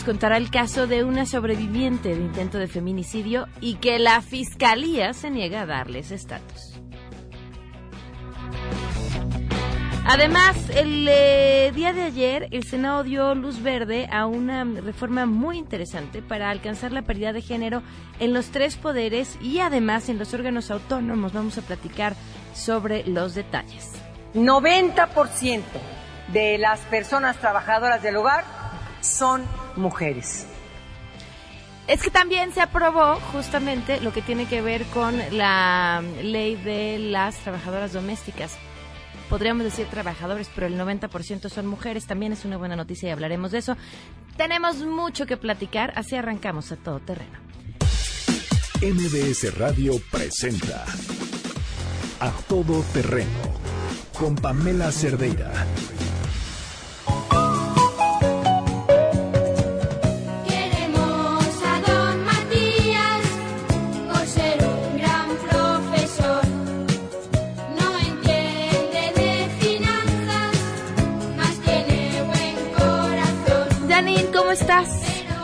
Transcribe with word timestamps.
nos 0.00 0.06
contará 0.06 0.38
el 0.38 0.50
caso 0.50 0.86
de 0.86 1.04
una 1.04 1.26
sobreviviente 1.26 2.14
de 2.14 2.22
intento 2.22 2.56
de 2.56 2.68
feminicidio 2.68 3.46
y 3.60 3.74
que 3.74 3.98
la 3.98 4.22
fiscalía 4.22 5.12
se 5.12 5.30
niega 5.30 5.60
a 5.60 5.66
darles 5.66 6.10
estatus. 6.10 6.80
Además, 10.06 10.56
el 10.70 11.06
eh, 11.06 11.70
día 11.74 11.92
de 11.92 12.02
ayer, 12.04 12.48
el 12.50 12.64
Senado 12.64 13.04
dio 13.04 13.34
luz 13.34 13.62
verde 13.62 14.08
a 14.10 14.24
una 14.24 14.64
reforma 14.64 15.26
muy 15.26 15.58
interesante 15.58 16.22
para 16.22 16.48
alcanzar 16.48 16.92
la 16.92 17.02
paridad 17.02 17.34
de 17.34 17.42
género 17.42 17.82
en 18.20 18.32
los 18.32 18.46
tres 18.46 18.76
poderes 18.76 19.36
y 19.42 19.58
además 19.58 20.08
en 20.08 20.18
los 20.18 20.32
órganos 20.32 20.70
autónomos. 20.70 21.34
Vamos 21.34 21.58
a 21.58 21.62
platicar 21.62 22.14
sobre 22.54 23.04
los 23.06 23.34
detalles. 23.34 23.92
90% 24.34 25.62
de 26.32 26.56
las 26.56 26.80
personas 26.86 27.36
trabajadoras 27.36 28.02
del 28.02 28.16
hogar 28.16 28.59
son 29.00 29.44
mujeres. 29.76 30.46
Es 31.86 32.02
que 32.02 32.10
también 32.10 32.52
se 32.52 32.60
aprobó 32.60 33.16
justamente 33.32 34.00
lo 34.00 34.12
que 34.12 34.22
tiene 34.22 34.46
que 34.46 34.62
ver 34.62 34.84
con 34.86 35.18
la 35.32 36.02
ley 36.22 36.54
de 36.56 36.98
las 36.98 37.36
trabajadoras 37.38 37.92
domésticas. 37.92 38.56
Podríamos 39.28 39.64
decir 39.64 39.86
trabajadores, 39.86 40.48
pero 40.54 40.66
el 40.66 40.78
90% 40.78 41.48
son 41.48 41.66
mujeres. 41.66 42.06
También 42.06 42.32
es 42.32 42.44
una 42.44 42.56
buena 42.56 42.76
noticia 42.76 43.08
y 43.08 43.12
hablaremos 43.12 43.52
de 43.52 43.58
eso. 43.58 43.76
Tenemos 44.36 44.78
mucho 44.78 45.26
que 45.26 45.36
platicar, 45.36 45.92
así 45.96 46.16
arrancamos 46.16 46.70
a 46.72 46.76
todo 46.76 47.00
terreno. 47.00 47.38
MBS 48.82 49.58
Radio 49.58 50.00
presenta 50.10 50.84
A 52.20 52.30
Todo 52.48 52.82
Terreno 52.94 53.60
con 54.18 54.34
Pamela 54.36 54.90
Cerdeira. 54.90 55.52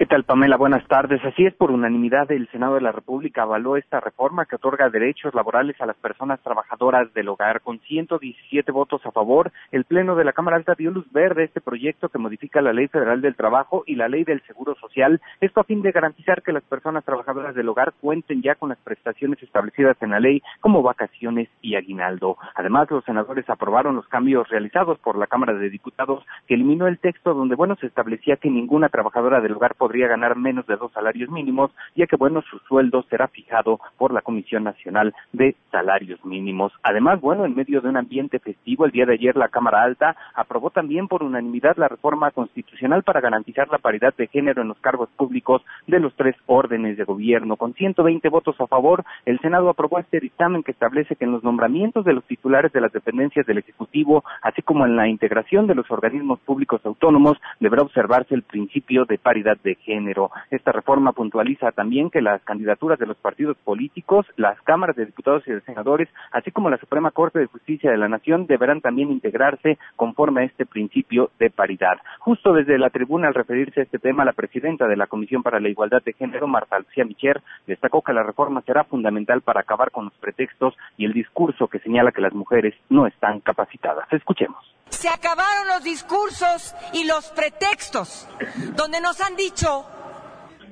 ¿Qué 0.00 0.06
tal, 0.06 0.24
Pamela? 0.24 0.56
Buenas 0.56 0.88
tardes. 0.88 1.22
Así 1.26 1.44
es, 1.44 1.52
por 1.52 1.70
unanimidad, 1.70 2.32
el 2.32 2.48
Senado 2.48 2.76
de 2.76 2.80
la 2.80 2.90
República 2.90 3.42
avaló 3.42 3.76
esta 3.76 4.00
reforma 4.00 4.46
que 4.46 4.56
otorga 4.56 4.88
derechos 4.88 5.34
laborales 5.34 5.78
a 5.78 5.84
las 5.84 5.96
personas 5.98 6.40
trabajadoras 6.40 7.12
del 7.12 7.28
hogar. 7.28 7.60
Con 7.60 7.80
117 7.80 8.72
votos 8.72 9.04
a 9.04 9.10
favor, 9.10 9.52
el 9.72 9.84
Pleno 9.84 10.16
de 10.16 10.24
la 10.24 10.32
Cámara 10.32 10.56
Alta 10.56 10.74
dio 10.74 10.90
luz 10.90 11.04
verde 11.12 11.42
a 11.42 11.44
este 11.44 11.60
proyecto 11.60 12.08
que 12.08 12.16
modifica 12.16 12.62
la 12.62 12.72
Ley 12.72 12.88
Federal 12.88 13.20
del 13.20 13.36
Trabajo 13.36 13.84
y 13.86 13.96
la 13.96 14.08
Ley 14.08 14.24
del 14.24 14.40
Seguro 14.46 14.74
Social. 14.76 15.20
Esto 15.38 15.60
a 15.60 15.64
fin 15.64 15.82
de 15.82 15.92
garantizar 15.92 16.40
que 16.40 16.54
las 16.54 16.64
personas 16.64 17.04
trabajadoras 17.04 17.54
del 17.54 17.68
hogar 17.68 17.92
cuenten 18.00 18.40
ya 18.40 18.54
con 18.54 18.70
las 18.70 18.78
prestaciones 18.78 19.42
establecidas 19.42 19.98
en 20.00 20.12
la 20.12 20.20
ley, 20.20 20.40
como 20.60 20.82
vacaciones 20.82 21.50
y 21.60 21.74
aguinaldo. 21.74 22.38
Además, 22.54 22.90
los 22.90 23.04
senadores 23.04 23.50
aprobaron 23.50 23.96
los 23.96 24.08
cambios 24.08 24.48
realizados 24.48 24.98
por 25.00 25.18
la 25.18 25.26
Cámara 25.26 25.52
de 25.52 25.68
Diputados, 25.68 26.24
que 26.46 26.54
eliminó 26.54 26.86
el 26.86 26.98
texto 26.98 27.34
donde, 27.34 27.54
bueno, 27.54 27.76
se 27.76 27.86
establecía 27.86 28.36
que 28.36 28.48
ninguna 28.48 28.88
trabajadora 28.88 29.42
del 29.42 29.52
hogar 29.52 29.74
podría 29.90 30.06
ganar 30.06 30.36
menos 30.36 30.64
de 30.68 30.76
dos 30.76 30.92
salarios 30.92 31.30
mínimos, 31.30 31.72
ya 31.96 32.06
que, 32.06 32.14
bueno, 32.14 32.42
su 32.42 32.60
sueldo 32.60 33.02
será 33.10 33.26
fijado 33.26 33.80
por 33.98 34.12
la 34.12 34.22
Comisión 34.22 34.62
Nacional 34.62 35.12
de 35.32 35.56
Salarios 35.72 36.24
Mínimos. 36.24 36.72
Además, 36.84 37.20
bueno, 37.20 37.44
en 37.44 37.56
medio 37.56 37.80
de 37.80 37.88
un 37.88 37.96
ambiente 37.96 38.38
festivo, 38.38 38.84
el 38.84 38.92
día 38.92 39.04
de 39.04 39.14
ayer 39.14 39.34
la 39.34 39.48
Cámara 39.48 39.82
Alta 39.82 40.14
aprobó 40.36 40.70
también 40.70 41.08
por 41.08 41.24
unanimidad 41.24 41.76
la 41.76 41.88
reforma 41.88 42.30
constitucional 42.30 43.02
para 43.02 43.20
garantizar 43.20 43.66
la 43.68 43.78
paridad 43.78 44.14
de 44.16 44.28
género 44.28 44.62
en 44.62 44.68
los 44.68 44.78
cargos 44.78 45.08
públicos 45.16 45.60
de 45.88 45.98
los 45.98 46.14
tres 46.14 46.36
órdenes 46.46 46.96
de 46.96 47.02
gobierno. 47.02 47.56
Con 47.56 47.74
120 47.74 48.28
votos 48.28 48.60
a 48.60 48.68
favor, 48.68 49.02
el 49.26 49.40
Senado 49.40 49.70
aprobó 49.70 49.98
este 49.98 50.20
dictamen 50.20 50.62
que 50.62 50.70
establece 50.70 51.16
que 51.16 51.24
en 51.24 51.32
los 51.32 51.42
nombramientos 51.42 52.04
de 52.04 52.12
los 52.12 52.22
titulares 52.26 52.72
de 52.72 52.80
las 52.80 52.92
dependencias 52.92 53.44
del 53.44 53.58
Ejecutivo, 53.58 54.22
así 54.42 54.62
como 54.62 54.86
en 54.86 54.94
la 54.94 55.08
integración 55.08 55.66
de 55.66 55.74
los 55.74 55.90
organismos 55.90 56.38
públicos 56.38 56.80
autónomos, 56.84 57.38
deberá 57.58 57.82
observarse 57.82 58.36
el 58.36 58.44
principio 58.44 59.04
de 59.04 59.18
paridad 59.18 59.58
de 59.64 59.79
género. 59.80 60.30
Esta 60.50 60.72
reforma 60.72 61.12
puntualiza 61.12 61.72
también 61.72 62.10
que 62.10 62.22
las 62.22 62.42
candidaturas 62.42 62.98
de 62.98 63.06
los 63.06 63.16
partidos 63.16 63.56
políticos, 63.58 64.26
las 64.36 64.60
cámaras 64.62 64.96
de 64.96 65.06
diputados 65.06 65.46
y 65.46 65.52
de 65.52 65.60
senadores, 65.62 66.08
así 66.32 66.50
como 66.50 66.70
la 66.70 66.78
Suprema 66.78 67.10
Corte 67.10 67.38
de 67.38 67.46
Justicia 67.46 67.90
de 67.90 67.98
la 67.98 68.08
Nación, 68.08 68.46
deberán 68.46 68.80
también 68.80 69.10
integrarse 69.10 69.78
conforme 69.96 70.42
a 70.42 70.44
este 70.44 70.66
principio 70.66 71.30
de 71.38 71.50
paridad. 71.50 71.98
Justo 72.18 72.52
desde 72.52 72.78
la 72.78 72.90
tribuna, 72.90 73.28
al 73.28 73.34
referirse 73.34 73.80
a 73.80 73.82
este 73.84 73.98
tema, 73.98 74.24
la 74.24 74.32
presidenta 74.32 74.86
de 74.86 74.96
la 74.96 75.06
Comisión 75.06 75.42
para 75.42 75.60
la 75.60 75.68
Igualdad 75.68 76.02
de 76.02 76.12
Género, 76.12 76.46
Marta 76.46 76.78
Lucía 76.78 77.04
Micher, 77.04 77.42
destacó 77.66 78.02
que 78.02 78.12
la 78.12 78.22
reforma 78.22 78.62
será 78.62 78.84
fundamental 78.84 79.42
para 79.42 79.60
acabar 79.60 79.90
con 79.90 80.04
los 80.06 80.14
pretextos 80.14 80.76
y 80.96 81.04
el 81.04 81.12
discurso 81.12 81.68
que 81.68 81.78
señala 81.80 82.12
que 82.12 82.20
las 82.20 82.34
mujeres 82.34 82.74
no 82.88 83.06
están 83.06 83.40
capacitadas. 83.40 84.12
Escuchemos. 84.12 84.69
Se 84.90 85.08
acabaron 85.08 85.68
los 85.68 85.82
discursos 85.82 86.74
y 86.92 87.04
los 87.04 87.26
pretextos 87.26 88.26
donde 88.74 89.00
nos 89.00 89.20
han 89.20 89.36
dicho 89.36 89.86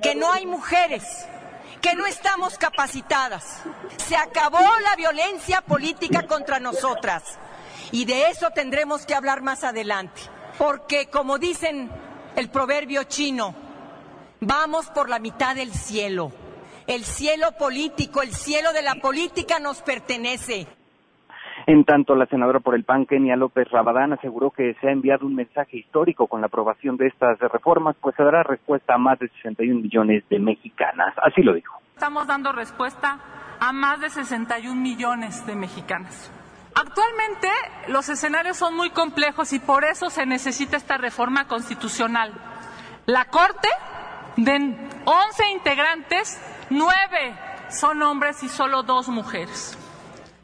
que 0.01 0.15
no 0.15 0.31
hay 0.31 0.45
mujeres, 0.45 1.03
que 1.81 1.95
no 1.95 2.05
estamos 2.05 2.57
capacitadas. 2.57 3.61
Se 3.97 4.15
acabó 4.15 4.59
la 4.83 4.95
violencia 4.95 5.61
política 5.61 6.27
contra 6.27 6.59
nosotras 6.59 7.23
y 7.91 8.05
de 8.05 8.29
eso 8.29 8.51
tendremos 8.51 9.05
que 9.05 9.15
hablar 9.15 9.41
más 9.41 9.63
adelante. 9.63 10.21
Porque 10.57 11.07
como 11.07 11.37
dicen 11.37 11.89
el 12.35 12.49
proverbio 12.49 13.03
chino, 13.03 13.55
vamos 14.41 14.87
por 14.87 15.09
la 15.09 15.19
mitad 15.19 15.55
del 15.55 15.73
cielo. 15.73 16.31
El 16.87 17.05
cielo 17.05 17.51
político, 17.53 18.21
el 18.21 18.35
cielo 18.35 18.73
de 18.73 18.81
la 18.81 18.95
política 18.95 19.59
nos 19.59 19.81
pertenece. 19.81 20.67
En 21.69 21.83
tanto, 21.83 22.15
la 22.15 22.25
senadora 22.25 22.61
por 22.61 22.73
el 22.73 22.83
PAN, 22.83 23.05
Kenia 23.05 23.35
López 23.35 23.69
Rabadán, 23.69 24.11
aseguró 24.11 24.49
que 24.49 24.73
se 24.81 24.87
ha 24.87 24.91
enviado 24.91 25.27
un 25.27 25.35
mensaje 25.35 25.77
histórico 25.77 26.25
con 26.25 26.41
la 26.41 26.47
aprobación 26.47 26.97
de 26.97 27.05
estas 27.05 27.37
reformas, 27.37 27.95
pues 28.01 28.15
se 28.15 28.23
dará 28.23 28.41
respuesta 28.41 28.95
a 28.95 28.97
más 28.97 29.19
de 29.19 29.29
61 29.43 29.79
millones 29.79 30.23
de 30.31 30.39
mexicanas. 30.39 31.13
Así 31.21 31.43
lo 31.43 31.53
dijo. 31.53 31.79
Estamos 31.93 32.25
dando 32.25 32.51
respuesta 32.53 33.19
a 33.59 33.71
más 33.71 34.01
de 34.01 34.09
61 34.09 34.81
millones 34.81 35.45
de 35.45 35.55
mexicanas. 35.55 36.31
Actualmente 36.73 37.49
los 37.87 38.09
escenarios 38.09 38.57
son 38.57 38.75
muy 38.75 38.89
complejos 38.89 39.53
y 39.53 39.59
por 39.59 39.85
eso 39.85 40.09
se 40.09 40.25
necesita 40.25 40.75
esta 40.75 40.97
reforma 40.97 41.47
constitucional. 41.47 42.33
La 43.05 43.25
Corte, 43.25 43.69
de 44.37 44.55
11 45.05 45.51
integrantes, 45.51 46.41
9 46.71 46.89
son 47.69 48.01
hombres 48.01 48.41
y 48.41 48.49
solo 48.49 48.81
dos 48.81 49.07
mujeres. 49.07 49.77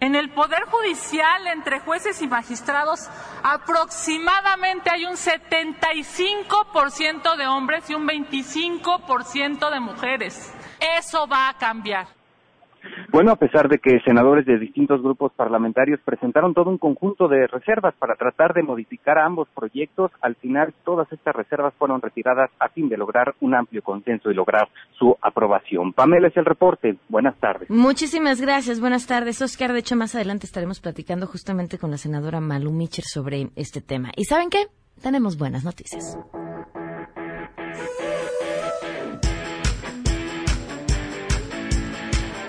En 0.06 0.14
el 0.14 0.30
Poder 0.30 0.62
Judicial, 0.66 1.48
entre 1.48 1.80
jueces 1.80 2.22
y 2.22 2.28
magistrados, 2.28 3.10
aproximadamente 3.42 4.92
hay 4.92 5.04
un 5.04 5.16
75% 5.16 7.36
de 7.36 7.48
hombres 7.48 7.90
y 7.90 7.96
un 7.96 8.08
25% 8.08 9.72
de 9.72 9.80
mujeres. 9.80 10.54
Eso 11.00 11.26
va 11.26 11.50
a 11.50 11.58
cambiar. 11.58 12.06
Bueno, 13.12 13.32
a 13.32 13.36
pesar 13.36 13.70
de 13.70 13.80
que 13.80 14.00
senadores 14.02 14.46
de 14.46 14.60
distintos 14.60 15.02
grupos 15.02 15.32
parlamentarios 15.34 16.00
presentaron 16.04 16.54
todo 16.54 16.70
un 16.70 16.78
conjunto 16.78 17.28
de 17.28 17.48
reservas 17.48 17.94
para 17.96 18.16
tratar 18.16 18.54
de 18.54 18.64
modificar 18.64 19.18
ambos 19.18 19.48
proyectos, 19.56 20.12
al 20.22 20.36
final 20.36 20.74
todas 20.84 21.12
estas 21.12 21.36
reservas 21.36 21.74
fueron 21.76 22.02
retiradas 22.02 22.50
a 22.60 22.70
fin 22.70 22.90
de 22.90 22.98
lograr 22.98 23.36
un 23.42 23.56
amplio 23.56 23.82
consenso 23.82 24.32
y 24.32 24.34
lograr 24.34 24.68
su 24.98 25.16
aprobación. 25.22 25.94
Pamela 25.94 26.28
es 26.28 26.38
el 26.38 26.46
reporte. 26.46 26.98
Buenas 27.10 27.38
tardes. 27.40 27.70
Muchísimas 27.70 28.42
gracias. 28.42 28.80
Buenas 28.80 29.08
tardes, 29.08 29.42
Oscar. 29.42 29.74
De 29.74 29.80
hecho, 29.80 29.96
más 29.96 30.16
adelante 30.16 30.46
estaremos 30.46 30.80
platicando 30.80 31.28
justamente 31.28 31.78
con 31.78 31.92
la 31.92 31.98
senadora 31.98 32.40
Malu 32.40 32.72
Mitchell 32.72 33.06
sobre 33.06 33.50
este 33.56 33.82
tema. 33.82 34.12
¿Y 34.16 34.26
saben 34.26 34.50
qué? 34.50 34.68
Tenemos 35.02 35.38
buenas 35.38 35.64
noticias. 35.64 36.18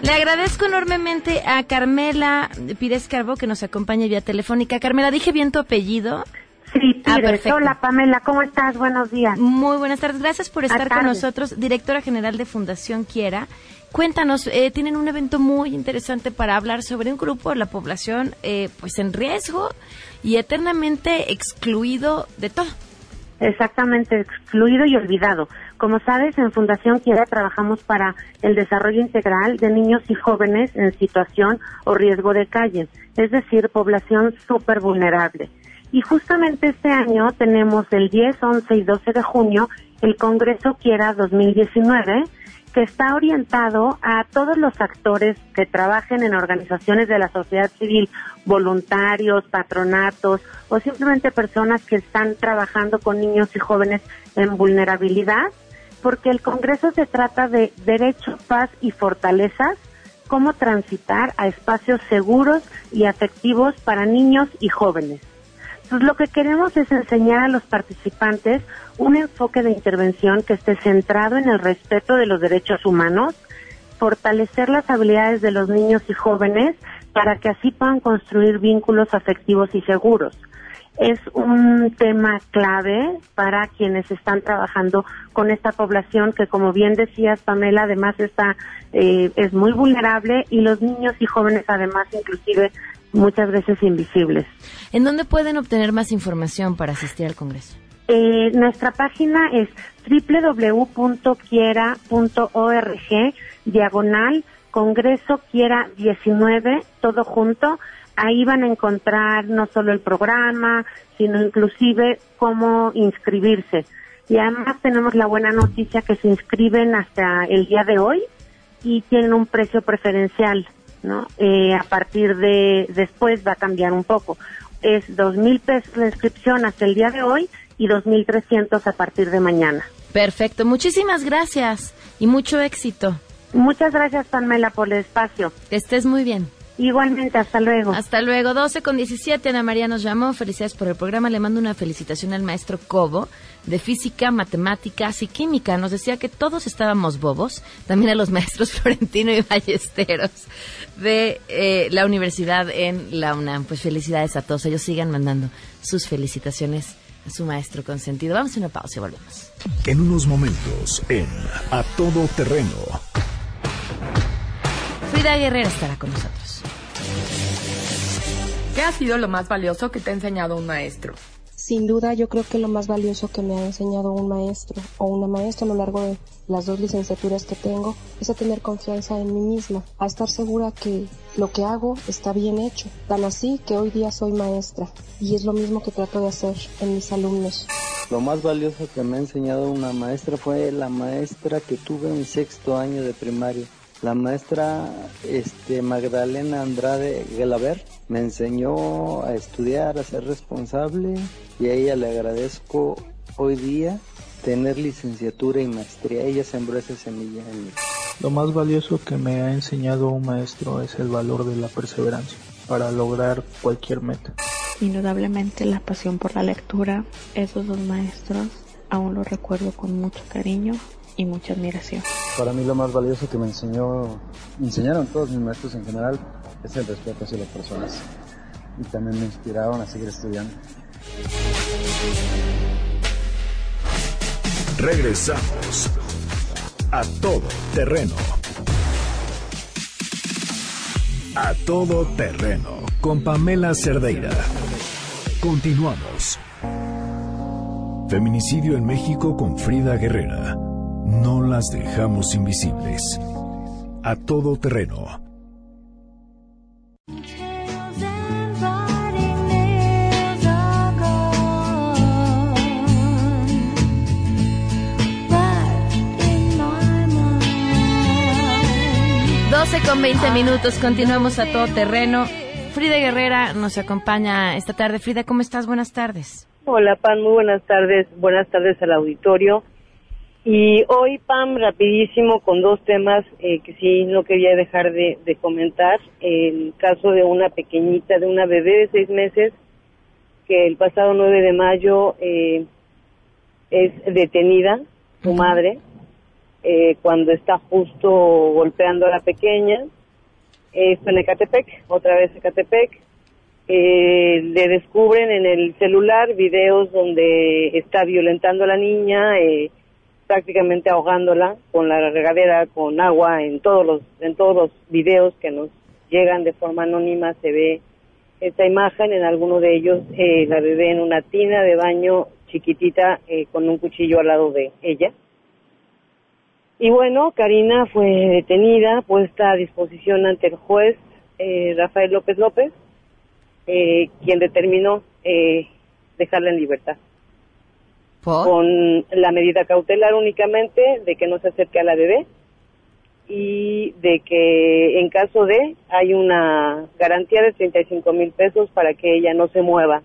Le 0.07 0.13
agradezco 0.13 0.67
enormemente 0.67 1.43
a 1.45 1.65
Carmela 1.65 2.49
Pires 2.79 3.09
Carbo 3.09 3.35
que 3.37 3.47
nos 3.49 3.63
acompaña 3.65 4.07
vía 4.07 4.21
telefónica. 4.21 4.79
Carmela, 4.79 5.11
¿dije 5.11 5.33
bien 5.33 5.51
tu 5.51 5.59
apellido? 5.59 6.25
Sí, 6.73 7.03
Ah, 7.05 7.17
Pires. 7.17 7.31
perfecto. 7.33 7.57
Hola, 7.57 7.79
Pamela, 7.81 8.21
¿cómo 8.21 8.43
estás? 8.43 8.77
Buenos 8.77 9.11
días. 9.11 9.37
Muy 9.39 9.77
buenas 9.79 9.99
tardes. 10.01 10.21
Gracias 10.21 10.49
por 10.49 10.65
estar 10.65 10.89
con 10.89 11.05
nosotros, 11.07 11.59
directora 11.59 12.03
general 12.03 12.37
de 12.37 12.45
Fundación 12.45 13.03
Quiera. 13.05 13.49
Cuéntanos, 13.91 14.47
eh, 14.47 14.71
tienen 14.71 14.95
un 14.97 15.09
evento 15.09 15.39
muy 15.41 15.75
interesante 15.75 16.31
para 16.31 16.57
hablar 16.57 16.83
sobre 16.83 17.11
un 17.11 17.19
grupo 17.19 17.51
de 17.51 17.57
la 17.57 17.67
población 17.67 18.35
eh, 18.43 18.69
pues 18.79 18.99
en 18.99 19.13
riesgo 19.13 19.71
y 20.23 20.37
eternamente 20.37 21.33
excluido 21.33 22.27
de 22.37 22.51
todo. 22.51 22.67
Exactamente, 23.41 24.21
excluido 24.21 24.87
y 24.87 24.97
olvidado. 24.97 25.49
Como 25.79 25.99
sabes, 26.01 26.37
en 26.39 26.53
Fundación 26.53 27.01
Quiera 27.01 27.25
trabajamos 27.25 27.83
para 27.83 28.15
el 28.43 28.55
desarrollo 28.55 29.01
integral 29.01 29.59
de 29.59 29.71
niños 29.71 30.03
y 30.09 30.15
jóvenes 30.15 30.75
en 30.75 30.93
situación 30.99 31.59
o 31.85 31.95
riesgo 31.95 32.33
de 32.33 32.47
calle, 32.47 32.89
es 33.17 33.31
decir, 33.31 33.69
población 33.69 34.35
súper 34.47 34.81
vulnerable. 34.81 35.51
Y 35.93 36.01
justamente 36.01 36.69
este 36.69 36.91
año 36.91 37.29
tenemos 37.39 37.87
el 37.91 38.09
10, 38.09 38.43
11 38.43 38.75
y 38.75 38.83
12 38.83 39.13
de 39.13 39.23
junio 39.23 39.69
el 40.03 40.17
Congreso 40.17 40.75
Quiera 40.81 41.15
2019, 41.15 42.25
que 42.73 42.83
está 42.83 43.15
orientado 43.15 43.99
a 44.03 44.25
todos 44.31 44.59
los 44.59 44.79
actores 44.81 45.39
que 45.55 45.65
trabajen 45.65 46.23
en 46.23 46.35
organizaciones 46.35 47.09
de 47.09 47.19
la 47.19 47.29
sociedad 47.29 47.71
civil, 47.71 48.11
voluntarios, 48.45 49.45
patronatos 49.45 50.43
o 50.69 50.79
simplemente 50.81 51.31
personas 51.31 51.85
que 51.87 51.97
están 51.97 52.35
trabajando 52.35 52.99
con 52.99 53.19
niños 53.19 53.55
y 53.57 53.59
jóvenes 53.59 54.03
en 54.37 54.59
vulnerabilidad, 54.59 55.47
porque 56.07 56.31
el 56.31 56.41
Congreso 56.41 56.93
se 56.93 57.05
trata 57.05 57.49
de 57.49 57.73
derechos, 57.85 58.41
paz 58.45 58.71
y 58.81 58.93
fortalezas, 58.93 59.77
cómo 60.29 60.53
transitar 60.53 61.35
a 61.37 61.49
espacios 61.49 62.01
seguros 62.09 62.63
y 62.93 63.07
afectivos 63.07 63.75
para 63.81 64.07
niños 64.07 64.49
y 64.61 64.69
jóvenes. 64.69 65.21
Entonces, 65.83 66.07
lo 66.07 66.15
que 66.15 66.29
queremos 66.29 66.77
es 66.77 66.93
enseñar 66.93 67.41
a 67.41 67.49
los 67.49 67.65
participantes 67.65 68.63
un 68.99 69.17
enfoque 69.17 69.65
de 69.65 69.73
intervención 69.73 70.45
que 70.45 70.53
esté 70.53 70.77
centrado 70.77 71.39
en 71.39 71.49
el 71.49 71.59
respeto 71.59 72.15
de 72.15 72.27
los 72.27 72.41
derechos 72.41 72.87
humanos, 72.87 73.35
fortalecer 73.99 74.69
las 74.69 74.89
habilidades 74.89 75.43
de 75.43 75.51
los 75.51 75.69
niños 75.69 76.03
y 76.07 76.13
jóvenes 76.13 76.77
para 77.15 77.39
que 77.41 77.49
así 77.49 77.73
puedan 77.73 77.99
construir 77.99 78.61
vínculos 78.61 79.13
afectivos 79.13 79.75
y 79.75 79.81
seguros. 79.81 80.39
Es 80.99 81.19
un 81.35 81.95
tema 81.97 82.39
clave 82.51 83.19
para 83.35 83.69
quienes 83.69 84.11
están 84.11 84.41
trabajando 84.41 85.05
con 85.33 85.51
esta 85.51 85.73
población 85.73 86.33
que, 86.33 86.47
como 86.47 86.73
bien 86.73 86.95
decías, 86.95 87.43
Pamela, 87.43 87.83
además 87.83 88.19
está 88.19 88.57
eh, 88.93 89.31
es 89.37 89.53
muy 89.53 89.73
vulnerable 89.73 90.45
y 90.49 90.61
los 90.63 90.81
niños 90.81 91.15
y 91.21 91.27
jóvenes, 91.27 91.65
además, 91.69 92.07
inclusive 92.13 92.73
muchas 93.13 93.51
veces 93.51 93.83
invisibles. 93.83 94.47
¿En 94.93 95.05
dónde 95.05 95.25
pueden 95.25 95.59
obtener 95.59 95.93
más 95.93 96.13
información 96.13 96.77
para 96.77 96.93
asistir 96.93 97.27
al 97.27 97.35
Congreso? 97.35 97.77
Eh, 98.09 98.53
nuestra 98.53 98.93
página 98.93 99.51
es 99.53 99.69
www.quiera.org 100.09 100.95
diagonal 103.65 104.45
Congreso 104.71 105.41
Quiera 105.51 105.89
19, 105.97 106.81
todo 107.01 107.25
junto. 107.25 107.79
Ahí 108.17 108.45
van 108.45 108.65
a 108.65 108.67
encontrar 108.67 109.45
no 109.45 109.67
solo 109.67 109.93
el 109.93 110.01
programa, 110.01 110.85
sino 111.19 111.43
inclusive 111.43 112.19
cómo 112.39 112.91
inscribirse. 112.95 113.85
Y 114.29 114.39
además 114.39 114.77
tenemos 114.83 115.15
la 115.15 115.27
buena 115.27 115.53
noticia 115.53 116.03
que 116.03 116.17
se 116.17 116.29
inscriben 116.29 116.95
hasta 116.95 117.45
el 117.45 117.67
día 117.67 117.85
de 117.85 117.99
hoy 117.99 118.23
y 118.83 119.03
tienen 119.03 119.33
un 119.33 119.47
precio 119.47 119.83
preferencial, 119.83 120.67
¿no? 121.03 121.27
Eh, 121.39 121.75
a 121.75 121.85
partir 121.85 122.37
de 122.37 122.87
después 122.89 123.47
va 123.47 123.53
a 123.53 123.57
cambiar 123.57 123.93
un 123.93 124.05
poco. 124.05 124.37
Es 124.83 125.15
dos 125.15 125.37
mil 125.37 125.61
pesos 125.61 125.97
la 125.97 126.07
inscripción 126.07 126.65
hasta 126.65 126.87
el 126.87 126.95
día 126.95 127.11
de 127.11 127.23
hoy 127.23 127.49
y 127.79 127.87
dos 127.87 128.07
mil 128.07 128.25
trescientos 128.27 128.87
a 128.87 128.93
partir 128.93 129.31
de 129.31 129.41
mañana. 129.41 129.85
Perfecto, 130.13 130.65
muchísimas 130.65 131.25
gracias 131.25 131.95
y 132.19 132.27
mucho 132.27 132.61
éxito. 132.61 133.17
Muchas 133.53 133.93
gracias, 133.93 134.27
Pamela, 134.27 134.71
por 134.71 134.89
el 134.89 135.01
espacio. 135.01 135.53
Que 135.71 135.77
estés 135.77 136.05
muy 136.05 136.25
bien. 136.25 136.49
Igualmente, 136.79 137.39
hasta 137.39 137.61
luego. 137.61 137.93
Hasta 137.93 138.21
luego, 138.21 138.53
12 138.53 138.83
con 138.83 138.97
17. 138.97 139.49
Ana 139.49 139.63
María 139.63 139.89
nos 139.89 140.03
llamó. 140.03 140.35
Felicidades 140.35 140.75
por 140.75 140.89
el 140.89 140.95
programa. 140.95 141.31
Le 141.31 141.41
mando 141.41 141.59
una 141.59 141.75
felicitación 141.75 142.35
al 142.35 142.43
maestro 142.43 142.79
Cobo 142.79 143.29
de 143.65 143.79
física, 143.79 144.31
matemáticas 144.31 145.23
y 145.23 145.27
química. 145.27 145.79
Nos 145.79 145.91
decía 145.91 146.19
que 146.19 146.29
todos 146.29 146.67
estábamos 146.67 147.19
bobos. 147.19 147.63
También 147.87 148.11
a 148.11 148.15
los 148.15 148.31
maestros 148.37 148.73
Florentino 148.73 149.33
y 149.33 149.41
Ballesteros 149.41 150.31
de 150.97 151.41
eh, 151.49 151.89
la 151.91 152.05
universidad 152.05 152.69
en 152.69 153.21
la 153.21 153.35
UNAM. 153.35 153.65
Pues 153.65 153.81
felicidades 153.81 154.37
a 154.37 154.43
todos. 154.43 154.67
Ellos 154.67 154.83
sigan 154.83 155.11
mandando 155.11 155.49
sus 155.81 156.07
felicitaciones 156.07 156.97
a 157.27 157.31
su 157.31 157.47
maestro 157.47 157.85
consentido. 157.85 158.35
Vamos 158.35 158.55
a 158.57 158.61
una 158.61 158.69
pausa 158.69 158.99
y 158.99 159.01
volvemos. 159.01 159.51
En 159.87 160.01
unos 160.01 160.27
momentos, 160.27 161.03
en 161.09 161.27
A 161.71 161.83
Todo 161.97 162.29
Terreno. 162.37 163.01
Frida 165.13 165.37
Guerrera 165.37 165.69
estará 165.69 165.97
con 165.97 166.11
nosotros. 166.11 166.46
¿Qué 168.75 168.83
ha 168.83 168.93
sido 168.93 169.17
lo 169.19 169.29
más 169.29 169.49
valioso 169.49 169.91
que 169.91 170.01
te 170.01 170.11
ha 170.11 170.13
enseñado 170.13 170.57
un 170.57 170.67
maestro? 170.67 171.15
Sin 171.67 171.87
duda, 171.87 172.13
yo 172.13 172.29
creo 172.29 172.45
que 172.49 172.59
lo 172.59 172.69
más 172.69 172.87
valioso 172.87 173.29
que 173.29 173.43
me 173.43 173.57
ha 173.57 173.65
enseñado 173.65 174.13
un 174.13 174.29
maestro 174.29 174.81
o 174.99 175.07
una 175.07 175.27
maestra 175.27 175.65
a 175.65 175.69
lo 175.69 175.75
largo 175.75 176.03
de 176.03 176.19
las 176.47 176.67
dos 176.67 176.79
licenciaturas 176.79 177.45
que 177.45 177.57
tengo 177.57 177.97
es 178.21 178.31
a 178.31 178.35
tener 178.35 178.61
confianza 178.61 179.19
en 179.19 179.35
mí 179.35 179.41
misma, 179.41 179.83
a 179.99 180.07
estar 180.07 180.29
segura 180.29 180.71
que 180.71 181.07
lo 181.37 181.51
que 181.51 181.65
hago 181.65 181.97
está 182.07 182.33
bien 182.33 182.59
hecho. 182.59 182.89
Tan 183.09 183.25
así 183.25 183.59
que 183.67 183.77
hoy 183.77 183.91
día 183.91 184.13
soy 184.13 184.33
maestra 184.33 184.93
y 185.19 185.35
es 185.35 185.45
lo 185.45 185.55
mismo 185.55 185.83
que 185.83 185.91
trato 185.91 186.21
de 186.21 186.29
hacer 186.29 186.55
en 186.81 186.95
mis 186.95 187.11
alumnos. 187.11 187.67
Lo 188.11 188.21
más 188.21 188.43
valioso 188.43 188.87
que 188.95 189.03
me 189.03 189.17
ha 189.17 189.21
enseñado 189.21 189.71
una 189.71 189.93
maestra 189.93 190.37
fue 190.37 190.71
la 190.71 190.89
maestra 190.89 191.61
que 191.61 191.77
tuve 191.77 192.11
en 192.11 192.25
sexto 192.25 192.77
año 192.77 193.03
de 193.03 193.15
primaria. 193.15 193.67
La 194.03 194.15
maestra 194.15 194.91
este, 195.25 195.81
Magdalena 195.81 196.61
Andrade 196.61 197.25
Gelaber 197.35 197.83
me 198.09 198.21
enseñó 198.21 199.23
a 199.23 199.35
estudiar, 199.35 199.99
a 199.99 200.03
ser 200.03 200.25
responsable 200.25 201.15
y 201.59 201.67
a 201.67 201.73
ella 201.73 201.97
le 201.97 202.11
agradezco 202.11 202.97
hoy 203.37 203.57
día 203.57 203.99
tener 204.45 204.77
licenciatura 204.77 205.63
y 205.63 205.69
maestría. 205.69 206.23
Ella 206.23 206.45
sembró 206.45 206.79
esa 206.79 206.95
semilla 206.95 207.43
en 207.51 207.65
mí. 207.65 207.71
Lo 208.21 208.31
más 208.31 208.53
valioso 208.53 209.01
que 209.03 209.17
me 209.17 209.41
ha 209.41 209.53
enseñado 209.53 210.09
un 210.09 210.27
maestro 210.27 210.83
es 210.83 210.99
el 210.99 211.09
valor 211.09 211.47
de 211.47 211.57
la 211.57 211.69
perseverancia 211.69 212.39
para 212.69 212.91
lograr 212.91 213.45
cualquier 213.63 214.03
meta. 214.03 214.35
Indudablemente 214.81 215.65
la 215.65 215.81
pasión 215.81 216.19
por 216.19 216.35
la 216.35 216.43
lectura, 216.43 217.05
esos 217.35 217.67
dos 217.67 217.79
maestros 217.79 218.49
aún 218.91 219.15
los 219.15 219.27
recuerdo 219.27 219.73
con 219.73 219.99
mucho 220.01 220.23
cariño 220.29 220.75
y 221.17 221.25
mucha 221.25 221.55
admiración. 221.55 222.03
Para 222.37 222.53
mí 222.53 222.65
lo 222.65 222.75
más 222.75 222.93
valioso 222.93 223.29
que 223.29 223.39
me 223.39 223.47
enseñó, 223.47 224.19
me 224.59 224.67
enseñaron 224.67 225.07
todos 225.07 225.31
mis 225.31 225.41
maestros 225.41 225.75
en 225.75 225.85
general, 225.85 226.19
es 226.63 226.77
el 226.77 226.87
respeto 226.87 227.25
hacia 227.25 227.39
las 227.39 227.49
personas. 227.49 228.01
Y 228.79 228.85
también 228.85 229.19
me 229.19 229.27
inspiraron 229.27 229.81
a 229.81 229.87
seguir 229.87 230.09
estudiando. 230.09 230.53
Regresamos 234.79 235.91
a 236.93 237.03
todo 237.23 237.43
terreno. 237.75 238.15
A 241.35 241.55
todo 241.65 242.05
terreno 242.17 242.81
con 243.01 243.23
Pamela 243.23 243.75
Cerdeira. 243.75 244.31
Continuamos. 245.41 246.39
Feminicidio 248.09 248.77
en 248.77 248.85
México 248.85 249.37
con 249.37 249.59
Frida 249.59 249.97
Guerrera. 249.97 250.66
No 251.07 251.41
las 251.41 251.71
dejamos 251.71 252.35
invisibles. 252.35 253.21
A 254.03 254.17
todo 254.17 254.57
terreno. 254.57 255.21
Doce 269.49 269.79
con 269.89 270.03
20 270.03 270.31
minutos, 270.33 270.79
continuamos 270.81 271.39
a 271.39 271.47
todo 271.53 271.69
terreno. 271.69 272.27
Frida 272.73 272.97
Guerrera 272.97 273.53
nos 273.53 273.79
acompaña 273.79 274.57
esta 274.57 274.73
tarde. 274.73 274.99
Frida, 274.99 275.23
¿cómo 275.23 275.41
estás? 275.41 275.69
Buenas 275.69 275.93
tardes. 275.93 276.49
Hola, 276.65 276.97
Pan, 276.97 277.23
muy 277.23 277.33
buenas 277.33 277.63
tardes. 277.63 278.09
Buenas 278.19 278.49
tardes 278.49 278.83
al 278.83 278.91
auditorio. 278.91 279.63
Y 280.49 280.85
hoy, 280.87 281.19
Pam, 281.19 281.57
rapidísimo 281.57 282.39
con 282.39 282.63
dos 282.63 282.79
temas 282.85 283.25
eh, 283.41 283.59
que 283.65 283.75
sí 283.81 284.05
no 284.05 284.23
quería 284.23 284.55
dejar 284.55 284.93
de, 284.93 285.19
de, 285.25 285.35
comentar. 285.35 285.99
El 286.21 286.73
caso 286.77 287.11
de 287.11 287.25
una 287.25 287.49
pequeñita, 287.49 288.21
de 288.21 288.27
una 288.27 288.47
bebé 288.47 288.79
de 288.79 288.89
seis 288.93 289.09
meses, 289.09 289.53
que 290.47 290.69
el 290.69 290.77
pasado 290.77 291.15
9 291.15 291.43
de 291.43 291.53
mayo 291.53 292.15
eh, 292.21 292.65
es 293.73 293.93
detenida, 294.05 294.79
su 295.25 295.35
madre, 295.35 295.81
eh, 296.63 296.95
cuando 297.03 297.33
está 297.33 297.59
justo 297.59 298.09
golpeando 298.09 299.07
a 299.07 299.11
la 299.11 299.21
pequeña. 299.23 299.85
Esto 300.73 301.11
en 301.11 301.19
Ecatepec, 301.19 301.67
otra 301.89 302.15
vez 302.15 302.31
Ecatepec. 302.37 303.01
Eh, 303.67 304.43
le 304.45 304.69
descubren 304.69 305.29
en 305.33 305.45
el 305.45 305.75
celular 305.81 306.37
videos 306.37 306.93
donde 306.93 307.77
está 307.77 308.05
violentando 308.05 308.63
a 308.63 308.69
la 308.69 308.77
niña, 308.77 309.41
eh, 309.41 309.73
prácticamente 310.27 310.91
ahogándola 310.91 311.57
con 311.73 311.89
la 311.89 312.11
regadera, 312.11 312.67
con 312.67 313.01
agua, 313.01 313.43
en 313.43 313.61
todos 313.61 313.87
los, 313.87 314.03
en 314.21 314.35
todos 314.35 314.57
los 314.57 314.71
videos 314.89 315.35
que 315.41 315.51
nos 315.51 315.71
llegan 316.11 316.45
de 316.45 316.53
forma 316.53 316.85
anónima 316.85 317.35
se 317.35 317.53
ve 317.53 317.81
esta 318.41 318.67
imagen, 318.67 319.13
en 319.13 319.25
alguno 319.25 319.61
de 319.61 319.77
ellos 319.77 320.03
eh, 320.17 320.47
la 320.47 320.61
bebé 320.61 320.91
en 320.91 321.01
una 321.01 321.23
tina 321.23 321.63
de 321.63 321.77
baño 321.77 322.27
chiquitita 322.49 323.21
eh, 323.27 323.47
con 323.51 323.69
un 323.69 323.79
cuchillo 323.79 324.21
al 324.21 324.27
lado 324.27 324.53
de 324.53 324.73
ella. 324.83 325.13
Y 326.79 326.91
bueno, 326.91 327.33
Karina 327.33 327.87
fue 327.87 328.07
detenida, 328.07 329.01
puesta 329.03 329.53
a 329.53 329.57
disposición 329.57 330.27
ante 330.27 330.49
el 330.49 330.57
juez 330.57 330.97
eh, 331.39 331.75
Rafael 331.77 332.13
López 332.13 332.37
López, 332.37 332.73
eh, 333.67 334.11
quien 334.23 334.39
determinó 334.39 335.03
eh, 335.25 335.69
dejarla 336.19 336.51
en 336.51 336.57
libertad 336.57 336.97
con 338.27 339.05
la 339.13 339.31
medida 339.31 339.65
cautelar 339.65 340.15
únicamente 340.15 340.83
de 341.05 341.15
que 341.15 341.29
no 341.29 341.39
se 341.39 341.49
acerque 341.49 341.79
a 341.79 341.85
la 341.85 341.95
bebé 341.95 342.27
y 343.29 343.93
de 344.01 344.21
que 344.21 344.99
en 344.99 345.11
caso 345.11 345.47
de 345.47 345.77
hay 345.89 346.13
una 346.13 346.87
garantía 346.99 347.43
de 347.43 347.53
35 347.53 348.13
mil 348.13 348.33
pesos 348.33 348.69
para 348.71 348.95
que 348.95 349.17
ella 349.17 349.33
no 349.33 349.47
se 349.49 349.63
mueva 349.63 350.03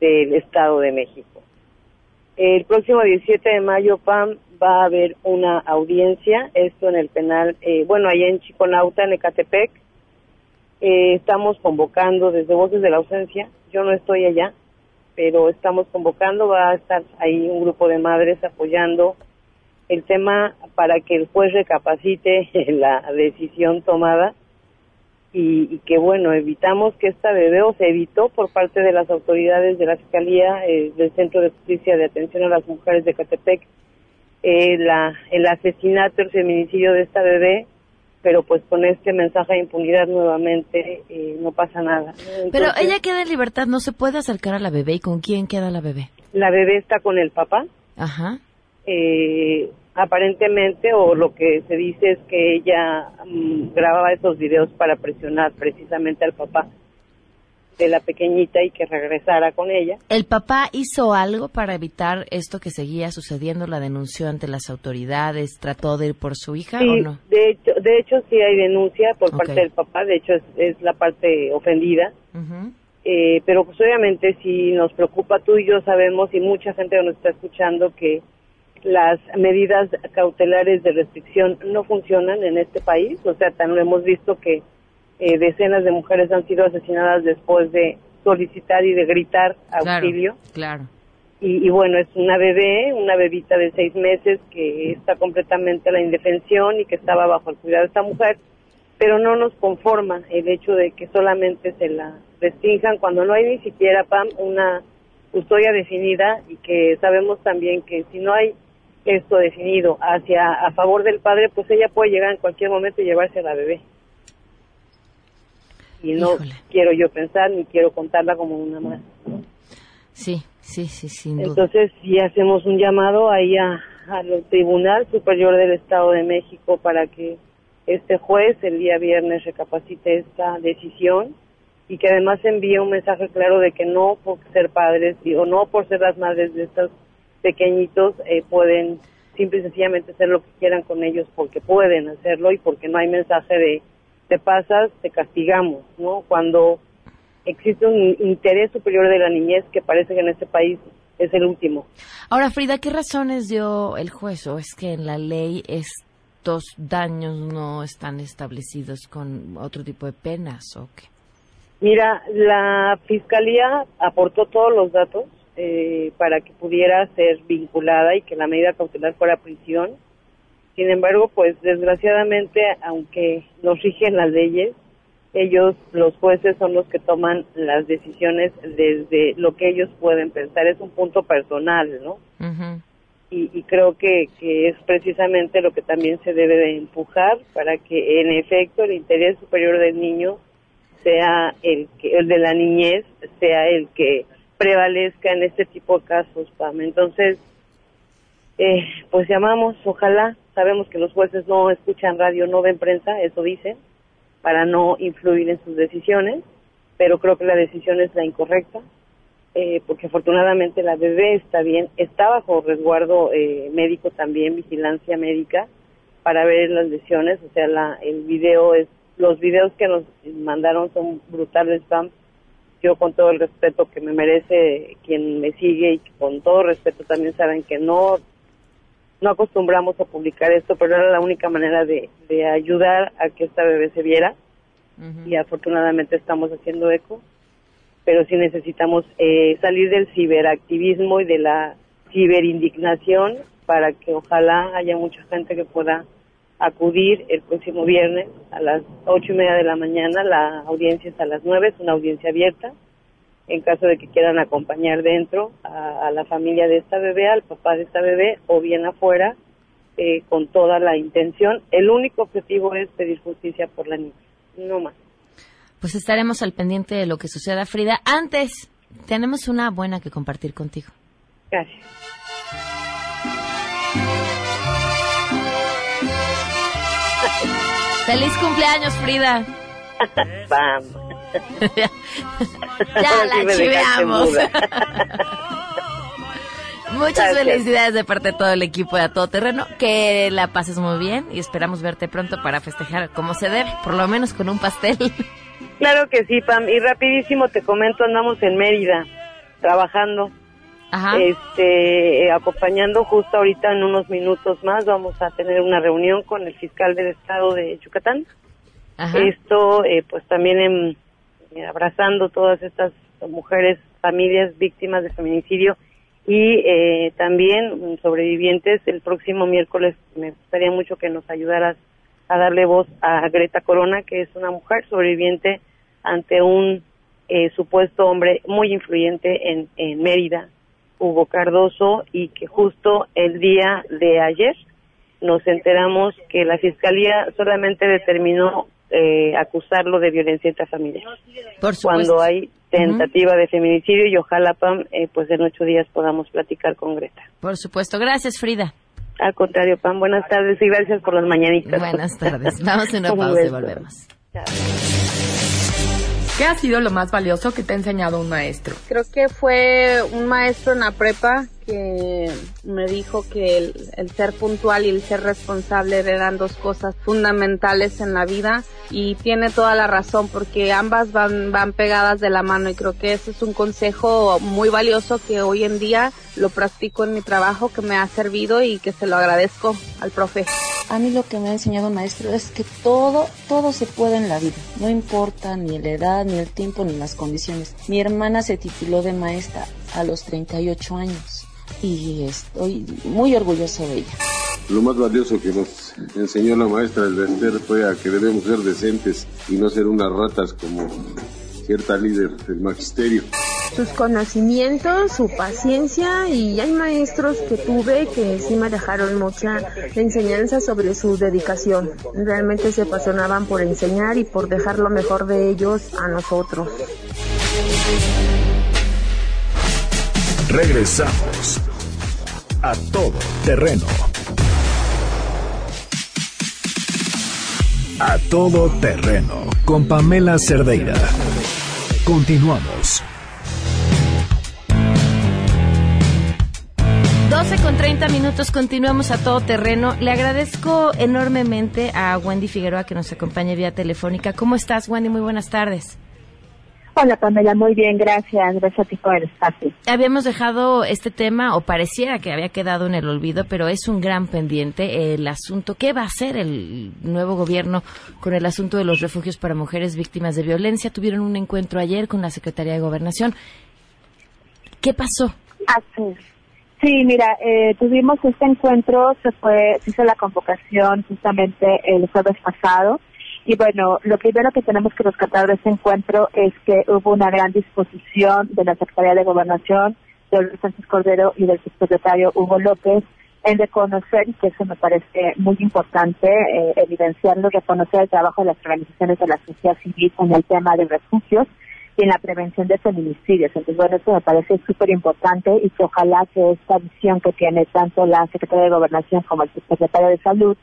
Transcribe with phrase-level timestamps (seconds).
[0.00, 1.42] del Estado de México.
[2.36, 7.56] El próximo 17 de mayo, Pam, va a haber una audiencia, esto en el penal,
[7.60, 9.72] eh, bueno, allá en Chiconauta, en Ecatepec.
[10.80, 14.52] Eh, estamos convocando desde Voces de la Ausencia, yo no estoy allá,
[15.18, 19.16] pero estamos convocando, va a estar ahí un grupo de madres apoyando
[19.88, 24.34] el tema para que el juez recapacite la decisión tomada.
[25.32, 29.10] Y, y, que bueno, evitamos que esta bebé o se evitó por parte de las
[29.10, 33.14] autoridades de la Fiscalía eh, del Centro de Justicia de Atención a las Mujeres de
[33.14, 33.62] Catepec
[34.44, 34.78] eh,
[35.32, 37.66] el asesinato, el feminicidio de esta bebé
[38.28, 42.10] pero pues con este mensaje de impunidad nuevamente eh, no pasa nada.
[42.10, 44.92] Entonces, pero ella queda en libertad, no se puede acercar a la bebé.
[44.92, 46.10] ¿Y con quién queda la bebé?
[46.34, 47.64] La bebé está con el papá.
[47.96, 48.38] Ajá.
[48.84, 54.96] Eh, aparentemente, o lo que se dice es que ella mm, grababa esos videos para
[54.96, 56.66] presionar precisamente al papá.
[57.78, 59.96] De la pequeñita y que regresara con ella.
[60.08, 63.66] ¿El papá hizo algo para evitar esto que seguía sucediendo?
[63.66, 65.58] ¿La denunció ante las autoridades?
[65.60, 67.18] ¿Trató de ir por su hija Sí, o no?
[67.30, 70.80] de hecho, de hecho sí hay denuncia por parte del papá, de hecho es, es
[70.82, 72.12] la parte ofendida.
[73.04, 77.14] Eh, pero pues obviamente si nos preocupa tú y yo sabemos y mucha gente nos
[77.16, 78.20] está escuchando que
[78.82, 84.04] las medidas cautelares de restricción no funcionan en este país, o sea, tan lo hemos
[84.04, 84.62] visto que
[85.18, 90.36] eh, decenas de mujeres han sido asesinadas después de solicitar y de gritar auxilio.
[90.52, 90.84] Claro.
[91.40, 95.92] Y, y bueno, es una bebé, una bebita de seis meses que está completamente a
[95.92, 98.38] la indefensión y que estaba bajo el cuidado de esta mujer,
[98.98, 103.44] pero no nos conforma el hecho de que solamente se la restrinjan cuando no hay
[103.44, 104.82] ni siquiera, Pam, una
[105.30, 108.54] custodia definida y que sabemos también que si no hay
[109.04, 113.04] esto definido hacia a favor del padre, pues ella puede llegar en cualquier momento y
[113.04, 113.80] llevarse a la bebé.
[116.02, 116.36] Y no
[116.70, 119.00] quiero yo pensar ni quiero contarla como una más.
[120.12, 121.46] Sí, sí, sí, sin duda.
[121.48, 127.06] Entonces, sí hacemos un llamado ahí a- al Tribunal Superior del Estado de México para
[127.06, 127.36] que
[127.86, 131.34] este juez el día viernes recapacite esta decisión
[131.88, 135.46] y que además envíe un mensaje claro de que no por ser padres y- o
[135.46, 136.90] no por ser las madres de estos
[137.42, 138.98] pequeñitos eh, pueden
[139.36, 142.98] simple y sencillamente hacer lo que quieran con ellos porque pueden hacerlo y porque no
[142.98, 143.82] hay mensaje de
[144.28, 146.22] te pasas, te castigamos, ¿no?
[146.28, 146.78] Cuando
[147.44, 150.78] existe un interés superior de la niñez que parece que en este país
[151.18, 151.86] es el último.
[152.30, 154.46] Ahora, Frida, ¿qué razones dio el juez?
[154.46, 160.12] ¿O es que en la ley estos daños no están establecidos con otro tipo de
[160.12, 161.06] penas o qué?
[161.80, 165.24] Mira, la fiscalía aportó todos los datos
[165.56, 169.92] eh, para que pudiera ser vinculada y que la medida cautelar fuera prisión.
[170.78, 174.76] Sin embargo, pues desgraciadamente, aunque nos rigen las leyes,
[175.34, 180.68] ellos, los jueces, son los que toman las decisiones desde lo que ellos pueden pensar.
[180.68, 182.18] Es un punto personal, ¿no?
[183.28, 187.76] y, y creo que, que es precisamente lo que también se debe de empujar para
[187.78, 190.38] que en efecto el interés superior del niño
[191.02, 193.04] sea el que el de la niñez
[193.40, 197.38] sea el que prevalezca en este tipo de casos Pam entonces
[198.58, 203.42] eh, pues llamamos ojalá sabemos que los jueces no escuchan radio no ven prensa eso
[203.42, 203.76] dicen
[204.42, 206.42] para no influir en sus decisiones
[206.96, 208.80] pero creo que la decisión es la incorrecta
[209.54, 215.66] eh, porque afortunadamente la bebé está bien, está bajo resguardo eh, médico también, vigilancia médica,
[216.22, 220.92] para ver las lesiones, o sea, la, el video es, los videos que nos mandaron
[220.92, 221.82] son brutales.
[222.80, 227.02] Yo con todo el respeto que me merece quien me sigue y con todo respeto
[227.02, 228.18] también saben que no,
[229.20, 233.44] no acostumbramos a publicar esto, pero era la única manera de, de ayudar a que
[233.44, 234.34] esta bebé se viera
[235.26, 237.20] y afortunadamente estamos haciendo eco
[238.08, 241.74] pero sí necesitamos eh, salir del ciberactivismo y de la
[242.10, 246.06] ciberindignación para que ojalá haya mucha gente que pueda
[246.58, 250.24] acudir el próximo viernes a las ocho y media de la mañana.
[250.24, 252.72] La audiencia es a las nueve, es una audiencia abierta.
[253.48, 257.42] En caso de que quieran acompañar dentro a, a la familia de esta bebé, al
[257.42, 259.36] papá de esta bebé o bien afuera,
[260.00, 261.60] eh, con toda la intención.
[261.72, 264.12] El único objetivo es pedir justicia por la niña,
[264.56, 264.94] no más.
[265.80, 268.00] Pues estaremos al pendiente de lo que suceda, Frida.
[268.04, 268.70] Antes,
[269.08, 270.92] tenemos una buena que compartir contigo.
[271.50, 271.84] Gracias.
[278.06, 279.44] ¡Feliz cumpleaños, Frida!
[280.48, 280.82] Pam.
[282.94, 284.30] ya la chiveamos.
[286.92, 287.44] Muchas Gracias.
[287.44, 289.66] felicidades de parte de todo el equipo de A Todo Terreno.
[289.78, 293.94] Que la pases muy bien y esperamos verte pronto para festejar como se debe, por
[293.94, 294.96] lo menos con un pastel.
[295.78, 296.68] Claro que sí, Pam.
[296.68, 299.04] Y rapidísimo te comento, andamos en Mérida
[299.60, 300.30] trabajando.
[300.90, 301.18] Ajá.
[301.18, 306.46] Este, eh, acompañando justo ahorita en unos minutos más vamos a tener una reunión con
[306.46, 308.26] el fiscal del estado de Yucatán.
[309.28, 310.96] Esto, eh, pues también en-
[311.54, 312.92] eh, abrazando todas estas
[313.28, 315.76] mujeres, familias víctimas de feminicidio
[316.26, 318.80] y eh, también sobrevivientes.
[318.86, 321.76] El próximo miércoles me gustaría mucho que nos ayudaras
[322.28, 325.60] a darle voz a Greta Corona, que es una mujer sobreviviente
[326.02, 326.82] ante un
[327.28, 330.48] eh, supuesto hombre muy influyente en, en Mérida,
[330.98, 334.56] Hugo Cardoso, y que justo el día de ayer
[335.20, 341.04] nos enteramos que la fiscalía solamente determinó eh, acusarlo de violencia intrafamiliar.
[341.60, 346.28] Por Cuando hay tentativa de feminicidio y ojalá, Pam, eh, pues en ocho días podamos
[346.30, 347.22] platicar con Greta.
[347.40, 347.98] Por supuesto.
[347.98, 348.74] Gracias, Frida.
[349.20, 351.78] Al contrario, Pam, buenas tardes y gracias por las mañanitas.
[351.78, 352.54] Buenas tardes.
[352.64, 354.08] Vamos a una Un pausa y volvemos.
[356.38, 358.74] ¿Qué ha sido lo más valioso que te ha enseñado un maestro?
[358.88, 362.32] Creo que fue un maestro en la prepa que
[362.64, 368.14] me dijo que el, ser puntual y el ser responsable eran dos cosas fundamentales en
[368.14, 372.70] la vida y tiene toda la razón porque ambas van, van pegadas de la mano
[372.70, 377.04] y creo que ese es un consejo muy valioso que hoy en día lo practico
[377.04, 380.46] en mi trabajo que me ha servido y que se lo agradezco al profe.
[380.88, 384.16] A mí lo que me ha enseñado el maestro es que todo, todo se puede
[384.16, 387.74] en la vida, no importa ni la edad, ni el tiempo, ni las condiciones.
[387.88, 391.48] Mi hermana se tituló de maestra a los 38 años
[391.82, 394.18] y estoy muy orgullosa de ella.
[394.70, 398.58] Lo más valioso que nos enseñó la maestra del vender fue a que debemos ser
[398.58, 400.88] decentes y no ser unas ratas como
[401.64, 403.22] cierta líder del magisterio.
[403.74, 409.60] Sus conocimientos, su paciencia y hay maestros que tuve que sí me dejaron mucha
[409.94, 411.90] enseñanza sobre su dedicación.
[412.14, 416.68] Realmente se apasionaban por enseñar y por dejar lo mejor de ellos a nosotros.
[420.48, 421.60] Regresamos
[422.62, 423.84] a todo terreno.
[428.00, 430.94] A todo terreno con Pamela Cerdeira.
[432.02, 433.02] Continuamos.
[437.28, 439.96] 12 con 30 minutos, continuamos a todo terreno.
[440.00, 444.32] Le agradezco enormemente a Wendy Figueroa que nos acompañe vía telefónica.
[444.32, 445.10] ¿Cómo estás, Wendy?
[445.10, 445.98] Muy buenas tardes.
[447.00, 448.56] Hola Pamela, muy bien, gracias.
[448.56, 449.70] Gracias a ti por el espacio.
[449.86, 454.00] Habíamos dejado este tema, o pareciera que había quedado en el olvido, pero es un
[454.00, 455.76] gran pendiente el asunto.
[455.76, 457.82] ¿Qué va a hacer el nuevo gobierno
[458.20, 460.90] con el asunto de los refugios para mujeres víctimas de violencia?
[460.90, 463.32] Tuvieron un encuentro ayer con la Secretaría de Gobernación.
[464.80, 465.32] ¿Qué pasó?
[465.68, 466.16] Así
[466.80, 472.36] Sí, mira, eh, tuvimos este encuentro, se fue, se hizo la convocación justamente el jueves
[472.40, 473.00] pasado.
[473.48, 477.30] Y bueno, lo primero que tenemos que rescatar de este encuentro es que hubo una
[477.30, 479.96] gran disposición de la Secretaría de Gobernación,
[480.30, 483.04] de Luis Sánchez Cordero y del subsecretario Hugo López
[483.44, 488.48] en reconocer, y que eso me parece muy importante, eh, evidenciarlo, reconocer el trabajo de
[488.48, 491.48] las organizaciones de la sociedad civil en el tema de refugios
[491.96, 493.50] y en la prevención de feminicidios.
[493.54, 497.64] Entonces, bueno, eso me parece súper importante y que ojalá que esta visión que tiene
[497.72, 500.54] tanto la Secretaría de Gobernación como el Subsecretario de Salud,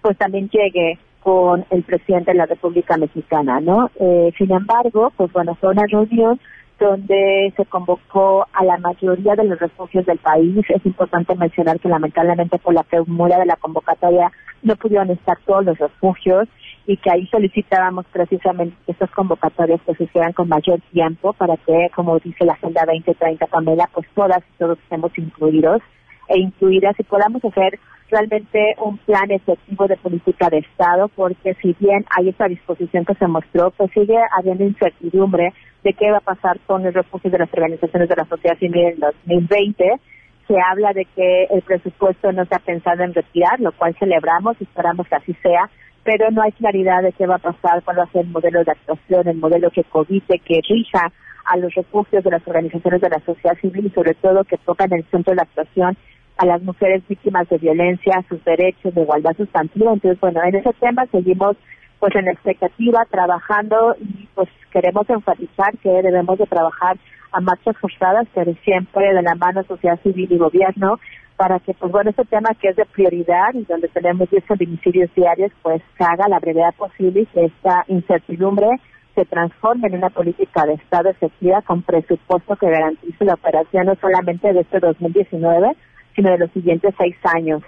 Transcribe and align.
pues 0.00 0.18
también 0.18 0.48
llegue 0.48 0.98
con 1.22 1.64
el 1.70 1.82
presidente 1.84 2.32
de 2.32 2.38
la 2.38 2.46
República 2.46 2.96
Mexicana, 2.96 3.60
¿no? 3.60 3.90
Eh, 4.00 4.32
sin 4.36 4.50
embargo, 4.50 5.12
pues 5.16 5.32
bueno, 5.32 5.54
fue 5.54 5.70
una 5.70 5.84
reunión 5.90 6.40
donde 6.80 7.52
se 7.56 7.64
convocó 7.66 8.46
a 8.52 8.64
la 8.64 8.76
mayoría 8.78 9.36
de 9.36 9.44
los 9.44 9.58
refugios 9.58 10.04
del 10.04 10.18
país. 10.18 10.64
Es 10.68 10.84
importante 10.84 11.34
mencionar 11.36 11.78
que 11.78 11.88
lamentablemente 11.88 12.58
por 12.58 12.74
la 12.74 12.82
premura 12.82 13.38
de 13.38 13.46
la 13.46 13.56
convocatoria 13.56 14.32
no 14.62 14.74
pudieron 14.76 15.10
estar 15.10 15.38
todos 15.46 15.64
los 15.64 15.78
refugios 15.78 16.48
y 16.86 16.96
que 16.96 17.10
ahí 17.10 17.26
solicitábamos 17.28 18.04
precisamente 18.12 18.74
que 18.84 18.92
estas 18.92 19.10
convocatorias 19.10 19.80
pues, 19.84 19.96
se 19.98 20.04
hicieran 20.04 20.32
con 20.32 20.48
mayor 20.48 20.80
tiempo 20.92 21.32
para 21.34 21.56
que, 21.56 21.88
como 21.94 22.18
dice 22.18 22.44
la 22.44 22.54
Agenda 22.54 22.82
2030, 22.84 23.46
Pamela, 23.46 23.88
pues 23.92 24.06
todas 24.14 24.38
y 24.38 24.58
todos 24.58 24.78
estemos 24.78 25.16
incluidos 25.16 25.80
e 26.28 26.38
incluidas 26.38 26.98
y 26.98 27.02
podamos 27.02 27.44
hacer 27.44 27.78
realmente 28.12 28.76
un 28.84 28.98
plan 28.98 29.30
efectivo 29.30 29.88
de 29.88 29.96
política 29.96 30.48
de 30.50 30.58
Estado, 30.58 31.08
porque 31.08 31.54
si 31.62 31.74
bien 31.80 32.04
hay 32.14 32.28
esa 32.28 32.46
disposición 32.46 33.04
que 33.04 33.14
se 33.14 33.26
mostró, 33.26 33.70
pues 33.70 33.90
sigue 33.92 34.18
habiendo 34.36 34.64
incertidumbre 34.64 35.52
de 35.82 35.92
qué 35.94 36.10
va 36.10 36.18
a 36.18 36.20
pasar 36.34 36.60
con 36.66 36.86
el 36.86 36.94
refugio 36.94 37.30
de 37.30 37.38
las 37.38 37.52
organizaciones 37.52 38.08
de 38.08 38.16
la 38.16 38.26
sociedad 38.26 38.58
civil 38.58 38.86
en 38.86 39.00
2020. 39.00 40.00
Se 40.46 40.54
habla 40.60 40.92
de 40.92 41.06
que 41.06 41.44
el 41.44 41.62
presupuesto 41.62 42.30
no 42.32 42.44
se 42.44 42.54
ha 42.54 42.58
pensado 42.58 43.02
en 43.02 43.14
retirar, 43.14 43.58
lo 43.60 43.72
cual 43.72 43.96
celebramos 43.98 44.56
y 44.60 44.64
esperamos 44.64 45.08
que 45.08 45.16
así 45.16 45.34
sea, 45.42 45.70
pero 46.04 46.30
no 46.30 46.42
hay 46.42 46.52
claridad 46.52 47.02
de 47.02 47.12
qué 47.12 47.26
va 47.26 47.36
a 47.36 47.38
pasar, 47.38 47.82
cuál 47.82 47.98
va 47.98 48.04
a 48.04 48.12
ser 48.12 48.26
el 48.26 48.30
modelo 48.30 48.62
de 48.62 48.72
actuación, 48.72 49.26
el 49.26 49.38
modelo 49.38 49.70
que 49.70 49.84
covite, 49.84 50.38
que 50.40 50.60
rija 50.68 51.12
a 51.46 51.56
los 51.56 51.74
refugios 51.74 52.22
de 52.22 52.30
las 52.30 52.46
organizaciones 52.46 53.00
de 53.00 53.08
la 53.08 53.20
sociedad 53.20 53.56
civil 53.60 53.86
y 53.86 53.90
sobre 53.90 54.14
todo 54.14 54.44
que 54.44 54.58
toca 54.58 54.84
en 54.84 54.94
el 54.94 55.04
centro 55.04 55.32
de 55.32 55.36
la 55.36 55.42
actuación 55.42 55.96
a 56.42 56.46
las 56.46 56.62
mujeres 56.62 57.06
víctimas 57.08 57.48
de 57.48 57.58
violencia, 57.58 58.24
sus 58.28 58.42
derechos 58.44 58.92
de 58.92 59.02
igualdad 59.02 59.36
sustantiva. 59.36 59.92
Entonces, 59.92 60.18
bueno, 60.20 60.42
en 60.42 60.56
ese 60.56 60.72
tema 60.80 61.06
seguimos 61.06 61.56
pues 62.00 62.16
en 62.16 62.26
expectativa, 62.26 63.06
trabajando 63.08 63.94
y 64.00 64.26
pues 64.34 64.48
queremos 64.72 65.08
enfatizar 65.08 65.78
que 65.78 65.88
debemos 65.88 66.36
de 66.36 66.46
trabajar 66.46 66.96
a 67.30 67.40
marchas 67.40 67.76
forzadas, 67.76 68.26
pero 68.34 68.52
siempre 68.64 69.14
de 69.14 69.22
la 69.22 69.36
mano 69.36 69.62
sociedad 69.62 70.00
civil 70.02 70.26
y 70.32 70.36
gobierno, 70.36 70.98
para 71.36 71.60
que, 71.60 71.74
pues 71.74 71.92
bueno, 71.92 72.10
este 72.10 72.24
tema 72.24 72.50
que 72.60 72.70
es 72.70 72.76
de 72.76 72.86
prioridad 72.86 73.54
y 73.54 73.62
donde 73.62 73.86
tenemos 73.88 74.28
10 74.28 74.44
feminicidios 74.44 75.14
diarios, 75.14 75.52
pues 75.62 75.80
se 75.96 76.02
haga 76.02 76.28
la 76.28 76.40
brevedad 76.40 76.74
posible 76.74 77.20
y 77.20 77.26
que 77.26 77.44
esta 77.44 77.84
incertidumbre 77.86 78.66
se 79.14 79.24
transforme 79.26 79.86
en 79.86 79.94
una 79.94 80.10
política 80.10 80.66
de 80.66 80.74
Estado 80.74 81.10
efectiva 81.10 81.62
con 81.62 81.82
presupuesto 81.82 82.56
que 82.56 82.68
garantice 82.68 83.24
la 83.24 83.34
operación 83.34 83.86
no 83.86 83.94
solamente 84.00 84.52
de 84.52 84.60
este 84.60 84.80
2019, 84.80 85.76
sino 86.14 86.30
de 86.30 86.38
los 86.38 86.50
siguientes 86.52 86.94
seis 86.98 87.16
años 87.34 87.62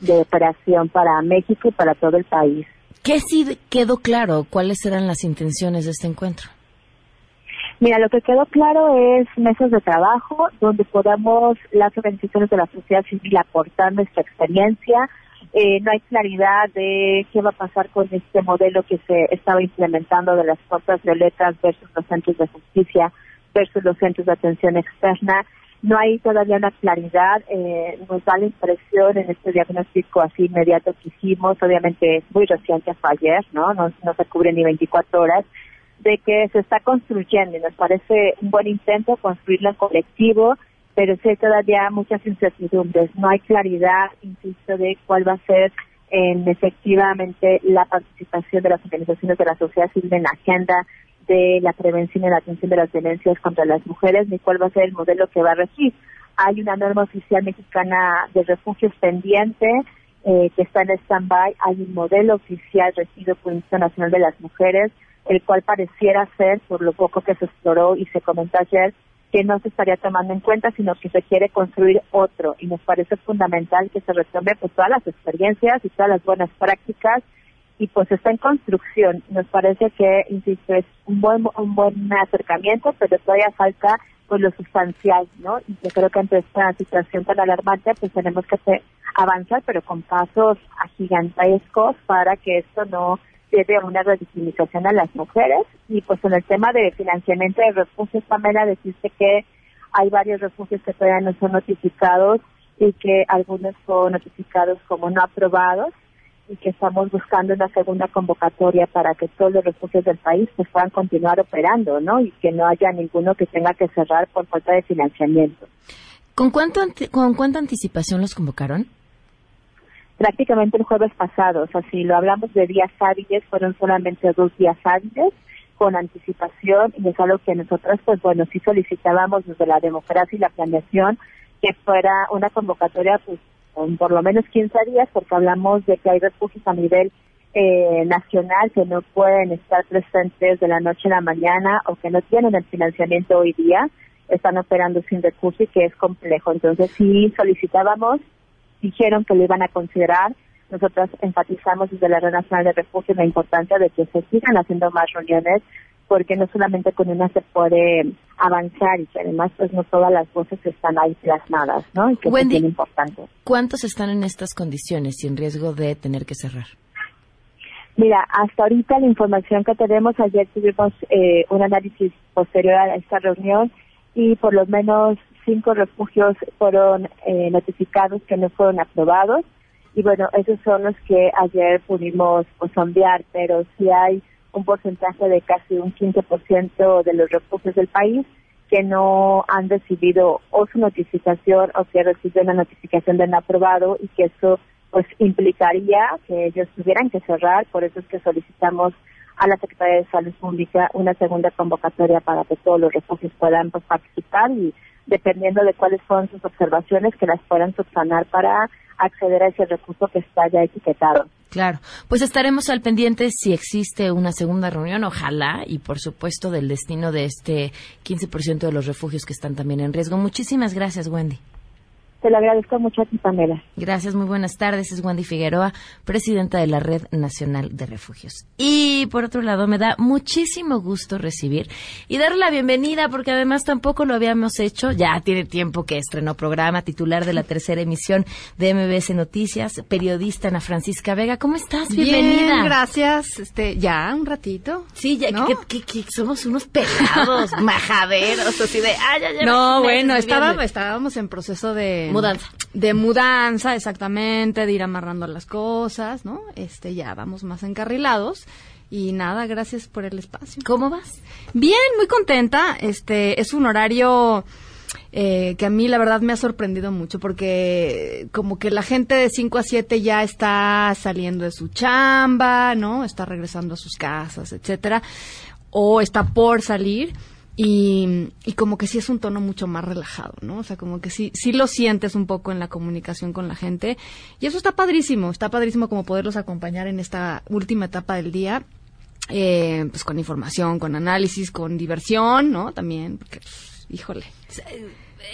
de 0.00 0.20
operación 0.20 0.88
para 0.88 1.22
México 1.22 1.68
y 1.68 1.72
para 1.72 1.94
todo 1.94 2.16
el 2.16 2.24
país. 2.24 2.66
¿Qué 3.02 3.18
sí 3.20 3.58
quedó 3.68 3.96
claro? 3.96 4.46
¿Cuáles 4.48 4.84
eran 4.86 5.06
las 5.06 5.24
intenciones 5.24 5.84
de 5.84 5.90
este 5.90 6.06
encuentro? 6.06 6.48
Mira, 7.80 7.98
lo 7.98 8.08
que 8.08 8.20
quedó 8.20 8.46
claro 8.46 8.96
es 8.96 9.26
mesas 9.36 9.72
de 9.72 9.80
trabajo 9.80 10.46
donde 10.60 10.84
podamos 10.84 11.58
las 11.72 11.96
organizaciones 11.98 12.48
de 12.48 12.56
la 12.56 12.66
sociedad 12.66 13.04
civil 13.06 13.36
aportar 13.36 13.92
nuestra 13.92 14.22
experiencia. 14.22 15.10
Eh, 15.52 15.80
no 15.80 15.90
hay 15.90 15.98
claridad 16.00 16.70
de 16.74 17.26
qué 17.32 17.42
va 17.42 17.50
a 17.50 17.66
pasar 17.66 17.88
con 17.90 18.08
este 18.12 18.40
modelo 18.42 18.84
que 18.84 18.98
se 18.98 19.26
estaba 19.32 19.60
implementando 19.60 20.36
de 20.36 20.44
las 20.44 20.58
puertas 20.68 21.02
violetas 21.02 21.60
versus 21.60 21.88
los 21.96 22.06
centros 22.06 22.38
de 22.38 22.46
justicia 22.46 23.12
versus 23.52 23.82
los 23.82 23.98
centros 23.98 24.26
de 24.26 24.32
atención 24.32 24.76
externa. 24.76 25.44
No 25.82 25.98
hay 25.98 26.18
todavía 26.20 26.56
una 26.56 26.70
claridad. 26.70 27.42
Eh, 27.48 27.98
nos 28.08 28.24
da 28.24 28.38
la 28.38 28.46
impresión 28.46 29.18
en 29.18 29.30
este 29.30 29.52
diagnóstico 29.52 30.20
así 30.20 30.46
inmediato 30.46 30.94
que 30.94 31.08
hicimos, 31.08 31.60
obviamente 31.60 32.18
es 32.18 32.24
muy 32.32 32.46
reciente, 32.46 32.94
fue 32.94 33.10
ayer, 33.10 33.44
¿no? 33.52 33.74
No, 33.74 33.92
no 34.04 34.14
se 34.14 34.24
cubre 34.26 34.52
ni 34.52 34.62
24 34.62 35.20
horas 35.20 35.44
de 35.98 36.18
que 36.18 36.48
se 36.52 36.60
está 36.60 36.80
construyendo 36.80 37.56
y 37.56 37.60
nos 37.60 37.74
parece 37.74 38.34
un 38.40 38.50
buen 38.50 38.66
intento 38.66 39.16
construirlo 39.16 39.70
en 39.70 39.74
colectivo, 39.76 40.56
pero 40.94 41.16
sí 41.16 41.28
hay 41.28 41.36
todavía 41.36 41.90
muchas 41.90 42.24
incertidumbres. 42.26 43.10
No 43.16 43.28
hay 43.28 43.40
claridad, 43.40 44.10
insisto, 44.22 44.76
de 44.76 44.98
cuál 45.06 45.26
va 45.26 45.34
a 45.34 45.46
ser 45.46 45.72
en 46.10 46.46
efectivamente 46.46 47.60
la 47.64 47.86
participación 47.86 48.62
de 48.62 48.68
las 48.68 48.84
organizaciones 48.84 49.38
de 49.38 49.44
la 49.44 49.56
sociedad 49.56 49.90
civil 49.92 50.12
en 50.12 50.24
la 50.24 50.30
agenda 50.30 50.86
de 51.26 51.60
la 51.62 51.72
prevención 51.72 52.24
y 52.24 52.28
la 52.28 52.38
atención 52.38 52.70
de 52.70 52.76
las 52.76 52.92
violencias 52.92 53.38
contra 53.40 53.64
las 53.64 53.86
mujeres, 53.86 54.28
ni 54.28 54.38
cuál 54.38 54.60
va 54.60 54.66
a 54.66 54.70
ser 54.70 54.84
el 54.84 54.92
modelo 54.92 55.26
que 55.28 55.42
va 55.42 55.52
a 55.52 55.56
regir. 55.56 55.92
Hay 56.36 56.60
una 56.60 56.76
norma 56.76 57.02
oficial 57.02 57.42
mexicana 57.42 58.28
de 58.34 58.42
refugios 58.42 58.92
pendiente 59.00 59.66
eh, 60.24 60.50
que 60.54 60.62
está 60.62 60.82
en 60.82 60.90
stand-by. 60.90 61.54
Hay 61.66 61.82
un 61.82 61.94
modelo 61.94 62.36
oficial 62.36 62.92
regido 62.96 63.34
por 63.36 63.52
el 63.52 63.58
Instituto 63.58 63.78
Nacional 63.78 64.10
de 64.10 64.18
las 64.18 64.40
Mujeres, 64.40 64.92
el 65.26 65.42
cual 65.42 65.62
pareciera 65.62 66.28
ser, 66.36 66.60
por 66.68 66.82
lo 66.82 66.92
poco 66.92 67.20
que 67.20 67.34
se 67.34 67.44
exploró 67.44 67.96
y 67.96 68.06
se 68.06 68.20
comentó 68.20 68.58
ayer, 68.58 68.94
que 69.30 69.44
no 69.44 69.58
se 69.60 69.68
estaría 69.68 69.96
tomando 69.96 70.32
en 70.32 70.40
cuenta, 70.40 70.70
sino 70.72 70.94
que 70.94 71.08
se 71.08 71.22
quiere 71.22 71.48
construir 71.48 72.02
otro. 72.10 72.54
Y 72.58 72.66
nos 72.66 72.80
parece 72.80 73.16
fundamental 73.16 73.90
que 73.90 74.00
se 74.00 74.12
retome 74.12 74.52
pues, 74.60 74.72
todas 74.72 74.90
las 74.90 75.06
experiencias 75.06 75.84
y 75.84 75.88
todas 75.90 76.10
las 76.10 76.24
buenas 76.24 76.50
prácticas 76.58 77.22
y 77.82 77.88
pues 77.88 78.08
está 78.12 78.30
en 78.30 78.36
construcción. 78.36 79.24
Nos 79.30 79.44
parece 79.46 79.90
que, 79.90 80.24
insisto, 80.30 80.72
es 80.72 80.84
un 81.06 81.20
buen, 81.20 81.44
un 81.56 81.74
buen 81.74 82.12
acercamiento, 82.12 82.94
pero 82.96 83.18
todavía 83.18 83.50
falta 83.56 83.98
pues 84.28 84.40
lo 84.40 84.52
sustancial, 84.52 85.26
¿no? 85.40 85.58
Y 85.66 85.76
yo 85.82 85.90
creo 85.92 86.08
que 86.08 86.20
ante 86.20 86.38
esta 86.38 86.72
situación 86.74 87.24
tan 87.24 87.40
alarmante, 87.40 87.92
pues 87.98 88.12
tenemos 88.12 88.46
que 88.46 88.56
avanzar, 89.16 89.64
pero 89.66 89.82
con 89.82 90.02
pasos 90.02 90.58
agigantescos 90.78 91.96
para 92.06 92.36
que 92.36 92.58
esto 92.58 92.84
no 92.84 93.18
lleve 93.50 93.74
a 93.76 93.84
una 93.84 94.04
revictimización 94.04 94.86
a 94.86 94.92
las 94.92 95.12
mujeres. 95.16 95.66
Y 95.88 96.02
pues 96.02 96.24
en 96.24 96.34
el 96.34 96.44
tema 96.44 96.72
de 96.72 96.92
financiamiento 96.92 97.62
de 97.62 97.72
refugios, 97.72 98.22
Pamela, 98.28 98.64
decirte 98.64 99.10
que 99.18 99.44
hay 99.92 100.08
varios 100.08 100.40
refugios 100.40 100.80
que 100.82 100.92
todavía 100.92 101.20
no 101.20 101.36
son 101.40 101.50
notificados 101.50 102.40
y 102.78 102.92
que 102.92 103.24
algunos 103.26 103.74
son 103.86 104.12
notificados 104.12 104.78
como 104.86 105.10
no 105.10 105.20
aprobados 105.20 105.92
y 106.52 106.56
que 106.56 106.68
estamos 106.68 107.10
buscando 107.10 107.54
una 107.54 107.68
segunda 107.68 108.06
convocatoria 108.08 108.86
para 108.86 109.14
que 109.14 109.26
todos 109.26 109.52
los 109.52 109.64
refugios 109.64 110.04
del 110.04 110.18
país 110.18 110.50
pues 110.54 110.68
puedan 110.68 110.90
continuar 110.90 111.40
operando, 111.40 111.98
¿no? 111.98 112.20
Y 112.20 112.30
que 112.42 112.52
no 112.52 112.66
haya 112.66 112.92
ninguno 112.92 113.34
que 113.34 113.46
tenga 113.46 113.72
que 113.72 113.88
cerrar 113.88 114.28
por 114.28 114.46
falta 114.46 114.72
de 114.74 114.82
financiamiento. 114.82 115.66
¿Con, 116.34 116.50
cuánto 116.50 116.82
¿Con 117.10 117.32
cuánta 117.34 117.58
anticipación 117.58 118.20
los 118.20 118.34
convocaron? 118.34 118.86
Prácticamente 120.18 120.76
el 120.76 120.84
jueves 120.84 121.12
pasado, 121.14 121.62
o 121.62 121.66
sea, 121.68 121.80
si 121.90 122.04
lo 122.04 122.16
hablamos 122.16 122.52
de 122.52 122.66
días 122.66 122.90
hábiles, 123.00 123.42
fueron 123.46 123.74
solamente 123.78 124.30
dos 124.36 124.54
días 124.58 124.76
hábiles 124.84 125.32
con 125.78 125.96
anticipación 125.96 126.92
y 126.98 127.08
es 127.08 127.18
algo 127.18 127.38
que 127.38 127.54
nosotras, 127.54 127.98
pues 128.04 128.20
bueno, 128.20 128.44
sí 128.52 128.60
solicitábamos 128.60 129.46
desde 129.46 129.66
la 129.66 129.80
democracia 129.80 130.36
y 130.36 130.38
la 130.38 130.50
planeación 130.50 131.18
que 131.62 131.72
fuera 131.84 132.12
una 132.30 132.50
convocatoria 132.50 133.18
pues 133.24 133.40
con 133.74 133.96
por 133.96 134.10
lo 134.10 134.22
menos 134.22 134.44
15 134.48 134.76
días 134.86 135.08
porque 135.12 135.34
hablamos 135.34 135.84
de 135.86 135.96
que 135.98 136.10
hay 136.10 136.18
refugios 136.18 136.66
a 136.66 136.74
nivel 136.74 137.12
eh, 137.54 138.04
nacional 138.06 138.70
que 138.74 138.84
no 138.84 139.02
pueden 139.02 139.52
estar 139.52 139.84
presentes 139.86 140.58
de 140.60 140.68
la 140.68 140.80
noche 140.80 141.08
a 141.08 141.16
la 141.16 141.20
mañana 141.20 141.82
o 141.86 141.96
que 141.96 142.10
no 142.10 142.22
tienen 142.22 142.54
el 142.54 142.64
financiamiento 142.64 143.38
hoy 143.38 143.52
día, 143.52 143.88
están 144.28 144.56
operando 144.56 145.02
sin 145.02 145.22
recursos 145.22 145.60
y 145.60 145.66
que 145.66 145.84
es 145.84 145.94
complejo. 145.96 146.52
Entonces 146.52 146.90
sí 146.92 147.32
solicitábamos, 147.36 148.20
dijeron 148.80 149.24
que 149.24 149.34
lo 149.34 149.44
iban 149.44 149.62
a 149.62 149.68
considerar. 149.68 150.34
Nosotros 150.70 151.10
enfatizamos 151.20 151.90
desde 151.90 152.08
la 152.08 152.20
Red 152.20 152.32
Nacional 152.32 152.64
de 152.64 152.72
Refugio 152.72 153.14
la 153.14 153.26
importancia 153.26 153.78
de 153.78 153.90
que 153.90 154.06
se 154.06 154.22
sigan 154.30 154.56
haciendo 154.56 154.90
más 154.90 155.12
reuniones 155.12 155.62
porque 156.12 156.36
no 156.36 156.46
solamente 156.48 156.92
con 156.92 157.08
una 157.08 157.26
se 157.30 157.40
puede 157.40 158.12
avanzar 158.36 159.00
y 159.00 159.06
que 159.06 159.20
además 159.20 159.50
pues 159.56 159.72
no 159.72 159.82
todas 159.84 160.12
las 160.12 160.30
voces 160.34 160.58
están 160.62 160.98
ahí 160.98 161.14
plasmadas, 161.22 161.86
¿no? 161.94 162.10
Y 162.10 162.16
que 162.16 162.28
eso 162.28 162.36
es 162.36 162.42
Wendy. 162.42 162.54
bien 162.56 162.66
importante. 162.66 163.22
¿Cuántos 163.44 163.82
están 163.82 164.10
en 164.10 164.22
estas 164.22 164.52
condiciones 164.52 165.24
en 165.24 165.38
riesgo 165.38 165.72
de 165.72 165.94
tener 165.94 166.26
que 166.26 166.34
cerrar? 166.34 166.66
Mira, 167.96 168.26
hasta 168.28 168.64
ahorita 168.64 168.98
la 168.98 169.06
información 169.06 169.64
que 169.64 169.74
tenemos, 169.74 170.14
ayer 170.20 170.46
tuvimos 170.52 170.92
eh, 171.08 171.46
un 171.48 171.62
análisis 171.62 172.12
posterior 172.34 172.74
a 172.74 172.96
esta 172.96 173.18
reunión 173.18 173.72
y 174.14 174.36
por 174.36 174.52
lo 174.52 174.66
menos 174.66 175.16
cinco 175.46 175.72
refugios 175.72 176.36
fueron 176.58 177.08
eh, 177.26 177.48
notificados 177.50 178.20
que 178.28 178.36
no 178.36 178.50
fueron 178.50 178.80
aprobados 178.80 179.46
y 179.94 180.02
bueno, 180.02 180.28
esos 180.34 180.60
son 180.62 180.84
los 180.84 180.96
que 181.08 181.30
ayer 181.40 181.80
pudimos 181.86 182.44
pues, 182.58 182.70
sondear, 182.72 183.24
pero 183.32 183.64
sí 183.78 183.88
hay 183.88 184.22
un 184.52 184.64
porcentaje 184.64 185.28
de 185.28 185.40
casi 185.40 185.74
un 185.74 185.94
15% 185.94 187.02
de 187.02 187.14
los 187.14 187.30
refugios 187.30 187.74
del 187.74 187.88
país 187.88 188.26
que 188.68 188.82
no 188.82 189.44
han 189.48 189.68
recibido 189.68 190.40
o 190.50 190.66
su 190.66 190.78
notificación 190.78 191.70
o 191.74 191.84
que 191.84 192.02
reciben 192.02 192.44
una 192.44 192.54
notificación 192.54 193.18
de 193.18 193.26
no 193.26 193.38
aprobado 193.38 193.98
y 194.00 194.08
que 194.08 194.24
eso 194.24 194.58
pues 194.90 195.06
implicaría 195.18 196.00
que 196.26 196.46
ellos 196.46 196.68
tuvieran 196.76 197.08
que 197.10 197.20
cerrar, 197.20 197.66
por 197.72 197.82
eso 197.84 198.00
es 198.00 198.06
que 198.06 198.20
solicitamos 198.20 198.92
a 199.36 199.46
la 199.46 199.56
Secretaría 199.56 199.96
de 199.96 200.10
Salud 200.10 200.32
Pública 200.34 200.90
una 200.92 201.14
segunda 201.14 201.50
convocatoria 201.50 202.20
para 202.20 202.44
que 202.44 202.56
todos 202.56 202.80
los 202.80 202.92
refugios 202.92 203.32
puedan 203.38 203.70
pues, 203.70 203.84
participar 203.84 204.50
y 204.50 204.74
dependiendo 205.06 205.64
de 205.64 205.74
cuáles 205.74 206.00
son 206.06 206.30
sus 206.30 206.44
observaciones 206.44 207.14
que 207.16 207.26
las 207.26 207.40
puedan 207.48 207.74
subsanar 207.74 208.26
para 208.26 208.70
acceder 208.98 209.42
a 209.42 209.48
ese 209.48 209.66
recurso 209.66 210.08
que 210.08 210.20
está 210.20 210.48
ya 210.48 210.62
etiquetado. 210.62 211.26
Claro, 211.52 211.80
pues 212.08 212.22
estaremos 212.22 212.70
al 212.70 212.80
pendiente 212.80 213.28
si 213.30 213.52
existe 213.52 214.10
una 214.10 214.32
segunda 214.32 214.70
reunión, 214.70 215.04
ojalá, 215.04 215.64
y 215.66 215.80
por 215.80 216.00
supuesto 216.00 216.50
del 216.50 216.66
destino 216.66 217.12
de 217.12 217.26
este 217.26 217.72
15% 218.06 218.60
de 218.60 218.72
los 218.72 218.86
refugios 218.86 219.26
que 219.26 219.34
están 219.34 219.54
también 219.54 219.80
en 219.80 219.92
riesgo. 219.92 220.16
Muchísimas 220.16 220.72
gracias, 220.72 221.08
Wendy. 221.08 221.38
Te 222.22 222.30
lo 222.30 222.36
agradezco 222.38 222.78
mucho 222.78 223.02
a 223.02 223.04
ti, 223.04 223.18
Pamela. 223.18 223.60
Gracias, 223.76 224.14
muy 224.14 224.26
buenas 224.26 224.56
tardes. 224.56 224.92
Es 224.92 225.04
Wendy 225.04 225.24
Figueroa, 225.24 225.72
presidenta 226.04 226.58
de 226.58 226.68
la 226.68 226.78
Red 226.78 227.02
Nacional 227.10 227.76
de 227.76 227.84
Refugios. 227.86 228.46
Y 228.56 229.06
por 229.06 229.24
otro 229.24 229.42
lado, 229.42 229.66
me 229.66 229.76
da 229.76 229.96
muchísimo 229.98 230.80
gusto 230.80 231.18
recibir 231.18 231.68
y 232.06 232.18
darle 232.18 232.38
la 232.38 232.50
bienvenida, 232.50 233.08
porque 233.08 233.32
además 233.32 233.64
tampoco 233.64 234.04
lo 234.04 234.14
habíamos 234.14 234.60
hecho. 234.60 234.92
Ya 234.92 235.20
tiene 235.24 235.44
tiempo 235.46 235.82
que 235.84 235.98
estrenó 235.98 236.34
programa, 236.36 236.82
titular 236.82 237.24
de 237.24 237.32
la 237.32 237.42
tercera 237.42 237.80
emisión 237.80 238.24
de 238.56 238.72
MBS 238.72 239.10
Noticias, 239.16 239.82
periodista 239.88 240.46
Ana 240.46 240.60
Francisca 240.60 241.16
Vega. 241.16 241.38
¿Cómo 241.38 241.56
estás? 241.56 241.88
Bienvenida. 241.88 242.52
Bien, 242.54 242.64
gracias. 242.64 243.40
Este, 243.40 243.76
ya, 243.78 244.14
un 244.14 244.26
ratito. 244.26 244.84
Sí, 244.92 245.18
ya 245.18 245.32
¿No? 245.32 245.46
que, 245.46 245.56
que- 245.66 245.82
que 245.82 246.04
somos 246.08 246.46
unos 246.46 246.66
pelados, 246.66 247.50
majaderos, 247.60 248.60
así 248.60 248.80
de, 248.80 248.90
ay, 248.90 249.20
ya, 249.22 249.32
ya, 249.32 249.44
No, 249.44 249.78
me- 249.80 249.86
bueno, 249.86 250.12
me- 250.14 250.20
estábamos, 250.20 250.64
estábamos 250.64 251.16
en 251.16 251.28
proceso 251.28 251.74
de 251.74 252.10
Mudanza. 252.12 252.48
De 252.74 252.94
mudanza, 252.94 253.74
exactamente, 253.74 254.66
de 254.66 254.72
ir 254.72 254.82
amarrando 254.82 255.26
las 255.26 255.46
cosas, 255.46 256.24
¿no? 256.24 256.40
Este, 256.56 256.94
ya 256.94 257.14
vamos 257.14 257.44
más 257.44 257.62
encarrilados. 257.62 258.46
Y 258.90 259.12
nada, 259.12 259.46
gracias 259.46 259.88
por 259.88 260.04
el 260.04 260.18
espacio. 260.18 260.62
¿Cómo 260.66 260.90
vas? 260.90 261.22
Bien, 261.54 261.78
muy 261.96 262.06
contenta. 262.06 262.76
Este, 262.78 263.40
es 263.40 263.54
un 263.54 263.64
horario 263.64 264.44
eh, 265.12 265.54
que 265.58 265.66
a 265.66 265.70
mí 265.70 265.88
la 265.88 265.98
verdad 265.98 266.20
me 266.20 266.32
ha 266.32 266.36
sorprendido 266.36 266.90
mucho 266.90 267.18
porque 267.18 268.28
como 268.32 268.58
que 268.58 268.70
la 268.70 268.82
gente 268.82 269.14
de 269.14 269.28
5 269.28 269.58
a 269.58 269.62
7 269.62 270.00
ya 270.00 270.22
está 270.22 270.94
saliendo 270.98 271.44
de 271.44 271.52
su 271.52 271.68
chamba, 271.68 272.74
¿no? 272.74 273.04
Está 273.04 273.24
regresando 273.24 273.74
a 273.74 273.76
sus 273.76 273.92
casas, 273.92 274.52
etcétera, 274.52 275.02
o 275.70 276.00
está 276.00 276.24
por 276.24 276.62
salir. 276.62 277.12
Y, 277.54 278.28
y 278.46 278.52
como 278.54 278.78
que 278.78 278.86
sí 278.86 278.96
es 278.98 279.08
un 279.10 279.18
tono 279.18 279.40
mucho 279.40 279.66
más 279.66 279.84
relajado, 279.84 280.34
¿no? 280.40 280.58
O 280.58 280.62
sea, 280.62 280.76
como 280.76 281.00
que 281.02 281.10
sí, 281.10 281.30
sí 281.34 281.52
lo 281.52 281.66
sientes 281.66 282.14
un 282.14 282.26
poco 282.26 282.50
en 282.50 282.58
la 282.58 282.68
comunicación 282.68 283.32
con 283.34 283.46
la 283.46 283.54
gente. 283.54 283.98
Y 284.40 284.46
eso 284.46 284.56
está 284.56 284.72
padrísimo, 284.72 285.30
está 285.30 285.50
padrísimo 285.50 285.88
como 285.88 286.04
poderlos 286.04 286.36
acompañar 286.36 286.86
en 286.86 286.98
esta 286.98 287.42
última 287.50 287.84
etapa 287.86 288.14
del 288.16 288.32
día 288.32 288.64
eh, 289.28 289.86
pues 289.90 290.02
con 290.02 290.18
información, 290.18 290.78
con 290.78 290.96
análisis, 290.96 291.50
con 291.50 291.78
diversión, 291.78 292.50
¿no? 292.50 292.72
También, 292.72 293.18
porque, 293.18 293.38
pues, 293.40 293.86
híjole. 293.88 294.24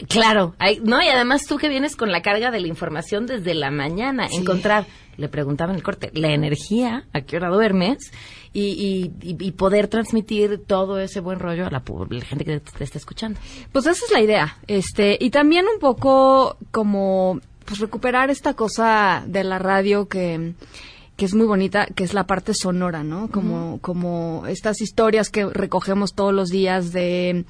Claro, 0.08 0.54
hay- 0.58 0.80
no, 0.84 1.02
y 1.02 1.08
además 1.08 1.46
tú 1.46 1.56
que 1.56 1.68
vienes 1.70 1.96
con 1.96 2.12
la 2.12 2.20
carga 2.20 2.50
de 2.50 2.60
la 2.60 2.66
información 2.68 3.26
desde 3.26 3.54
la 3.54 3.70
mañana, 3.70 4.28
encontrar, 4.30 4.86
le 5.16 5.28
preguntaba 5.30 5.70
en 5.72 5.76
el 5.76 5.82
corte, 5.82 6.10
la 6.12 6.28
energía, 6.28 7.06
a 7.14 7.22
qué 7.22 7.36
hora 7.36 7.48
duermes, 7.48 8.12
y, 8.52 9.10
y, 9.22 9.36
y- 9.40 9.52
poder 9.52 9.88
transmitir 9.88 10.62
todo 10.66 10.98
ese 10.98 11.20
buen 11.20 11.38
rollo 11.38 11.66
a 11.66 11.70
la, 11.70 11.82
la 12.10 12.24
gente 12.24 12.44
que 12.44 12.60
te 12.60 12.84
está 12.84 12.98
escuchando. 12.98 13.38
Pues 13.72 13.86
esa 13.86 14.04
es 14.04 14.12
la 14.12 14.20
idea, 14.20 14.56
este, 14.66 15.16
y 15.20 15.30
también 15.30 15.66
un 15.72 15.78
poco 15.80 16.56
como, 16.70 17.40
pues 17.64 17.80
recuperar 17.80 18.30
esta 18.30 18.54
cosa 18.54 19.22
de 19.26 19.44
la 19.44 19.58
radio 19.58 20.08
que 20.08 20.54
que 21.16 21.24
es 21.24 21.34
muy 21.34 21.46
bonita, 21.46 21.86
que 21.86 22.04
es 22.04 22.14
la 22.14 22.28
parte 22.28 22.54
sonora, 22.54 23.02
¿no? 23.02 23.28
Como, 23.28 23.80
como 23.80 24.44
estas 24.46 24.80
historias 24.80 25.30
que 25.30 25.44
recogemos 25.46 26.14
todos 26.14 26.32
los 26.32 26.48
días 26.48 26.92
de 26.92 27.44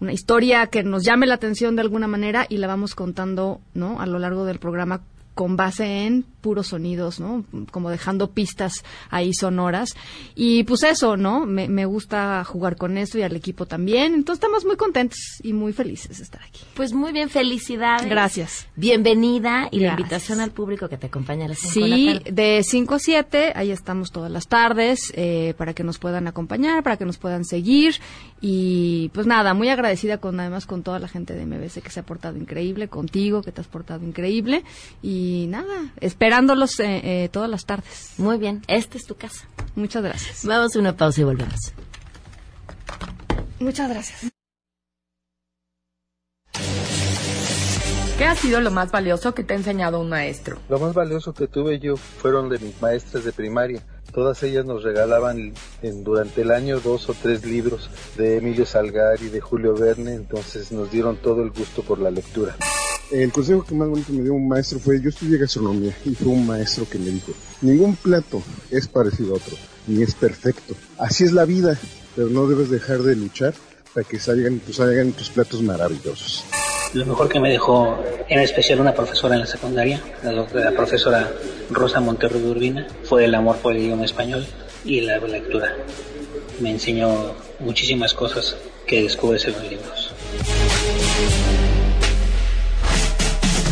una 0.00 0.14
historia 0.14 0.68
que 0.68 0.82
nos 0.82 1.04
llame 1.04 1.26
la 1.26 1.34
atención 1.34 1.76
de 1.76 1.82
alguna 1.82 2.08
manera 2.08 2.46
y 2.48 2.56
la 2.56 2.68
vamos 2.68 2.94
contando, 2.94 3.60
¿no? 3.74 4.00
A 4.00 4.06
lo 4.06 4.18
largo 4.18 4.46
del 4.46 4.58
programa 4.58 5.02
con 5.34 5.56
base 5.56 6.04
en 6.06 6.24
puros 6.42 6.68
sonidos, 6.68 7.20
¿no? 7.20 7.44
Como 7.70 7.88
dejando 7.90 8.32
pistas 8.32 8.84
ahí 9.10 9.32
sonoras. 9.32 9.94
Y 10.34 10.64
pues 10.64 10.82
eso, 10.82 11.16
¿no? 11.16 11.46
Me, 11.46 11.68
me 11.68 11.86
gusta 11.86 12.42
jugar 12.44 12.76
con 12.76 12.98
esto 12.98 13.16
y 13.18 13.22
al 13.22 13.34
equipo 13.36 13.64
también. 13.66 14.14
Entonces 14.14 14.42
estamos 14.42 14.64
muy 14.64 14.76
contentos 14.76 15.18
y 15.42 15.52
muy 15.52 15.72
felices 15.72 16.18
de 16.18 16.24
estar 16.24 16.42
aquí. 16.42 16.60
Pues 16.74 16.92
muy 16.92 17.12
bien, 17.12 17.30
felicidades. 17.30 18.08
Gracias. 18.10 18.66
Bienvenida 18.76 19.68
y 19.70 19.78
la 19.80 19.88
Gracias. 19.88 20.00
invitación 20.00 20.40
al 20.40 20.50
público 20.50 20.88
que 20.88 20.96
te 20.98 21.06
acompaña 21.06 21.46
a 21.46 21.48
las 21.48 21.58
cinco 21.60 21.80
de 21.84 21.88
la 21.90 21.96
Sí, 21.96 22.06
tarde. 22.24 22.32
de 22.32 22.62
5 22.64 22.94
a 22.94 22.98
7, 22.98 23.52
ahí 23.54 23.70
estamos 23.70 24.10
todas 24.10 24.30
las 24.30 24.48
tardes 24.48 25.12
eh, 25.16 25.54
para 25.56 25.72
que 25.74 25.84
nos 25.84 25.98
puedan 25.98 26.26
acompañar, 26.26 26.82
para 26.82 26.96
que 26.96 27.04
nos 27.04 27.18
puedan 27.18 27.44
seguir 27.44 27.94
y 28.40 29.10
pues 29.14 29.26
nada, 29.26 29.54
muy 29.54 29.68
agradecida 29.68 30.18
con 30.18 30.38
además 30.40 30.66
con 30.66 30.82
toda 30.82 30.98
la 30.98 31.08
gente 31.08 31.34
de 31.34 31.46
MBS 31.46 31.80
que 31.82 31.90
se 31.90 32.00
ha 32.00 32.02
portado 32.02 32.36
increíble, 32.36 32.88
contigo 32.88 33.42
que 33.42 33.52
te 33.52 33.60
has 33.60 33.68
portado 33.68 34.04
increíble 34.04 34.64
y 35.02 35.21
Y 35.24 35.46
nada, 35.46 35.92
esperándolos 36.00 36.80
eh, 36.80 37.00
eh, 37.24 37.28
todas 37.30 37.48
las 37.48 37.64
tardes. 37.64 38.14
Muy 38.18 38.38
bien, 38.38 38.62
esta 38.66 38.96
es 38.98 39.06
tu 39.06 39.14
casa. 39.14 39.46
Muchas 39.76 40.02
gracias. 40.02 40.44
Vamos 40.44 40.74
a 40.74 40.78
una 40.80 40.96
pausa 40.96 41.20
y 41.20 41.24
volvemos. 41.24 41.72
Muchas 43.60 43.88
gracias. 43.88 44.32
¿Qué 48.18 48.24
ha 48.24 48.34
sido 48.34 48.60
lo 48.60 48.70
más 48.72 48.90
valioso 48.90 49.32
que 49.34 49.44
te 49.44 49.54
ha 49.54 49.56
enseñado 49.56 50.00
un 50.00 50.08
maestro? 50.08 50.58
Lo 50.68 50.78
más 50.80 50.92
valioso 50.94 51.32
que 51.34 51.46
tuve 51.46 51.78
yo 51.78 51.96
fueron 51.96 52.48
de 52.48 52.58
mis 52.58 52.80
maestras 52.82 53.24
de 53.24 53.32
primaria. 53.32 53.82
Todas 54.12 54.42
ellas 54.42 54.64
nos 54.64 54.82
regalaban 54.82 55.54
en- 55.82 56.04
durante 56.04 56.42
el 56.42 56.50
año 56.50 56.80
dos 56.80 57.08
o 57.08 57.14
tres 57.14 57.44
libros 57.44 57.88
de 58.16 58.38
Emilio 58.38 58.66
Salgari, 58.66 59.28
de 59.28 59.40
Julio 59.40 59.74
Verne, 59.74 60.14
entonces 60.14 60.70
nos 60.72 60.90
dieron 60.90 61.16
todo 61.16 61.42
el 61.42 61.50
gusto 61.50 61.82
por 61.82 61.98
la 62.00 62.10
lectura. 62.10 62.56
El 63.12 63.30
consejo 63.30 63.62
que 63.62 63.74
más 63.74 63.88
bonito 63.90 64.10
me 64.10 64.22
dio 64.22 64.32
un 64.32 64.48
maestro 64.48 64.78
fue, 64.78 64.98
yo 64.98 65.10
estudié 65.10 65.36
gastronomía 65.36 65.94
y 66.06 66.14
fue 66.14 66.28
un 66.28 66.46
maestro 66.46 66.88
que 66.88 66.98
me 66.98 67.10
dijo, 67.10 67.32
ningún 67.60 67.94
plato 67.94 68.42
es 68.70 68.88
parecido 68.88 69.34
a 69.34 69.36
otro, 69.36 69.54
ni 69.86 70.02
es 70.02 70.14
perfecto. 70.14 70.74
Así 70.96 71.24
es 71.24 71.32
la 71.32 71.44
vida, 71.44 71.78
pero 72.16 72.28
no 72.28 72.46
debes 72.46 72.70
dejar 72.70 73.00
de 73.02 73.14
luchar 73.14 73.52
para 73.92 74.08
que 74.08 74.18
salgan, 74.18 74.60
pues, 74.64 74.78
salgan 74.78 75.12
tus 75.12 75.28
platos 75.28 75.60
maravillosos. 75.60 76.46
Lo 76.94 77.04
mejor 77.04 77.28
que 77.28 77.38
me 77.38 77.50
dejó, 77.50 78.02
en 78.30 78.40
especial 78.40 78.80
una 78.80 78.94
profesora 78.94 79.34
en 79.34 79.40
la 79.40 79.46
secundaria, 79.46 80.00
la, 80.22 80.32
la 80.32 80.72
profesora 80.72 81.30
Rosa 81.70 82.00
Monterrey 82.00 82.40
de 82.40 82.50
Urbina, 82.50 82.86
fue 83.04 83.26
el 83.26 83.34
amor 83.34 83.56
por 83.58 83.74
el 83.76 83.82
idioma 83.82 84.06
español 84.06 84.46
y 84.86 85.02
la 85.02 85.18
lectura. 85.18 85.76
Me 86.60 86.70
enseñó 86.70 87.34
muchísimas 87.60 88.14
cosas 88.14 88.56
que 88.86 89.02
descubres 89.02 89.44
en 89.44 89.52
los 89.52 89.68
libros. 89.68 90.14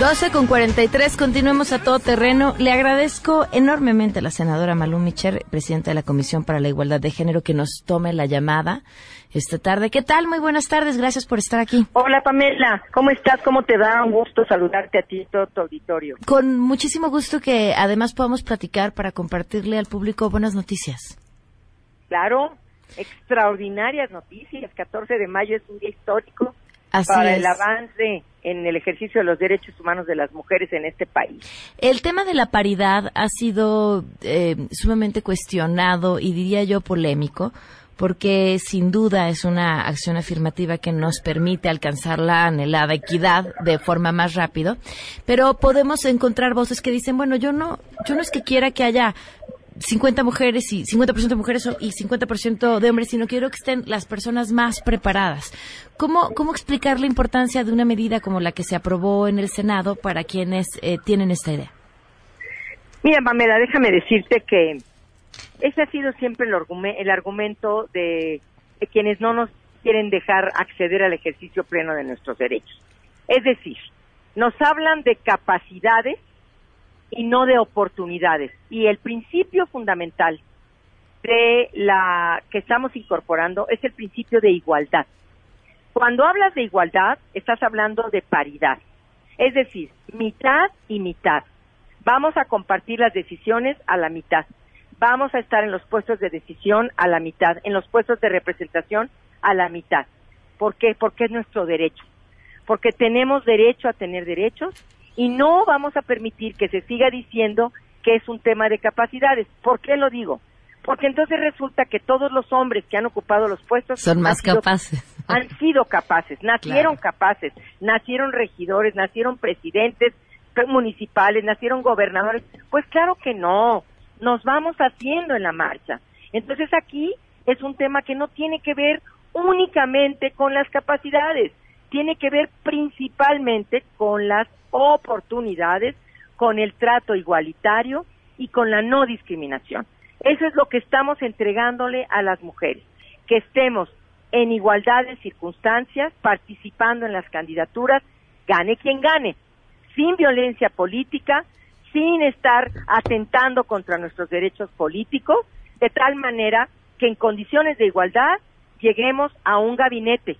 12 0.00 0.30
con 0.30 0.46
43, 0.46 1.14
continuemos 1.18 1.74
a 1.74 1.84
todo 1.84 1.98
terreno. 1.98 2.54
Le 2.58 2.72
agradezco 2.72 3.46
enormemente 3.52 4.20
a 4.20 4.22
la 4.22 4.30
senadora 4.30 4.74
Malú 4.74 4.98
Micher, 4.98 5.44
presidenta 5.50 5.90
de 5.90 5.94
la 5.94 6.02
Comisión 6.02 6.42
para 6.42 6.58
la 6.58 6.68
Igualdad 6.68 7.00
de 7.00 7.10
Género, 7.10 7.42
que 7.42 7.52
nos 7.52 7.84
tome 7.84 8.14
la 8.14 8.24
llamada 8.24 8.82
esta 9.34 9.58
tarde. 9.58 9.90
¿Qué 9.90 10.00
tal? 10.00 10.26
Muy 10.26 10.38
buenas 10.38 10.68
tardes, 10.68 10.96
gracias 10.96 11.26
por 11.26 11.38
estar 11.38 11.60
aquí. 11.60 11.86
Hola 11.92 12.22
Pamela, 12.22 12.82
¿cómo 12.94 13.10
estás? 13.10 13.42
¿Cómo 13.42 13.62
te 13.62 13.76
da? 13.76 14.02
Un 14.02 14.12
gusto 14.12 14.46
saludarte 14.46 15.00
a 15.00 15.02
ti 15.02 15.20
y 15.20 15.26
todo 15.26 15.46
tu 15.48 15.60
auditorio. 15.60 16.16
Con 16.24 16.58
muchísimo 16.58 17.10
gusto 17.10 17.38
que 17.38 17.74
además 17.74 18.14
podamos 18.14 18.42
platicar 18.42 18.92
para 18.92 19.12
compartirle 19.12 19.76
al 19.76 19.84
público 19.84 20.30
buenas 20.30 20.54
noticias. 20.54 21.18
Claro, 22.08 22.54
extraordinarias 22.96 24.10
noticias. 24.10 24.72
14 24.74 25.18
de 25.18 25.28
mayo 25.28 25.56
es 25.56 25.62
un 25.68 25.78
día 25.78 25.90
histórico 25.90 26.54
Así 26.90 27.12
para 27.12 27.32
es. 27.32 27.38
el 27.38 27.46
avance 27.46 28.24
en 28.42 28.66
el 28.66 28.76
ejercicio 28.76 29.20
de 29.20 29.24
los 29.24 29.38
derechos 29.38 29.78
humanos 29.78 30.06
de 30.06 30.16
las 30.16 30.32
mujeres 30.32 30.72
en 30.72 30.84
este 30.84 31.06
país. 31.06 31.44
El 31.78 32.02
tema 32.02 32.24
de 32.24 32.34
la 32.34 32.46
paridad 32.46 33.10
ha 33.14 33.28
sido 33.28 34.04
eh, 34.22 34.56
sumamente 34.72 35.22
cuestionado 35.22 36.18
y 36.18 36.32
diría 36.32 36.64
yo 36.64 36.80
polémico, 36.80 37.52
porque 37.96 38.58
sin 38.58 38.90
duda 38.90 39.28
es 39.28 39.44
una 39.44 39.82
acción 39.86 40.16
afirmativa 40.16 40.78
que 40.78 40.90
nos 40.90 41.20
permite 41.20 41.68
alcanzar 41.68 42.18
la 42.18 42.46
anhelada 42.46 42.94
equidad 42.94 43.54
de 43.62 43.78
forma 43.78 44.10
más 44.10 44.34
rápido, 44.34 44.78
pero 45.26 45.58
podemos 45.58 46.06
encontrar 46.06 46.54
voces 46.54 46.80
que 46.80 46.90
dicen, 46.90 47.18
bueno, 47.18 47.36
yo 47.36 47.52
no, 47.52 47.78
yo 48.06 48.14
no 48.14 48.22
es 48.22 48.30
que 48.30 48.40
quiera 48.40 48.70
que 48.70 48.84
haya 48.84 49.14
50 49.80 50.22
mujeres 50.24 50.72
y 50.72 50.84
50% 50.84 51.28
de 51.28 51.34
mujeres 51.36 51.68
y 51.80 51.90
50% 51.90 52.78
de 52.78 52.90
hombres, 52.90 53.08
sino 53.08 53.26
quiero 53.26 53.48
que 53.50 53.56
estén 53.56 53.82
las 53.86 54.04
personas 54.06 54.52
más 54.52 54.80
preparadas. 54.82 55.52
¿Cómo, 55.96 56.30
¿Cómo 56.34 56.52
explicar 56.52 57.00
la 57.00 57.06
importancia 57.06 57.64
de 57.64 57.72
una 57.72 57.84
medida 57.84 58.20
como 58.20 58.40
la 58.40 58.52
que 58.52 58.62
se 58.62 58.76
aprobó 58.76 59.26
en 59.26 59.38
el 59.38 59.48
Senado 59.48 59.96
para 59.96 60.22
quienes 60.24 60.66
eh, 60.82 60.98
tienen 61.04 61.30
esta 61.30 61.52
idea? 61.52 61.70
Mira, 63.02 63.20
Pamela, 63.24 63.58
déjame 63.58 63.90
decirte 63.90 64.42
que 64.46 64.76
ese 65.60 65.82
ha 65.82 65.86
sido 65.90 66.12
siempre 66.12 66.46
el, 66.46 66.54
argume- 66.54 66.96
el 66.98 67.10
argumento 67.10 67.88
de 67.94 68.40
quienes 68.92 69.20
no 69.20 69.32
nos 69.32 69.50
quieren 69.82 70.10
dejar 70.10 70.50
acceder 70.54 71.02
al 71.02 71.14
ejercicio 71.14 71.64
pleno 71.64 71.94
de 71.94 72.04
nuestros 72.04 72.36
derechos. 72.36 72.78
Es 73.28 73.42
decir, 73.44 73.76
nos 74.36 74.52
hablan 74.60 75.02
de 75.02 75.16
capacidades 75.16 76.18
y 77.10 77.24
no 77.24 77.46
de 77.46 77.58
oportunidades. 77.58 78.52
Y 78.68 78.86
el 78.86 78.98
principio 78.98 79.66
fundamental 79.66 80.40
de 81.22 81.70
la 81.74 82.42
que 82.50 82.58
estamos 82.58 82.94
incorporando 82.96 83.66
es 83.68 83.82
el 83.84 83.92
principio 83.92 84.40
de 84.40 84.50
igualdad. 84.50 85.06
Cuando 85.92 86.24
hablas 86.24 86.54
de 86.54 86.62
igualdad, 86.62 87.18
estás 87.34 87.62
hablando 87.62 88.08
de 88.10 88.22
paridad. 88.22 88.78
Es 89.38 89.54
decir, 89.54 89.90
mitad 90.12 90.70
y 90.88 91.00
mitad. 91.00 91.44
Vamos 92.04 92.36
a 92.36 92.44
compartir 92.44 93.00
las 93.00 93.12
decisiones 93.12 93.76
a 93.86 93.96
la 93.96 94.08
mitad. 94.08 94.46
Vamos 94.98 95.34
a 95.34 95.38
estar 95.38 95.64
en 95.64 95.72
los 95.72 95.82
puestos 95.86 96.20
de 96.20 96.30
decisión 96.30 96.90
a 96.96 97.08
la 97.08 97.20
mitad, 97.20 97.58
en 97.64 97.72
los 97.72 97.86
puestos 97.88 98.20
de 98.20 98.28
representación 98.28 99.10
a 99.42 99.54
la 99.54 99.68
mitad. 99.68 100.06
¿Por 100.58 100.74
qué? 100.74 100.94
Porque 100.98 101.24
es 101.24 101.30
nuestro 101.30 101.66
derecho. 101.66 102.04
Porque 102.66 102.90
tenemos 102.92 103.44
derecho 103.44 103.88
a 103.88 103.94
tener 103.94 104.24
derechos 104.24 104.74
y 105.20 105.28
no 105.28 105.66
vamos 105.66 105.94
a 105.98 106.02
permitir 106.02 106.54
que 106.54 106.68
se 106.68 106.80
siga 106.82 107.10
diciendo 107.10 107.72
que 108.02 108.14
es 108.16 108.26
un 108.26 108.38
tema 108.40 108.70
de 108.70 108.78
capacidades. 108.78 109.46
¿Por 109.62 109.78
qué 109.80 109.98
lo 109.98 110.08
digo? 110.08 110.40
Porque 110.82 111.06
entonces 111.08 111.38
resulta 111.38 111.84
que 111.84 112.00
todos 112.00 112.32
los 112.32 112.50
hombres 112.54 112.86
que 112.88 112.96
han 112.96 113.04
ocupado 113.04 113.46
los 113.46 113.60
puestos 113.64 114.00
Son 114.00 114.22
más 114.22 114.38
sido- 114.40 114.54
capaces. 114.56 114.98
han 115.28 115.46
sido 115.58 115.84
capaces, 115.84 116.42
nacieron 116.42 116.96
capaces, 116.96 117.52
nacieron 117.80 118.32
regidores, 118.32 118.94
nacieron 118.94 119.36
presidentes 119.36 120.14
municipales, 120.66 121.44
nacieron 121.44 121.82
gobernadores. 121.82 122.42
Pues 122.70 122.86
claro 122.86 123.14
que 123.16 123.34
no, 123.34 123.84
nos 124.22 124.42
vamos 124.42 124.74
haciendo 124.78 125.34
en 125.36 125.42
la 125.42 125.52
marcha. 125.52 126.00
Entonces 126.32 126.70
aquí 126.72 127.12
es 127.44 127.62
un 127.62 127.76
tema 127.76 128.00
que 128.00 128.14
no 128.14 128.28
tiene 128.28 128.60
que 128.60 128.72
ver 128.72 129.02
únicamente 129.34 130.30
con 130.30 130.54
las 130.54 130.68
capacidades, 130.70 131.52
tiene 131.90 132.16
que 132.16 132.30
ver 132.30 132.48
principalmente 132.62 133.82
con 133.98 134.26
las 134.26 134.48
oportunidades, 134.70 135.96
con 136.36 136.58
el 136.58 136.72
trato 136.72 137.14
igualitario 137.14 138.06
y 138.38 138.48
con 138.48 138.70
la 138.70 138.80
no 138.80 139.04
discriminación. 139.04 139.86
Eso 140.20 140.46
es 140.46 140.54
lo 140.54 140.66
que 140.66 140.78
estamos 140.78 141.20
entregándole 141.20 142.06
a 142.08 142.22
las 142.22 142.42
mujeres, 142.42 142.82
que 143.26 143.38
estemos 143.38 143.90
en 144.32 144.52
igualdad 144.52 145.04
de 145.04 145.16
circunstancias, 145.16 146.12
participando 146.22 147.04
en 147.04 147.12
las 147.12 147.28
candidaturas, 147.30 148.02
gane 148.46 148.76
quien 148.76 149.00
gane, 149.00 149.36
sin 149.94 150.16
violencia 150.16 150.70
política, 150.70 151.44
sin 151.92 152.22
estar 152.22 152.70
atentando 152.86 153.64
contra 153.64 153.98
nuestros 153.98 154.30
derechos 154.30 154.70
políticos, 154.76 155.38
de 155.80 155.90
tal 155.90 156.16
manera 156.16 156.68
que 156.98 157.06
en 157.06 157.16
condiciones 157.16 157.76
de 157.78 157.86
igualdad 157.86 158.38
lleguemos 158.80 159.32
a 159.44 159.58
un 159.58 159.76
gabinete, 159.76 160.36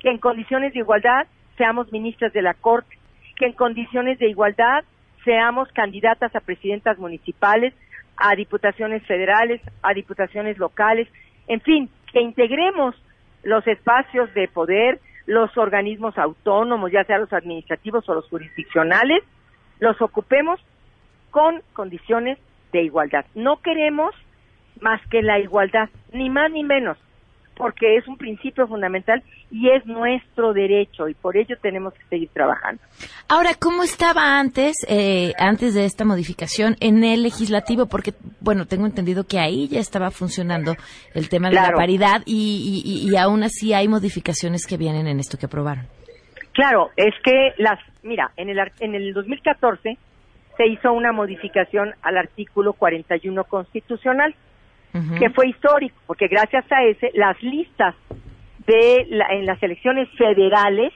que 0.00 0.10
en 0.10 0.18
condiciones 0.18 0.72
de 0.72 0.80
igualdad 0.80 1.26
seamos 1.56 1.90
ministras 1.92 2.32
de 2.32 2.42
la 2.42 2.54
Corte, 2.54 2.97
que 3.38 3.46
en 3.46 3.52
condiciones 3.52 4.18
de 4.18 4.28
igualdad 4.28 4.84
seamos 5.24 5.68
candidatas 5.72 6.34
a 6.34 6.40
presidentas 6.40 6.98
municipales, 6.98 7.74
a 8.16 8.34
diputaciones 8.34 9.04
federales, 9.06 9.60
a 9.82 9.94
diputaciones 9.94 10.58
locales, 10.58 11.08
en 11.46 11.60
fin, 11.60 11.88
que 12.12 12.20
integremos 12.20 12.94
los 13.42 13.66
espacios 13.66 14.32
de 14.34 14.48
poder, 14.48 15.00
los 15.26 15.56
organismos 15.56 16.18
autónomos, 16.18 16.90
ya 16.90 17.04
sea 17.04 17.18
los 17.18 17.32
administrativos 17.32 18.08
o 18.08 18.14
los 18.14 18.28
jurisdiccionales, 18.28 19.22
los 19.78 20.00
ocupemos 20.02 20.60
con 21.30 21.62
condiciones 21.72 22.38
de 22.72 22.82
igualdad. 22.82 23.24
No 23.34 23.60
queremos 23.62 24.14
más 24.80 25.00
que 25.08 25.22
la 25.22 25.38
igualdad, 25.38 25.88
ni 26.12 26.30
más 26.30 26.50
ni 26.50 26.64
menos, 26.64 26.98
porque 27.58 27.96
es 27.96 28.06
un 28.06 28.16
principio 28.16 28.66
fundamental 28.66 29.22
y 29.50 29.68
es 29.68 29.84
nuestro 29.84 30.52
derecho 30.52 31.08
y 31.08 31.14
por 31.14 31.36
ello 31.36 31.56
tenemos 31.60 31.92
que 31.94 32.04
seguir 32.08 32.28
trabajando. 32.32 32.80
Ahora, 33.28 33.50
¿cómo 33.58 33.82
estaba 33.82 34.38
antes, 34.38 34.76
eh, 34.88 35.32
antes 35.38 35.74
de 35.74 35.84
esta 35.84 36.04
modificación 36.04 36.76
en 36.80 37.02
el 37.04 37.24
legislativo? 37.24 37.86
Porque, 37.86 38.14
bueno, 38.40 38.66
tengo 38.66 38.86
entendido 38.86 39.24
que 39.24 39.40
ahí 39.40 39.68
ya 39.68 39.80
estaba 39.80 40.10
funcionando 40.10 40.76
el 41.14 41.28
tema 41.28 41.48
de 41.48 41.56
la 41.56 41.72
paridad 41.72 42.22
y, 42.24 42.82
y, 42.84 43.10
y 43.10 43.16
aún 43.16 43.42
así 43.42 43.74
hay 43.74 43.88
modificaciones 43.88 44.66
que 44.66 44.76
vienen 44.76 45.08
en 45.08 45.18
esto 45.18 45.36
que 45.36 45.46
aprobaron. 45.46 45.86
Claro, 46.52 46.90
es 46.96 47.14
que 47.22 47.52
las, 47.58 47.78
mira, 48.02 48.32
en 48.36 48.48
el, 48.48 48.58
en 48.80 48.94
el 48.94 49.12
2014 49.12 49.98
se 50.56 50.66
hizo 50.66 50.92
una 50.92 51.12
modificación 51.12 51.94
al 52.02 52.18
artículo 52.18 52.72
41 52.72 53.44
constitucional, 53.44 54.34
que 55.18 55.30
fue 55.30 55.48
histórico, 55.48 55.96
porque 56.06 56.28
gracias 56.28 56.64
a 56.70 56.82
ese 56.84 57.10
las 57.14 57.40
listas 57.42 57.94
de 58.66 59.06
la- 59.08 59.26
en 59.30 59.46
las 59.46 59.62
elecciones 59.62 60.08
federales 60.16 60.92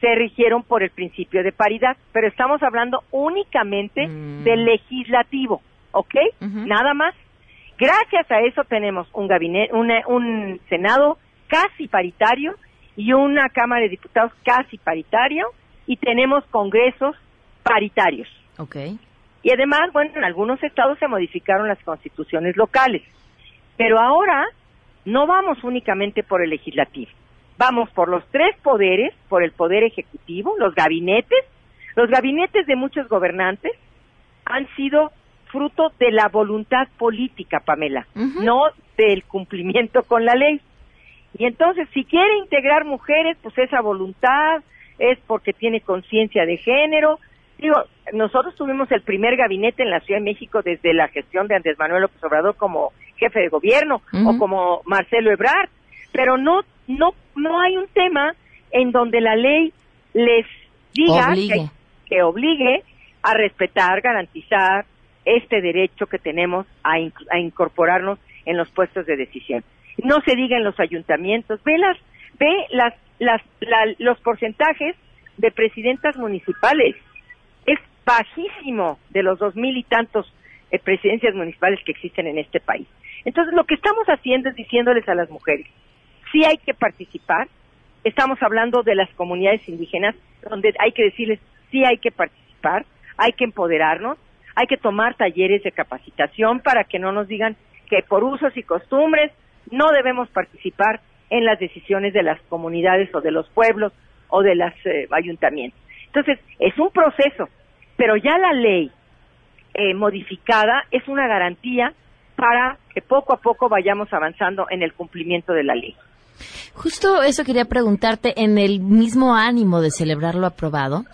se 0.00 0.14
rigieron 0.14 0.62
por 0.62 0.82
el 0.82 0.90
principio 0.90 1.42
de 1.42 1.52
paridad, 1.52 1.96
pero 2.12 2.28
estamos 2.28 2.62
hablando 2.62 3.02
únicamente 3.10 4.10
del 4.38 4.64
legislativo, 4.64 5.62
¿ok? 5.92 6.14
Nada 6.66 6.94
más. 6.94 7.14
Gracias 7.78 8.30
a 8.30 8.40
eso 8.40 8.64
tenemos 8.64 9.08
un 9.12 9.26
gabinete, 9.28 9.72
una- 9.74 10.02
un 10.06 10.60
senado 10.68 11.18
casi 11.46 11.88
paritario 11.88 12.54
y 12.96 13.12
una 13.12 13.48
cámara 13.50 13.82
de 13.82 13.90
diputados 13.90 14.32
casi 14.44 14.78
paritario 14.78 15.46
y 15.86 15.96
tenemos 15.96 16.44
congresos 16.46 17.14
paritarios. 17.62 18.28
Ok. 18.58 18.76
Y 19.46 19.52
además, 19.52 19.92
bueno, 19.92 20.10
en 20.16 20.24
algunos 20.24 20.60
estados 20.64 20.98
se 20.98 21.06
modificaron 21.06 21.68
las 21.68 21.78
constituciones 21.84 22.56
locales. 22.56 23.02
Pero 23.76 24.00
ahora 24.00 24.44
no 25.04 25.28
vamos 25.28 25.62
únicamente 25.62 26.24
por 26.24 26.42
el 26.42 26.50
legislativo. 26.50 27.12
Vamos 27.56 27.88
por 27.90 28.08
los 28.08 28.26
tres 28.32 28.56
poderes, 28.60 29.14
por 29.28 29.44
el 29.44 29.52
poder 29.52 29.84
ejecutivo, 29.84 30.56
los 30.58 30.74
gabinetes. 30.74 31.44
Los 31.94 32.10
gabinetes 32.10 32.66
de 32.66 32.74
muchos 32.74 33.08
gobernantes 33.08 33.70
han 34.46 34.66
sido 34.74 35.12
fruto 35.52 35.92
de 36.00 36.10
la 36.10 36.26
voluntad 36.26 36.88
política, 36.98 37.60
Pamela, 37.60 38.04
no 38.14 38.64
del 38.96 39.22
cumplimiento 39.22 40.02
con 40.02 40.24
la 40.24 40.34
ley. 40.34 40.60
Y 41.38 41.44
entonces, 41.44 41.88
si 41.94 42.04
quiere 42.04 42.38
integrar 42.38 42.84
mujeres, 42.84 43.38
pues 43.44 43.56
esa 43.58 43.80
voluntad 43.80 44.64
es 44.98 45.20
porque 45.28 45.52
tiene 45.52 45.82
conciencia 45.82 46.44
de 46.46 46.56
género. 46.56 47.20
Digo, 47.58 47.76
nosotros 48.12 48.54
tuvimos 48.54 48.90
el 48.92 49.00
primer 49.02 49.36
gabinete 49.36 49.82
en 49.82 49.90
la 49.90 50.00
Ciudad 50.00 50.20
de 50.20 50.24
México 50.24 50.62
desde 50.62 50.92
la 50.92 51.08
gestión 51.08 51.48
de 51.48 51.56
Andrés 51.56 51.78
Manuel 51.78 52.02
López 52.02 52.22
Obrador 52.22 52.54
como 52.56 52.92
jefe 53.16 53.40
de 53.40 53.48
gobierno 53.48 54.02
o 54.26 54.38
como 54.38 54.82
Marcelo 54.84 55.30
Ebrard, 55.32 55.70
pero 56.12 56.36
no 56.36 56.60
no 56.86 57.12
no 57.34 57.60
hay 57.60 57.76
un 57.78 57.86
tema 57.88 58.34
en 58.70 58.92
donde 58.92 59.20
la 59.20 59.36
ley 59.36 59.72
les 60.12 60.46
diga 60.92 61.28
Obligue. 61.30 61.54
que, 62.08 62.14
que 62.16 62.22
obligue 62.22 62.82
a 63.22 63.32
respetar, 63.34 64.00
garantizar 64.02 64.84
este 65.24 65.60
derecho 65.60 66.06
que 66.06 66.18
tenemos 66.18 66.66
a, 66.84 66.98
in- 67.00 67.12
a 67.30 67.38
incorporarnos 67.38 68.18
en 68.44 68.56
los 68.56 68.70
puestos 68.70 69.06
de 69.06 69.16
decisión. 69.16 69.64
No 70.04 70.20
se 70.20 70.36
diga 70.36 70.56
en 70.58 70.62
los 70.64 70.78
ayuntamientos, 70.78 71.60
ve 71.64 71.78
las, 71.78 71.96
ve 72.38 72.54
las, 72.70 72.94
las, 73.18 73.42
la- 73.60 73.94
los 73.98 74.20
porcentajes 74.20 74.94
de 75.38 75.50
presidentas 75.50 76.16
municipales. 76.16 76.94
Bajísimo 78.06 78.98
de 79.10 79.22
los 79.22 79.38
dos 79.38 79.56
mil 79.56 79.76
y 79.76 79.82
tantos 79.82 80.32
eh, 80.70 80.78
presidencias 80.78 81.34
municipales 81.34 81.80
que 81.84 81.92
existen 81.92 82.28
en 82.28 82.38
este 82.38 82.60
país. 82.60 82.86
Entonces, 83.24 83.52
lo 83.52 83.64
que 83.64 83.74
estamos 83.74 84.06
haciendo 84.06 84.48
es 84.48 84.54
diciéndoles 84.54 85.08
a 85.08 85.14
las 85.16 85.28
mujeres, 85.28 85.66
sí 86.32 86.44
hay 86.44 86.56
que 86.58 86.72
participar. 86.72 87.48
Estamos 88.04 88.40
hablando 88.40 88.84
de 88.84 88.94
las 88.94 89.10
comunidades 89.14 89.68
indígenas, 89.68 90.14
donde 90.48 90.72
hay 90.78 90.92
que 90.92 91.02
decirles, 91.02 91.40
sí 91.72 91.84
hay 91.84 91.98
que 91.98 92.12
participar, 92.12 92.86
hay 93.16 93.32
que 93.32 93.44
empoderarnos, 93.44 94.16
hay 94.54 94.68
que 94.68 94.76
tomar 94.76 95.16
talleres 95.16 95.64
de 95.64 95.72
capacitación 95.72 96.60
para 96.60 96.84
que 96.84 97.00
no 97.00 97.10
nos 97.10 97.26
digan 97.26 97.56
que 97.90 98.02
por 98.08 98.22
usos 98.22 98.56
y 98.56 98.62
costumbres 98.62 99.32
no 99.70 99.90
debemos 99.90 100.28
participar 100.30 101.00
en 101.30 101.44
las 101.44 101.58
decisiones 101.58 102.12
de 102.12 102.22
las 102.22 102.40
comunidades 102.42 103.12
o 103.14 103.20
de 103.20 103.32
los 103.32 103.48
pueblos 103.50 103.92
o 104.28 104.42
de 104.42 104.54
los 104.54 104.72
ayuntamientos. 105.10 105.80
Entonces, 106.06 106.38
es 106.58 106.78
un 106.78 106.90
proceso, 106.90 107.48
pero 107.96 108.16
ya 108.16 108.38
la 108.38 108.52
ley 108.52 108.90
eh, 109.74 109.94
modificada 109.94 110.84
es 110.90 111.06
una 111.08 111.26
garantía 111.26 111.92
para 112.34 112.78
que 112.94 113.02
poco 113.02 113.32
a 113.32 113.38
poco 113.38 113.68
vayamos 113.68 114.12
avanzando 114.12 114.66
en 114.70 114.82
el 114.82 114.92
cumplimiento 114.92 115.52
de 115.52 115.64
la 115.64 115.74
ley. 115.74 115.96
Justo 116.74 117.22
eso 117.22 117.44
quería 117.44 117.64
preguntarte 117.64 118.42
en 118.42 118.58
el 118.58 118.80
mismo 118.80 119.34
ánimo 119.34 119.80
de 119.80 119.90
celebrar 119.90 120.34
lo 120.34 120.46
aprobado. 120.46 121.04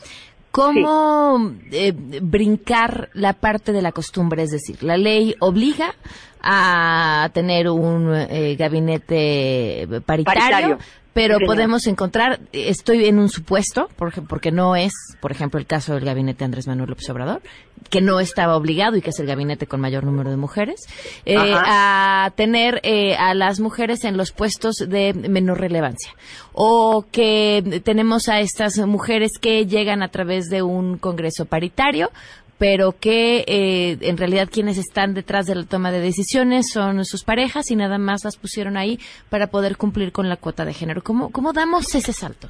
¿Cómo 0.51 1.55
eh, 1.71 1.95
brincar 2.21 3.09
la 3.15 3.33
parte 3.33 3.73
de 3.73 3.81
la 3.81 3.91
costumbre? 3.91 4.43
Es 4.43 4.51
decir, 4.51 4.83
la 4.83 4.99
ley 4.99 5.35
obliga 5.41 5.95
a 6.43 7.31
tener 7.33 7.71
un 7.71 8.13
eh, 8.15 8.55
gabinete 8.57 9.89
paritario, 10.05 10.25
Paritario. 10.25 10.79
Pero 11.15 11.39
Sí, 11.39 11.45
podemos 11.45 11.87
encontrar, 11.87 12.41
estoy 12.53 13.07
en 13.07 13.19
un 13.19 13.29
supuesto, 13.29 13.89
por 13.97 14.09
ej- 14.13 14.25
porque 14.29 14.51
no 14.51 14.77
es, 14.77 14.93
por 15.21 15.31
ejemplo, 15.33 15.61
el 15.61 15.67
caso 15.67 15.95
del 15.95 16.05
gabinete 16.05 16.41
de 16.41 16.45
Andrés 16.47 16.67
Manuel 16.67 16.91
López 16.91 17.09
Obrador, 17.11 17.43
que 17.91 18.01
no 18.01 18.21
estaba 18.21 18.57
obligado 18.57 18.97
y 18.97 19.03
que 19.03 19.11
es 19.11 19.19
el 19.19 19.27
gabinete 19.27 19.67
con 19.67 19.81
mayor 19.81 20.05
número 20.05 20.31
de 20.31 20.37
mujeres, 20.37 20.81
eh, 21.27 21.37
a 21.39 22.33
tener 22.37 22.81
eh, 22.85 23.15
a 23.17 23.35
las 23.35 23.61
mujeres 23.61 24.05
en 24.05 24.17
los 24.17 24.33
puestos 24.33 24.77
de 24.77 25.13
menor 25.15 25.61
relevancia. 25.61 26.13
O 26.55 27.05
que 27.11 27.83
tenemos 27.85 28.29
a 28.29 28.41
estas 28.41 28.79
mujeres 28.79 29.33
que 29.41 29.67
llegan 29.67 30.03
a 30.03 30.09
través 30.09 30.49
de 30.49 30.63
un 30.63 30.97
congreso 30.99 31.45
paritario, 31.47 32.11
pero 32.59 32.93
que 32.93 33.45
eh, 33.47 33.99
en 34.03 34.17
realidad 34.17 34.49
quienes 34.51 34.79
están 34.79 35.15
detrás 35.15 35.47
de 35.47 35.55
la 35.55 35.65
toma 35.65 35.91
de 35.91 36.01
decisiones 36.01 36.71
son 36.73 37.05
sus 37.05 37.25
parejas 37.25 37.71
y 37.71 37.77
nada 37.77 37.99
más 37.99 38.25
las 38.25 38.37
pusieron 38.37 38.77
ahí 38.77 38.99
para 39.31 39.49
poder 39.49 39.77
cumplir 39.77 40.13
con 40.13 40.29
la 40.29 40.37
cuota 40.37 40.65
de 40.65 40.73
género. 40.73 41.03
¿Cómo, 41.03 41.31
cómo 41.31 41.53
damos 41.53 41.95
ese 41.95 42.13
salto? 42.13 42.49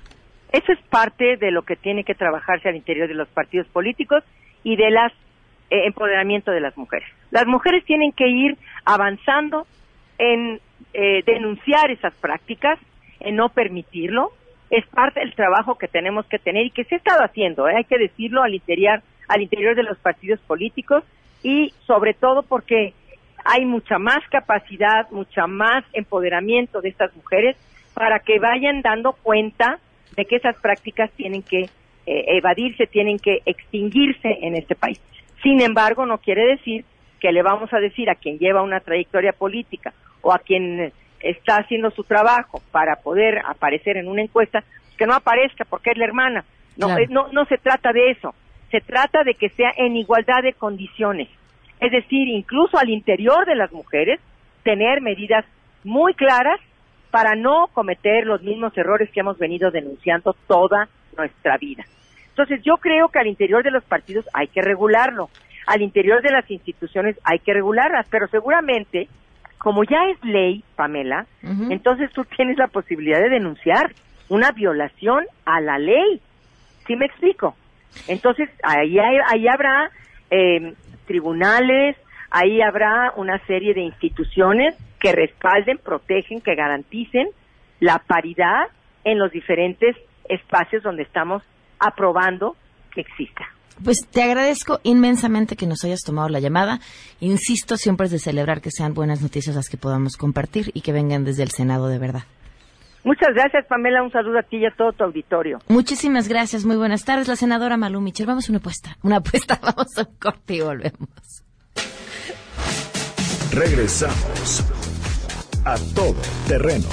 Eso 0.53 0.73
es 0.73 0.79
parte 0.91 1.37
de 1.39 1.51
lo 1.51 1.63
que 1.63 1.77
tiene 1.77 2.05
que 2.05 2.15
trabajarse 2.15 2.69
al 2.69 2.77
interior 2.77 3.09
de 3.09 3.15
los 3.15 3.29
partidos 3.29 3.67
políticos 3.69 4.23
y 4.63 4.77
de 4.77 4.91
las 4.91 5.13
eh, 5.71 5.87
empoderamiento 5.87 6.51
de 6.51 6.61
las 6.61 6.77
mujeres. 6.77 7.09
Las 7.31 7.47
mujeres 7.47 7.83
tienen 7.87 8.13
que 8.13 8.29
ir 8.29 8.59
avanzando 8.85 9.67
en 10.19 10.61
eh, 10.93 11.23
denunciar 11.25 11.91
esas 11.91 12.13
prácticas, 12.17 12.79
en 13.21 13.37
no 13.37 13.49
permitirlo. 13.49 14.33
Es 14.69 14.87
parte 14.89 15.21
del 15.21 15.35
trabajo 15.35 15.77
que 15.79 15.89
tenemos 15.89 16.27
que 16.27 16.39
tener 16.39 16.67
y 16.67 16.71
que 16.71 16.85
se 16.85 16.97
ha 16.97 16.99
estado 16.99 17.25
haciendo, 17.25 17.69
¿eh? 17.69 17.77
hay 17.79 17.85
que 17.85 17.97
decirlo 17.97 18.43
al 18.43 18.55
interior, 18.55 19.03
al 19.33 19.43
interior 19.43 19.75
de 19.75 19.83
los 19.83 19.99
partidos 19.99 20.41
políticos 20.41 21.03
y 21.43 21.73
sobre 21.87 22.13
todo 22.15 22.43
porque 22.43 22.93
hay 23.45 23.65
mucha 23.65 23.99
más 23.99 24.21
capacidad, 24.31 25.11
mucha 25.11 25.47
más 25.47 25.85
empoderamiento 25.95 26.81
de 26.81 26.91
estas 26.91 27.15
mujeres 27.17 27.57
para 27.95 28.21
que 28.21 28.39
vayan 28.39 28.83
dando 28.83 29.13
cuenta 29.15 29.79
de 30.17 30.25
que 30.27 30.37
esas 30.37 30.57
prácticas 30.61 31.11
tienen 31.13 31.43
que 31.43 31.63
eh, 31.63 31.69
evadirse, 32.07 32.87
tienen 32.87 33.19
que 33.19 33.41
extinguirse 33.47 34.39
en 34.43 34.55
este 34.55 34.75
país. 34.75 35.01
Sin 35.43 35.61
embargo, 35.61 36.05
no 36.07 36.19
quiere 36.19 36.45
decir 36.47 36.85
que 37.21 37.33
le 37.33 37.43
vamos 37.43 37.73
a 37.73 37.79
decir 37.81 38.11
a 38.11 38.15
quien 38.17 38.39
lleva 38.39 38.63
una 38.63 38.81
trayectoria 38.81 39.33
política 39.33 39.93
o 40.21 40.33
a 40.33 40.39
quien 40.39 40.81
eh, 40.81 40.93
está 41.21 41.57
haciendo 41.57 41.91
su 41.91 42.05
trabajo 42.05 42.61
para 42.71 42.97
poder 42.97 43.39
aparecer 43.47 43.97
en 43.97 44.09
una 44.09 44.23
encuesta, 44.23 44.63
que 44.99 45.07
no 45.07 45.15
aparezca 45.15 45.65
porque 45.65 45.91
es 45.91 45.97
la 45.99 46.05
hermana. 46.05 46.45
No, 46.77 46.87
Claro. 46.87 47.03
eh, 47.03 47.07
no, 47.11 47.29
no 47.33 47.45
se 47.47 47.59
trata 47.59 47.93
de 47.93 48.11
eso. 48.11 48.35
Se 48.73 48.81
trata 48.81 49.23
de 49.23 49.35
que 49.35 49.51
sea 49.51 49.71
en 49.77 49.97
igualdad 49.97 50.43
de 50.43 50.55
condiciones. 50.55 51.29
Es 51.79 51.93
decir, 51.93 52.27
incluso 52.27 52.79
al 52.79 52.91
interior 52.91 53.47
de 53.47 53.55
las 53.55 53.71
mujeres, 53.71 54.19
tener 54.65 55.01
medidas 55.01 55.45
muy 55.85 56.15
claras 56.15 56.59
para 57.13 57.37
no 57.37 57.69
cometer 57.73 58.27
los 58.27 58.43
mismos 58.43 58.77
errores 58.77 59.11
que 59.11 59.21
hemos 59.21 59.39
venido 59.39 59.71
denunciando 59.71 60.35
toda 60.49 60.89
nuestra 61.17 61.59
vida. 61.59 61.85
Entonces, 62.31 62.63
yo 62.65 62.79
creo 62.79 63.09
que 63.09 63.19
al 63.19 63.27
interior 63.27 63.63
de 63.63 63.71
los 63.71 63.85
partidos 63.85 64.27
hay 64.33 64.49
que 64.49 64.63
regularlo, 64.63 65.29
al 65.67 65.83
interior 65.83 66.23
de 66.23 66.31
las 66.31 66.51
instituciones 66.51 67.17
hay 67.25 67.39
que 67.39 67.53
regularlas, 67.53 68.07
pero 68.11 68.27
seguramente, 68.29 69.09
como 69.59 69.85
ya 69.85 69.99
es 70.11 70.25
ley, 70.25 70.65
Pamela, 70.75 71.27
entonces 71.69 72.11
tú 72.13 72.25
tienes 72.25 72.57
la 72.57 72.69
posibilidad 72.69 73.21
de 73.21 73.29
denunciar 73.29 73.93
una 74.29 74.51
violación 74.51 75.27
a 75.45 75.61
la 75.61 75.79
ley. 75.79 76.21
¿Sí 76.87 76.97
me 76.97 77.07
explico? 77.07 77.55
Entonces, 78.09 78.49
ahí, 78.63 78.99
ahí 78.99 79.49
habrá 79.49 79.91
eh, 80.31 80.75
tribunales, 81.07 81.97
ahí 82.31 82.61
habrá 82.63 83.13
una 83.17 83.39
serie 83.47 83.75
de 83.75 83.83
instituciones 83.83 84.75
que 84.99 85.13
respalden, 85.13 85.79
protegen, 85.79 86.41
que 86.41 86.55
garanticen 86.55 87.29
la 87.81 87.99
paridad 87.99 88.69
en 89.05 89.19
los 89.19 89.33
diferentes 89.33 89.97
espacios 90.29 90.83
donde 90.83 91.03
estamos 91.03 91.43
aprobando 91.79 92.57
que 92.95 93.01
exista. 93.01 93.45
Pues 93.85 94.07
te 94.09 94.23
agradezco 94.23 94.81
inmensamente 94.85 95.57
que 95.57 95.67
nos 95.67 95.83
hayas 95.85 96.03
tomado 96.03 96.29
la 96.29 96.41
llamada. 96.41 96.79
Insisto, 97.21 97.77
siempre 97.77 98.07
es 98.07 98.13
de 98.13 98.19
celebrar 98.19 98.61
que 98.61 98.71
sean 98.71 98.95
buenas 98.95 99.23
noticias 99.23 99.57
las 99.57 99.69
que 99.69 99.77
podamos 99.77 100.17
compartir 100.17 100.71
y 100.75 100.83
que 100.83 100.93
vengan 100.93 101.25
desde 101.25 101.43
el 101.43 101.51
Senado 101.51 101.89
de 101.89 101.99
verdad. 101.99 102.23
Muchas 103.05 103.35
gracias, 103.35 103.67
Pamela. 103.67 104.03
Un 104.03 104.13
saludo 104.13 104.39
a 104.39 104.43
ti 104.43 104.59
y 104.59 104.67
a 104.67 104.71
todo 104.71 104.93
tu 104.93 105.05
auditorio. 105.05 105.59
Muchísimas 105.69 106.29
gracias, 106.29 106.65
muy 106.65 106.77
buenas 106.77 107.05
tardes. 107.05 107.29
La 107.29 107.37
senadora 107.37 107.77
Malú 107.77 108.01
Michel, 108.01 108.27
vamos 108.27 108.49
a 108.49 108.53
una 108.53 108.59
apuesta. 108.59 108.97
Una 109.03 109.17
apuesta, 109.17 109.59
vamos 109.63 109.99
a 109.99 110.03
un 110.03 110.17
corte 110.19 110.55
y 110.55 110.61
volvemos. 110.61 111.45
Regresamos 113.53 114.65
a 115.65 115.75
todo 115.95 116.17
terreno. 116.47 116.89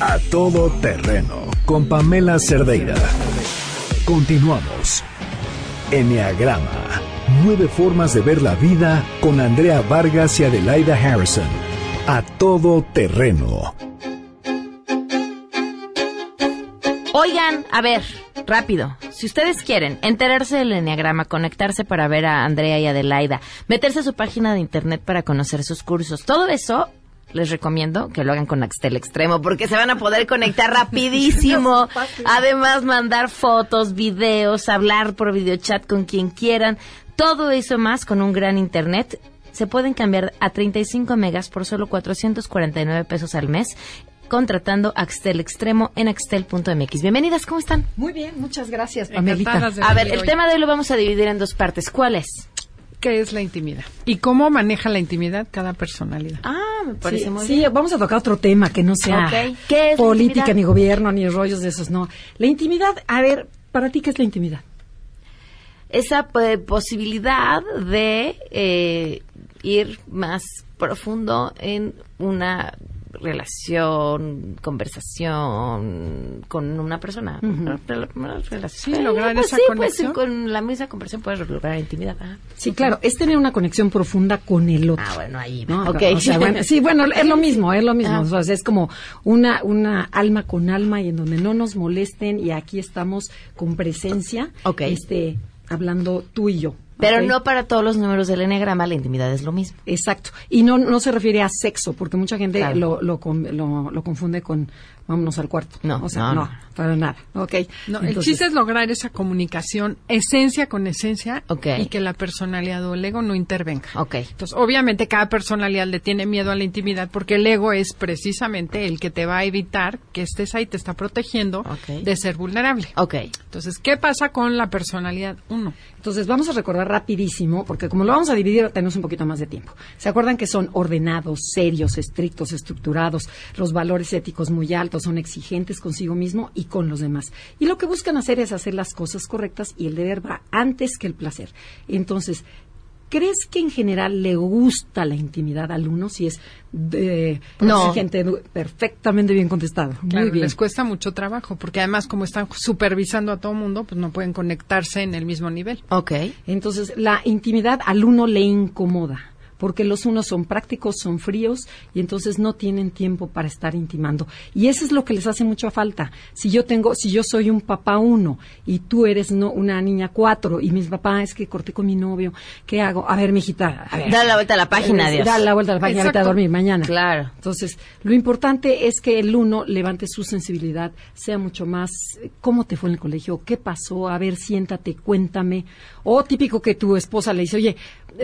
A 0.00 0.18
todo 0.30 0.68
terreno 0.80 1.46
con 1.64 1.88
Pamela 1.88 2.38
Cerdeira. 2.38 2.94
Continuamos. 4.04 5.04
Enneagrama. 5.92 7.00
Nueve 7.44 7.68
formas 7.68 8.14
de 8.14 8.22
ver 8.22 8.42
la 8.42 8.54
vida 8.56 9.04
con 9.20 9.38
Andrea 9.38 9.82
Vargas 9.82 10.40
y 10.40 10.44
Adelaida 10.44 10.96
Harrison. 10.96 11.71
A 12.06 12.22
todo 12.22 12.82
terreno. 12.92 13.74
Oigan, 17.12 17.64
a 17.70 17.80
ver, 17.80 18.02
rápido. 18.44 18.96
Si 19.10 19.26
ustedes 19.26 19.62
quieren 19.62 20.00
enterarse 20.02 20.56
del 20.56 20.72
Enneagrama, 20.72 21.26
conectarse 21.26 21.84
para 21.84 22.08
ver 22.08 22.26
a 22.26 22.44
Andrea 22.44 22.80
y 22.80 22.86
Adelaida, 22.86 23.40
meterse 23.68 24.00
a 24.00 24.02
su 24.02 24.14
página 24.14 24.52
de 24.52 24.58
internet 24.58 25.00
para 25.04 25.22
conocer 25.22 25.62
sus 25.62 25.84
cursos, 25.84 26.24
todo 26.24 26.48
eso 26.48 26.88
les 27.32 27.50
recomiendo 27.50 28.08
que 28.08 28.24
lo 28.24 28.32
hagan 28.32 28.46
con 28.46 28.64
Axtel 28.64 28.96
Extremo 28.96 29.40
porque 29.40 29.68
se 29.68 29.76
van 29.76 29.90
a 29.90 29.96
poder 29.96 30.26
conectar 30.26 30.70
rapidísimo. 30.74 31.88
Además, 32.24 32.82
mandar 32.82 33.30
fotos, 33.30 33.94
videos, 33.94 34.68
hablar 34.68 35.14
por 35.14 35.32
videochat 35.32 35.86
con 35.86 36.04
quien 36.04 36.30
quieran. 36.30 36.78
Todo 37.14 37.52
eso 37.52 37.78
más 37.78 38.04
con 38.04 38.22
un 38.22 38.32
gran 38.32 38.58
internet. 38.58 39.20
Se 39.52 39.66
pueden 39.66 39.94
cambiar 39.94 40.32
a 40.40 40.50
35 40.50 41.16
megas 41.16 41.48
por 41.48 41.64
solo 41.64 41.86
449 41.86 43.04
pesos 43.04 43.34
al 43.34 43.48
mes 43.48 43.76
contratando 44.28 44.94
Axtel 44.96 45.40
Extremo 45.40 45.92
en 45.94 46.08
axtel.mx. 46.08 47.02
Bienvenidas, 47.02 47.44
¿cómo 47.44 47.60
están? 47.60 47.84
Muy 47.98 48.14
bien, 48.14 48.32
muchas 48.38 48.70
gracias, 48.70 49.10
Pamelita. 49.10 49.70
A 49.82 49.92
ver, 49.92 50.08
el 50.10 50.22
tema 50.22 50.48
de 50.48 50.54
hoy 50.54 50.60
lo 50.60 50.66
vamos 50.66 50.90
a 50.90 50.96
dividir 50.96 51.28
en 51.28 51.38
dos 51.38 51.52
partes. 51.52 51.90
¿Cuál 51.90 52.14
es? 52.14 52.48
¿Qué 52.98 53.20
es 53.20 53.34
la 53.34 53.42
intimidad? 53.42 53.84
¿Y 54.06 54.16
cómo 54.16 54.48
maneja 54.48 54.88
la 54.88 55.00
intimidad 55.00 55.48
cada 55.50 55.74
personalidad? 55.74 56.38
Ah, 56.44 56.82
me 56.86 56.94
parece 56.94 57.24
sí, 57.24 57.30
muy 57.30 57.46
sí, 57.46 57.56
bien. 57.56 57.74
vamos 57.74 57.92
a 57.92 57.98
tocar 57.98 58.18
otro 58.18 58.38
tema 58.38 58.72
que 58.72 58.82
no 58.82 58.96
sea. 58.96 59.28
¿Qué 59.68 59.92
es 59.92 59.98
la 59.98 60.04
política, 60.04 60.54
ni 60.54 60.62
gobierno, 60.62 61.12
ni 61.12 61.28
rollos 61.28 61.60
de 61.60 61.68
esos, 61.68 61.90
no. 61.90 62.08
La 62.38 62.46
intimidad, 62.46 62.94
a 63.06 63.20
ver, 63.20 63.48
para 63.70 63.90
ti, 63.90 64.00
¿qué 64.00 64.10
es 64.10 64.18
la 64.18 64.24
intimidad? 64.24 64.60
Esa 65.90 66.26
eh, 66.40 66.56
posibilidad 66.56 67.60
de 67.84 68.36
eh, 68.50 69.22
ir 69.62 69.98
más 70.10 70.42
profundo 70.78 71.52
en 71.58 71.94
una 72.18 72.74
relación, 73.14 74.56
conversación 74.62 76.44
con 76.48 76.80
una 76.80 76.98
persona. 76.98 77.38
Ujú. 77.42 77.62
Una 77.62 77.76
rela- 77.86 78.08
una 78.14 78.38
relación. 78.38 78.94
Sí, 78.96 79.02
lograr 79.02 79.34
pues 79.34 79.46
esa 79.46 79.56
sí, 79.56 79.62
conexión. 79.66 80.12
Pues, 80.12 80.26
con 80.26 80.52
la 80.52 80.60
misma 80.62 80.88
conversación 80.88 81.22
puedes 81.22 81.40
lograr 81.48 81.78
intimidad. 81.78 82.16
Sí, 82.56 82.72
claro, 82.72 82.98
es 83.02 83.16
tener 83.16 83.36
una 83.36 83.52
conexión 83.52 83.90
profunda 83.90 84.38
con 84.38 84.68
el 84.68 84.88
otro. 84.90 85.04
Ah, 85.06 85.14
bueno, 85.14 85.38
ahí. 85.38 85.64
¿no? 85.68 85.90
Ok. 85.90 86.02
O 86.14 86.20
sea, 86.20 86.38
bueno, 86.38 86.62
sí, 86.62 86.80
bueno, 86.80 87.04
es 87.06 87.26
lo 87.26 87.36
mismo, 87.36 87.72
es 87.72 87.84
lo 87.84 87.94
mismo. 87.94 88.14
Ah. 88.14 88.20
O 88.20 88.42
sea, 88.42 88.54
es 88.54 88.62
como 88.62 88.88
una, 89.24 89.62
una 89.62 90.04
alma 90.12 90.44
con 90.44 90.70
alma 90.70 91.00
y 91.02 91.08
en 91.10 91.16
donde 91.16 91.36
no 91.38 91.54
nos 91.54 91.76
molesten 91.76 92.40
y 92.40 92.50
aquí 92.50 92.78
estamos 92.78 93.30
con 93.56 93.76
presencia, 93.76 94.50
este, 94.80 95.38
hablando 95.68 96.24
tú 96.32 96.48
y 96.48 96.58
yo. 96.60 96.74
Pero 96.98 97.20
no 97.22 97.42
para 97.42 97.64
todos 97.64 97.82
los 97.82 97.96
números 97.96 98.28
del 98.28 98.42
Enneagrama, 98.42 98.86
la 98.86 98.94
intimidad 98.94 99.32
es 99.32 99.42
lo 99.42 99.50
mismo. 99.52 99.76
Exacto. 99.86 100.30
Y 100.48 100.62
no, 100.62 100.78
no 100.78 101.00
se 101.00 101.10
refiere 101.10 101.42
a 101.42 101.48
sexo, 101.50 101.92
porque 101.94 102.16
mucha 102.16 102.38
gente 102.38 102.58
Claro. 102.58 102.76
lo, 102.76 103.02
lo, 103.02 103.20
lo, 103.52 103.90
lo 103.90 104.02
confunde 104.04 104.40
con 104.42 104.70
vámonos 105.06 105.38
al 105.38 105.48
cuarto. 105.48 105.78
No, 105.82 106.00
o 106.04 106.08
sea, 106.08 106.28
no, 106.28 106.34
no, 106.34 106.40
no. 106.46 106.50
para 106.74 106.96
nada. 106.96 107.16
Ok. 107.34 107.54
No, 107.88 108.00
el 108.00 108.08
Entonces, 108.08 108.24
chiste 108.32 108.46
es 108.46 108.52
lograr 108.52 108.90
esa 108.90 109.10
comunicación, 109.10 109.98
esencia 110.08 110.68
con 110.68 110.86
esencia, 110.86 111.42
Ok. 111.48 111.66
y 111.78 111.86
que 111.86 112.00
la 112.00 112.12
personalidad 112.12 112.84
o 112.86 112.94
el 112.94 113.04
ego 113.04 113.22
no 113.22 113.34
intervenga. 113.34 113.88
Ok. 113.96 114.14
Entonces, 114.14 114.56
obviamente, 114.56 115.08
cada 115.08 115.28
personalidad 115.28 115.86
le 115.86 116.00
tiene 116.00 116.26
miedo 116.26 116.50
a 116.50 116.54
la 116.56 116.64
intimidad 116.64 117.10
porque 117.10 117.34
el 117.36 117.46
ego 117.46 117.72
es 117.72 117.92
precisamente 117.94 118.86
el 118.86 119.00
que 119.00 119.10
te 119.10 119.26
va 119.26 119.38
a 119.38 119.44
evitar 119.44 119.98
que 120.12 120.22
estés 120.22 120.54
ahí, 120.54 120.66
te 120.66 120.76
está 120.76 120.94
protegiendo 120.94 121.64
de 122.02 122.16
ser 122.16 122.36
vulnerable. 122.36 122.88
Ok. 122.96 123.14
Entonces, 123.44 123.78
¿qué 123.78 123.96
pasa 123.96 124.30
con 124.30 124.56
la 124.56 124.70
personalidad 124.70 125.36
uno? 125.48 125.74
Entonces, 125.96 126.26
vamos 126.26 126.48
a 126.48 126.52
recordar 126.52 126.88
rapidísimo, 126.88 127.64
porque 127.64 127.88
como 127.88 128.04
lo 128.04 128.12
vamos 128.12 128.28
a 128.28 128.34
dividir, 128.34 128.70
tenemos 128.70 128.96
un 128.96 129.02
poquito 129.02 129.24
más 129.24 129.38
de 129.38 129.46
tiempo. 129.46 129.72
¿Se 129.98 130.08
acuerdan 130.08 130.36
que 130.36 130.46
son 130.46 130.68
ordenados, 130.72 131.40
serios, 131.54 131.96
estrictos, 131.98 132.52
estructurados, 132.52 133.28
los 133.56 133.72
valores 133.72 134.12
éticos 134.12 134.50
muy 134.50 134.72
altos, 134.74 134.91
son 135.00 135.18
exigentes 135.18 135.80
consigo 135.80 136.14
mismo 136.14 136.50
y 136.54 136.64
con 136.64 136.88
los 136.88 137.00
demás? 137.00 137.32
Y 137.58 137.66
lo 137.66 137.78
que 137.78 137.86
buscan 137.86 138.16
hacer 138.16 138.40
es 138.40 138.52
hacer 138.52 138.74
las 138.74 138.94
cosas 138.94 139.26
correctas 139.26 139.74
y 139.76 139.86
el 139.86 139.94
deber 139.94 140.24
va 140.24 140.42
antes 140.50 140.98
que 140.98 141.06
el 141.06 141.14
placer. 141.14 141.50
Entonces, 141.88 142.44
¿crees 143.08 143.46
que 143.50 143.58
en 143.58 143.70
general 143.70 144.22
le 144.22 144.36
gusta 144.36 145.04
la 145.04 145.14
intimidad 145.14 145.70
al 145.70 145.86
uno? 145.86 146.08
Si 146.08 146.26
es 146.26 146.40
de, 146.72 147.40
No. 147.60 147.82
exigente, 147.88 148.24
du- 148.24 148.38
perfectamente 148.54 149.34
bien 149.34 149.48
contestado. 149.50 149.90
Claro, 150.08 150.24
muy 150.26 150.30
bien. 150.30 150.44
les 150.44 150.54
cuesta 150.54 150.82
mucho 150.84 151.12
trabajo 151.12 151.56
porque 151.56 151.80
además 151.80 152.06
como 152.06 152.24
están 152.24 152.48
supervisando 152.56 153.30
a 153.32 153.36
todo 153.38 153.52
mundo, 153.52 153.84
pues 153.84 154.00
no 154.00 154.10
pueden 154.10 154.32
conectarse 154.32 155.02
en 155.02 155.14
el 155.14 155.26
mismo 155.26 155.50
nivel. 155.50 155.84
Ok. 155.90 156.12
Entonces, 156.46 156.94
la 156.96 157.20
intimidad 157.24 157.80
al 157.84 158.02
uno 158.04 158.26
le 158.26 158.40
incomoda, 158.40 159.31
porque 159.62 159.84
los 159.84 160.06
unos 160.06 160.26
son 160.26 160.44
prácticos, 160.44 160.96
son 160.98 161.20
fríos 161.20 161.68
y 161.94 162.00
entonces 162.00 162.40
no 162.40 162.52
tienen 162.54 162.90
tiempo 162.90 163.28
para 163.28 163.46
estar 163.46 163.76
intimando. 163.76 164.26
Y 164.56 164.66
eso 164.66 164.84
es 164.84 164.90
lo 164.90 165.04
que 165.04 165.14
les 165.14 165.28
hace 165.28 165.44
mucha 165.44 165.70
falta. 165.70 166.10
Si 166.32 166.50
yo 166.50 166.64
tengo, 166.64 166.96
si 166.96 167.12
yo 167.12 167.22
soy 167.22 167.48
un 167.48 167.60
papá 167.60 167.96
uno 167.98 168.40
y 168.66 168.80
tú 168.80 169.06
eres 169.06 169.30
no, 169.30 169.52
una 169.52 169.80
niña 169.80 170.08
cuatro 170.08 170.60
y 170.60 170.72
mi 170.72 170.82
papá 170.82 171.22
es 171.22 171.32
que 171.32 171.46
corté 171.46 171.72
con 171.72 171.86
mi 171.86 171.94
novio, 171.94 172.32
¿qué 172.66 172.80
hago? 172.80 173.08
A 173.08 173.14
ver, 173.14 173.30
mijita, 173.30 173.86
a 173.88 173.96
ver. 173.98 174.10
Dale 174.10 174.26
la 174.30 174.34
vuelta 174.34 174.54
a 174.54 174.56
la 174.56 174.68
página, 174.68 175.08
Eh, 175.10 175.12
Dios. 175.14 175.26
Dale 175.26 175.44
la 175.44 175.54
vuelta 175.54 175.70
a 175.70 175.74
la 175.76 175.80
página, 175.80 176.02
vete 176.02 176.08
a 176.08 176.10
Exacto. 176.22 176.28
dormir 176.30 176.50
mañana. 176.50 176.84
Claro. 176.84 177.30
Entonces, 177.36 177.78
lo 178.02 178.12
importante 178.12 178.88
es 178.88 179.00
que 179.00 179.20
el 179.20 179.36
uno 179.36 179.64
levante 179.64 180.08
su 180.08 180.24
sensibilidad, 180.24 180.90
sea 181.14 181.38
mucho 181.38 181.66
más, 181.66 181.92
¿cómo 182.40 182.64
te 182.64 182.76
fue 182.76 182.88
en 182.88 182.94
el 182.94 182.98
colegio? 183.00 183.42
¿Qué 183.44 183.58
pasó? 183.58 184.08
A 184.08 184.18
ver, 184.18 184.34
siéntate, 184.34 184.96
cuéntame. 184.96 185.66
O 186.02 186.24
típico 186.24 186.60
que 186.60 186.74
tu 186.74 186.96
esposa 186.96 187.32
le 187.32 187.42
dice, 187.42 187.58
oye, 187.58 187.76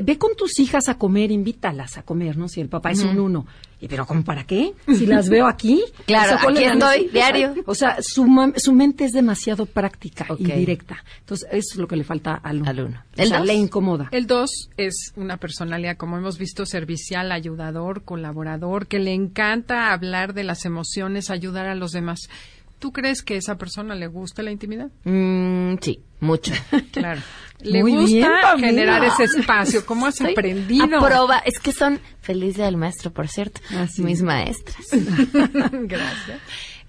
ve 0.03 0.19
con 0.19 0.35
tus 0.37 0.59
hijas 0.61 0.89
a 0.89 0.99
comer, 0.99 1.31
invítalas 1.31 1.99
a 1.99 2.03
comer, 2.03 2.37
¿no? 2.37 2.49
Si 2.49 2.61
el 2.61 2.69
papá 2.69 2.91
es 2.91 3.03
un 3.03 3.19
uno. 3.19 3.47
¿Y 3.81 3.87
pero 3.87 4.07
cómo 4.07 4.25
para 4.25 4.45
qué? 4.45 4.73
Si 4.89 5.07
las 5.07 5.29
veo 5.29 5.47
aquí. 5.47 5.83
Claro, 6.05 6.37
¿cuál 6.43 6.57
aquí 6.57 6.65
es 6.65 6.75
la 6.75 6.75
estoy, 6.95 7.07
necesidad? 7.07 7.33
diario. 7.35 7.63
O 7.67 7.75
sea, 7.77 7.99
su, 8.01 8.27
ma- 8.27 8.53
su 8.57 8.73
mente 8.73 9.05
es 9.05 9.13
demasiado 9.13 9.67
práctica 9.67 10.27
y 10.39 10.45
directa. 10.45 11.05
Entonces, 11.21 11.49
eso 11.53 11.69
es 11.75 11.77
lo 11.77 11.87
que 11.87 11.95
le 11.97 12.03
falta 12.05 12.35
al 12.35 12.63
uno. 12.63 12.73
uno. 12.87 13.03
O 13.17 13.25
sea, 13.27 13.41
le 13.41 13.55
incomoda. 13.55 14.09
El 14.11 14.27
2 14.27 14.71
es 14.77 15.13
una 15.17 15.37
personalidad, 15.37 15.97
como 15.97 16.19
hemos 16.19 16.39
visto, 16.39 16.67
servicial, 16.67 17.31
ayudador, 17.31 18.03
colaborador, 18.03 18.89
que 18.89 18.99
le 18.99 19.13
encanta 19.15 19.93
hablar 19.93 20.35
de 20.35 20.43
las 20.43 20.65
emociones, 20.65 21.31
ayudar 21.31 21.67
a 21.69 21.77
los 21.77 21.93
demás. 21.93 22.29
¿Tú 22.81 22.93
crees 22.93 23.23
que 23.23 23.35
a 23.35 23.39
esa 23.39 23.57
persona 23.59 23.95
le 23.95 24.07
gusta 24.09 24.43
la 24.43 24.51
intimidad? 24.53 24.91
Mm, 25.05 25.75
sí, 25.81 26.01
mucho. 26.21 26.53
Claro. 26.93 27.21
Le 27.61 27.83
Muy 27.83 27.93
gusta 27.93 28.55
bien, 28.57 28.69
generar 28.69 29.05
ese 29.05 29.25
espacio. 29.25 29.85
¿Cómo 29.85 30.07
has 30.07 30.15
Estoy 30.21 30.33
aprendido? 30.33 30.85
a 30.99 31.07
prueba. 31.07 31.39
Es 31.39 31.59
que 31.59 31.73
son 31.73 32.01
feliz 32.21 32.57
del 32.57 32.77
maestro, 32.77 33.13
por 33.13 33.29
cierto. 33.29 33.61
Mis 33.99 34.23
maestras. 34.23 34.87
Gracias. 35.73 36.41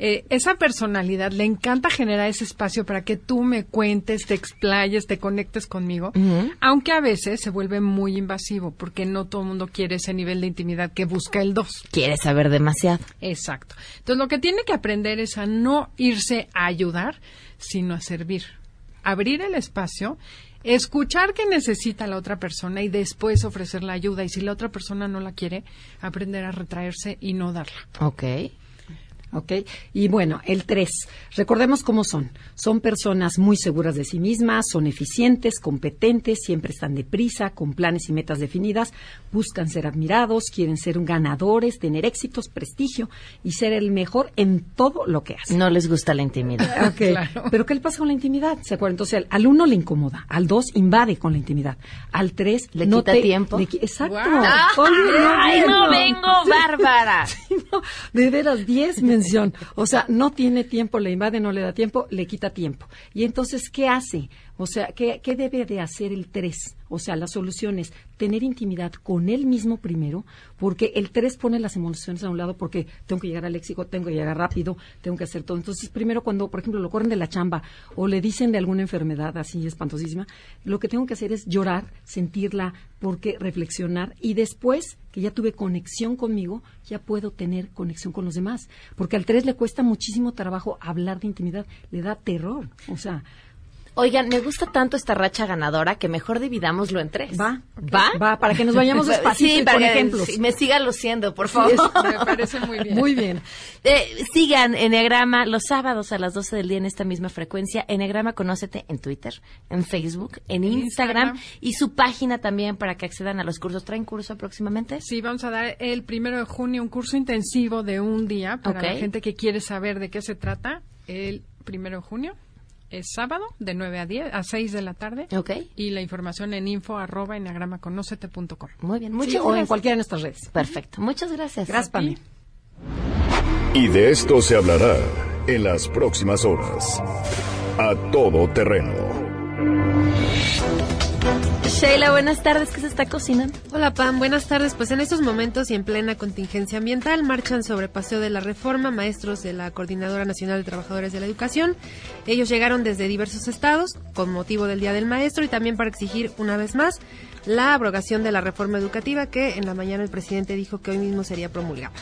Eh, 0.01 0.23
esa 0.29 0.55
personalidad 0.55 1.33
le 1.33 1.43
encanta 1.43 1.89
generar 1.89 2.29
ese 2.29 2.45
espacio 2.45 2.85
para 2.85 3.03
que 3.03 3.17
tú 3.17 3.43
me 3.43 3.65
cuentes, 3.65 4.25
te 4.25 4.33
explayes, 4.33 5.07
te 5.07 5.17
conectes 5.19 5.67
conmigo, 5.67 6.13
aunque 6.61 6.93
a 6.93 7.01
veces 7.01 7.41
se 7.41 7.49
vuelve 7.49 7.81
muy 7.81 8.15
invasivo 8.15 8.71
porque 8.71 9.05
no 9.05 9.25
todo 9.25 9.41
el 9.41 9.49
mundo 9.49 9.67
quiere 9.67 9.95
ese 9.97 10.13
nivel 10.13 10.39
de 10.39 10.47
intimidad 10.47 10.93
que 10.93 11.03
busca 11.03 11.41
el 11.41 11.53
2. 11.53 11.83
Quiere 11.91 12.15
saber 12.15 12.49
demasiado. 12.49 13.03
Exacto. 13.19 13.75
Entonces 13.97 14.19
lo 14.19 14.29
que 14.29 14.39
tiene 14.39 14.59
que 14.65 14.71
aprender 14.71 15.19
es 15.19 15.37
a 15.37 15.45
no 15.45 15.89
irse 15.97 16.47
a 16.53 16.67
ayudar, 16.67 17.19
sino 17.57 17.93
a 17.93 17.99
servir. 17.99 18.45
Abrir 19.03 19.41
el 19.41 19.53
espacio, 19.55 20.17
escuchar 20.63 21.33
que 21.33 21.45
necesita 21.45 22.07
la 22.07 22.17
otra 22.17 22.37
persona 22.37 22.81
y 22.81 22.89
después 22.89 23.43
ofrecer 23.45 23.83
la 23.83 23.93
ayuda. 23.93 24.23
Y 24.23 24.29
si 24.29 24.41
la 24.41 24.51
otra 24.51 24.69
persona 24.69 25.07
no 25.07 25.19
la 25.19 25.33
quiere, 25.33 25.63
aprender 26.01 26.45
a 26.45 26.51
retraerse 26.51 27.17
y 27.21 27.33
no 27.33 27.53
darla. 27.53 27.87
Ok. 27.99 28.23
¿Ok? 29.31 29.51
Y 29.93 30.07
bueno, 30.07 30.41
el 30.45 30.65
tres, 30.65 30.89
recordemos 31.35 31.83
cómo 31.83 32.03
son. 32.03 32.29
Son 32.55 32.79
personas 32.81 33.37
muy 33.39 33.57
seguras 33.57 33.95
de 33.95 34.03
sí 34.05 34.19
mismas, 34.19 34.65
son 34.71 34.87
eficientes, 34.87 35.59
competentes, 35.59 36.39
siempre 36.45 36.71
están 36.71 36.95
deprisa, 36.95 37.51
con 37.51 37.73
planes 37.73 38.09
y 38.09 38.13
metas 38.13 38.39
definidas, 38.39 38.93
buscan 39.31 39.69
ser 39.69 39.87
admirados, 39.87 40.45
quieren 40.53 40.77
ser 40.77 40.99
ganadores, 41.03 41.79
tener 41.79 42.05
éxitos, 42.05 42.49
prestigio 42.49 43.09
y 43.43 43.51
ser 43.53 43.73
el 43.73 43.91
mejor 43.91 44.31
en 44.35 44.61
todo 44.75 45.05
lo 45.05 45.23
que 45.23 45.35
hacen. 45.35 45.57
No 45.57 45.69
les 45.69 45.87
gusta 45.87 46.13
la 46.13 46.21
intimidad. 46.23 46.87
Ok, 46.89 47.49
Pero 47.51 47.65
¿qué 47.65 47.75
le 47.75 47.81
pasa 47.81 47.99
con 47.99 48.07
la 48.07 48.13
intimidad? 48.13 48.57
¿Se 48.63 48.73
acuerdan? 48.73 48.93
Entonces, 48.93 49.25
al, 49.29 49.47
uno 49.47 49.65
le 49.65 49.75
incomoda, 49.75 50.25
al 50.29 50.47
dos 50.47 50.65
invade 50.75 51.17
con 51.17 51.31
la 51.33 51.37
intimidad, 51.37 51.77
al 52.11 52.33
tres 52.33 52.67
Le 52.73 52.85
no 52.87 52.97
quita 52.99 53.13
te- 53.13 53.21
tiempo. 53.21 53.57
le 53.57 53.63
exacto. 53.65 54.17
Ay, 54.17 55.61
no 55.67 55.89
vengo, 55.89 56.27
Bárbara. 56.49 57.25
Sí, 57.27 57.55
no, 57.71 57.81
de 58.13 58.29
veras, 58.29 58.65
10 58.65 59.01
O 59.75 59.85
sea, 59.85 60.05
no 60.07 60.31
tiene 60.31 60.63
tiempo, 60.63 60.99
le 60.99 61.11
invade, 61.11 61.39
no 61.39 61.51
le 61.51 61.61
da 61.61 61.73
tiempo, 61.73 62.07
le 62.09 62.25
quita 62.27 62.51
tiempo. 62.51 62.87
Y 63.13 63.23
entonces, 63.23 63.69
¿qué 63.69 63.87
hace? 63.87 64.29
O 64.61 64.67
sea, 64.67 64.87
¿qué, 64.87 65.21
qué 65.23 65.37
debe 65.37 65.65
de 65.65 65.79
hacer 65.79 66.11
el 66.11 66.27
3? 66.27 66.75
O 66.89 66.99
sea, 66.99 67.15
la 67.15 67.27
solución 67.27 67.79
es 67.79 67.93
tener 68.17 68.43
intimidad 68.43 68.91
con 68.91 69.29
él 69.29 69.45
mismo 69.45 69.77
primero, 69.77 70.25
porque 70.57 70.91
el 70.95 71.11
3 71.11 71.37
pone 71.37 71.59
las 71.59 71.77
emociones 71.77 72.25
a 72.25 72.29
un 72.29 72.37
lado 72.37 72.57
porque 72.57 72.85
tengo 73.05 73.21
que 73.21 73.29
llegar 73.29 73.45
al 73.45 73.53
léxico, 73.53 73.87
tengo 73.87 74.07
que 74.07 74.13
llegar 74.13 74.37
rápido, 74.37 74.75
tengo 75.01 75.15
que 75.15 75.23
hacer 75.23 75.43
todo. 75.43 75.55
Entonces, 75.55 75.89
primero 75.89 76.23
cuando, 76.23 76.49
por 76.49 76.59
ejemplo, 76.59 76.81
lo 76.81 76.89
corren 76.89 77.07
de 77.07 77.15
la 77.15 77.29
chamba 77.29 77.63
o 77.95 78.05
le 78.05 78.19
dicen 78.19 78.51
de 78.51 78.57
alguna 78.57 78.81
enfermedad 78.81 79.37
así 79.37 79.65
espantosísima, 79.65 80.27
lo 80.65 80.77
que 80.77 80.89
tengo 80.89 81.05
que 81.05 81.13
hacer 81.13 81.31
es 81.31 81.45
llorar, 81.45 81.93
sentirla, 82.03 82.73
porque 82.99 83.37
reflexionar 83.39 84.13
y 84.19 84.33
después 84.33 84.97
que 85.13 85.21
ya 85.21 85.31
tuve 85.31 85.53
conexión 85.53 86.17
conmigo, 86.17 86.63
ya 86.85 86.99
puedo 86.99 87.31
tener 87.31 87.69
conexión 87.69 88.11
con 88.11 88.25
los 88.25 88.35
demás. 88.35 88.67
Porque 88.97 89.15
al 89.15 89.25
3 89.25 89.45
le 89.45 89.53
cuesta 89.53 89.83
muchísimo 89.83 90.33
trabajo 90.33 90.77
hablar 90.81 91.19
de 91.21 91.27
intimidad, 91.27 91.65
le 91.91 92.01
da 92.01 92.15
terror. 92.15 92.69
O 92.89 92.97
sea, 92.97 93.23
Oigan, 93.99 94.29
me 94.29 94.39
gusta 94.39 94.65
tanto 94.65 94.95
esta 94.95 95.13
racha 95.13 95.45
ganadora 95.45 95.95
que 95.95 96.07
mejor 96.07 96.39
dividámoslo 96.39 97.01
en 97.01 97.09
tres. 97.09 97.37
Va. 97.37 97.61
¿Va? 97.93 98.11
Va, 98.17 98.39
para 98.39 98.53
que 98.53 98.63
nos 98.63 98.73
vayamos 98.73 99.07
despacito 99.07 99.53
sí, 99.55 99.59
y 99.59 99.63
para 99.63 99.77
con 99.77 99.83
que 99.83 99.91
ejemplos. 99.91 100.23
sí, 100.25 100.39
me 100.39 100.53
siga 100.53 100.79
luciendo, 100.79 101.35
por 101.35 101.49
favor. 101.49 101.73
Me 102.05 102.13
parece 102.25 102.61
muy 102.61 102.79
bien. 102.79 102.95
Muy 102.95 103.13
bien. 103.13 103.41
Eh, 103.83 104.23
sigan 104.33 104.73
Enneagrama 104.73 105.45
los 105.45 105.63
sábados 105.67 106.13
a 106.13 106.17
las 106.17 106.33
12 106.33 106.55
del 106.55 106.69
día 106.69 106.77
en 106.77 106.85
esta 106.85 107.03
misma 107.03 107.27
frecuencia. 107.27 107.83
Enneagrama 107.89 108.31
Conócete 108.31 108.85
en 108.87 108.99
Twitter, 108.99 109.33
en 109.69 109.83
Facebook, 109.83 110.39
en, 110.47 110.63
En 110.63 110.71
Instagram, 110.71 111.35
Instagram. 111.35 111.59
y 111.59 111.73
su 111.73 111.93
página 111.93 112.37
también 112.37 112.77
para 112.77 112.95
que 112.95 113.05
accedan 113.05 113.41
a 113.41 113.43
los 113.43 113.59
cursos. 113.59 113.83
¿Traen 113.83 114.05
curso 114.05 114.37
próximamente? 114.37 115.01
Sí, 115.01 115.19
vamos 115.19 115.43
a 115.43 115.49
dar 115.49 115.75
el 115.79 116.03
primero 116.03 116.37
de 116.37 116.45
junio 116.45 116.81
un 116.81 116.87
curso 116.89 117.17
intensivo 117.17 117.83
de 117.83 117.99
un 117.99 118.29
día 118.29 118.61
para 118.63 118.81
la 118.81 118.93
gente 118.95 119.19
que 119.19 119.35
quiere 119.35 119.59
saber 119.59 119.99
de 119.99 120.09
qué 120.09 120.21
se 120.21 120.35
trata. 120.35 120.83
El 121.07 121.43
primero 121.65 121.97
de 121.97 122.03
junio 122.03 122.35
es 122.89 123.11
sábado 123.13 123.45
de 123.59 123.73
9 123.73 123.99
a 123.99 124.05
10 124.05 124.33
a 124.33 124.43
6 124.43 124.71
de 124.71 124.81
la 124.81 124.93
tarde. 124.93 125.27
Ok. 125.35 125.51
Y 125.75 125.91
la 125.91 126.01
información 126.01 126.53
en 126.53 126.67
info 126.67 126.97
arroba 126.97 127.37
enneagramaconócete.com. 127.37 128.69
Muy 128.81 128.99
bien, 128.99 129.11
Sí, 129.11 129.17
muchas 129.17 129.41
o 129.41 129.55
en 129.55 129.65
cualquiera 129.65 129.93
de 129.93 129.97
nuestras 129.97 130.21
redes. 130.21 130.49
Perfecto, 130.49 131.01
muchas 131.01 131.31
gracias. 131.31 131.67
Gracias, 131.67 131.89
Pame. 131.89 132.17
Y 133.73 133.87
de 133.87 134.11
esto 134.11 134.41
se 134.41 134.55
hablará 134.55 134.97
en 135.47 135.63
las 135.63 135.87
próximas 135.87 136.43
horas. 136.45 137.01
A 137.77 137.95
todo 138.11 138.49
terreno. 138.49 138.93
Sheila, 141.79 142.11
buenas 142.11 142.43
tardes. 142.43 142.71
¿Qué 142.71 142.81
se 142.81 142.87
está 142.87 143.05
cocinando? 143.05 143.57
Hola 143.71 143.93
Pam, 143.93 144.19
buenas 144.19 144.49
tardes. 144.49 144.73
Pues 144.73 144.91
en 144.91 144.99
estos 144.99 145.21
momentos 145.21 145.71
y 145.71 145.75
en 145.75 145.85
plena 145.85 146.15
contingencia 146.15 146.77
ambiental 146.77 147.23
marchan 147.23 147.63
sobre 147.63 147.87
Paseo 147.87 148.19
de 148.19 148.29
la 148.29 148.41
Reforma 148.41 148.91
maestros 148.91 149.43
de 149.43 149.53
la 149.53 149.71
Coordinadora 149.71 150.25
Nacional 150.25 150.57
de 150.57 150.65
Trabajadores 150.65 151.13
de 151.13 151.21
la 151.21 151.25
Educación. 151.25 151.77
Ellos 152.27 152.49
llegaron 152.49 152.83
desde 152.83 153.07
diversos 153.07 153.47
estados 153.47 153.93
con 154.13 154.29
motivo 154.29 154.65
del 154.65 154.81
Día 154.81 154.91
del 154.91 155.05
Maestro 155.05 155.45
y 155.45 155.47
también 155.47 155.77
para 155.77 155.89
exigir 155.89 156.33
una 156.37 156.57
vez 156.57 156.75
más 156.75 156.99
la 157.45 157.73
abrogación 157.73 158.23
de 158.23 158.31
la 158.31 158.41
reforma 158.41 158.77
educativa 158.77 159.27
que 159.27 159.57
en 159.57 159.65
la 159.65 159.73
mañana 159.73 160.03
el 160.03 160.09
presidente 160.09 160.55
dijo 160.55 160.81
que 160.81 160.91
hoy 160.91 160.97
mismo 160.97 161.23
sería 161.23 161.49
promulgada. 161.49 161.93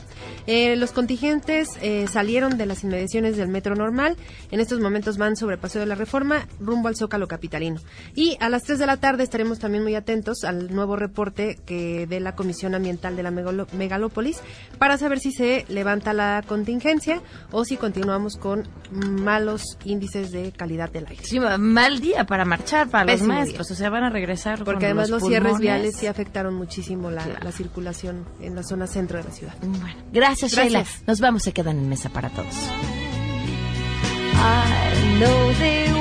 Eh, 0.46 0.76
los 0.78 0.92
contingentes 0.92 1.70
eh, 1.82 2.08
salieron 2.08 2.58
de 2.58 2.66
las 2.66 2.84
inmediaciones 2.84 3.36
del 3.38 3.50
metro 3.50 3.76
normal. 3.76 4.16
En 4.52 4.60
estos 4.60 4.80
momentos 4.80 5.18
van 5.18 5.36
sobre 5.36 5.58
Paseo 5.58 5.82
de 5.82 5.88
la 5.88 5.96
Reforma 5.96 6.48
rumbo 6.60 6.88
al 6.88 6.96
Zócalo 6.96 7.28
Capitalino. 7.28 7.82
Y 8.16 8.38
a 8.40 8.50
las 8.50 8.64
3 8.64 8.80
de 8.80 8.86
la 8.86 8.98
tarde 8.98 9.24
estaremos 9.24 9.60
también 9.60 9.84
muy 9.84 9.96
atentos 9.96 10.44
al 10.44 10.74
nuevo 10.74 10.96
reporte 10.96 11.58
que 11.66 12.08
de 12.08 12.20
la 12.20 12.36
Comisión 12.36 12.76
Ambiental 12.76 13.16
de 13.16 13.24
la 13.24 13.32
Megalópolis 13.32 14.40
para 14.78 14.98
saber 14.98 15.20
si 15.20 15.32
se 15.32 15.66
levanta 15.68 16.14
la 16.14 16.44
contingencia 16.48 17.22
o 17.52 17.66
si 17.66 17.78
continuamos 17.78 18.38
con 18.38 18.68
malos 18.92 19.78
índices 19.84 20.32
de 20.32 20.52
calidad 20.52 20.90
del 20.90 21.08
aire. 21.08 21.24
Sí, 21.24 21.40
mal 21.40 22.00
día 22.00 22.26
para 22.26 22.46
marchar 22.46 22.90
para 22.90 23.06
Pésimo 23.06 23.28
los 23.28 23.36
día. 23.36 23.44
maestros. 23.46 23.72
O 23.72 23.76
sea, 23.76 23.90
van 23.90 24.04
a 24.04 24.10
regresar 24.10 24.60
Porque 24.60 24.74
con 24.76 24.86
además 24.86 25.10
los 25.10 25.27
cierres 25.28 25.60
viales 25.60 25.96
sí 25.96 26.08
afectaron 26.08 26.56
muchísimo 26.56 27.10
la, 27.12 27.26
la 27.28 27.52
circulación 27.52 28.26
en 28.42 28.56
la 28.56 28.64
zona 28.64 28.88
centro 28.88 29.18
de 29.18 29.24
la 29.26 29.32
ciudad. 29.32 29.56
Bueno, 29.62 29.96
gracias, 30.12 30.54
Gracias. 30.54 30.88
Sheila. 30.88 31.04
Nos 31.08 31.20
vamos, 31.20 31.44
se 31.44 31.52
quedan 31.54 31.78
en 31.78 31.90
mesa 31.90 32.10
para 32.10 32.30
todos. 32.30 32.56
I 34.40 35.20
know 35.20 35.54
they 35.60 35.97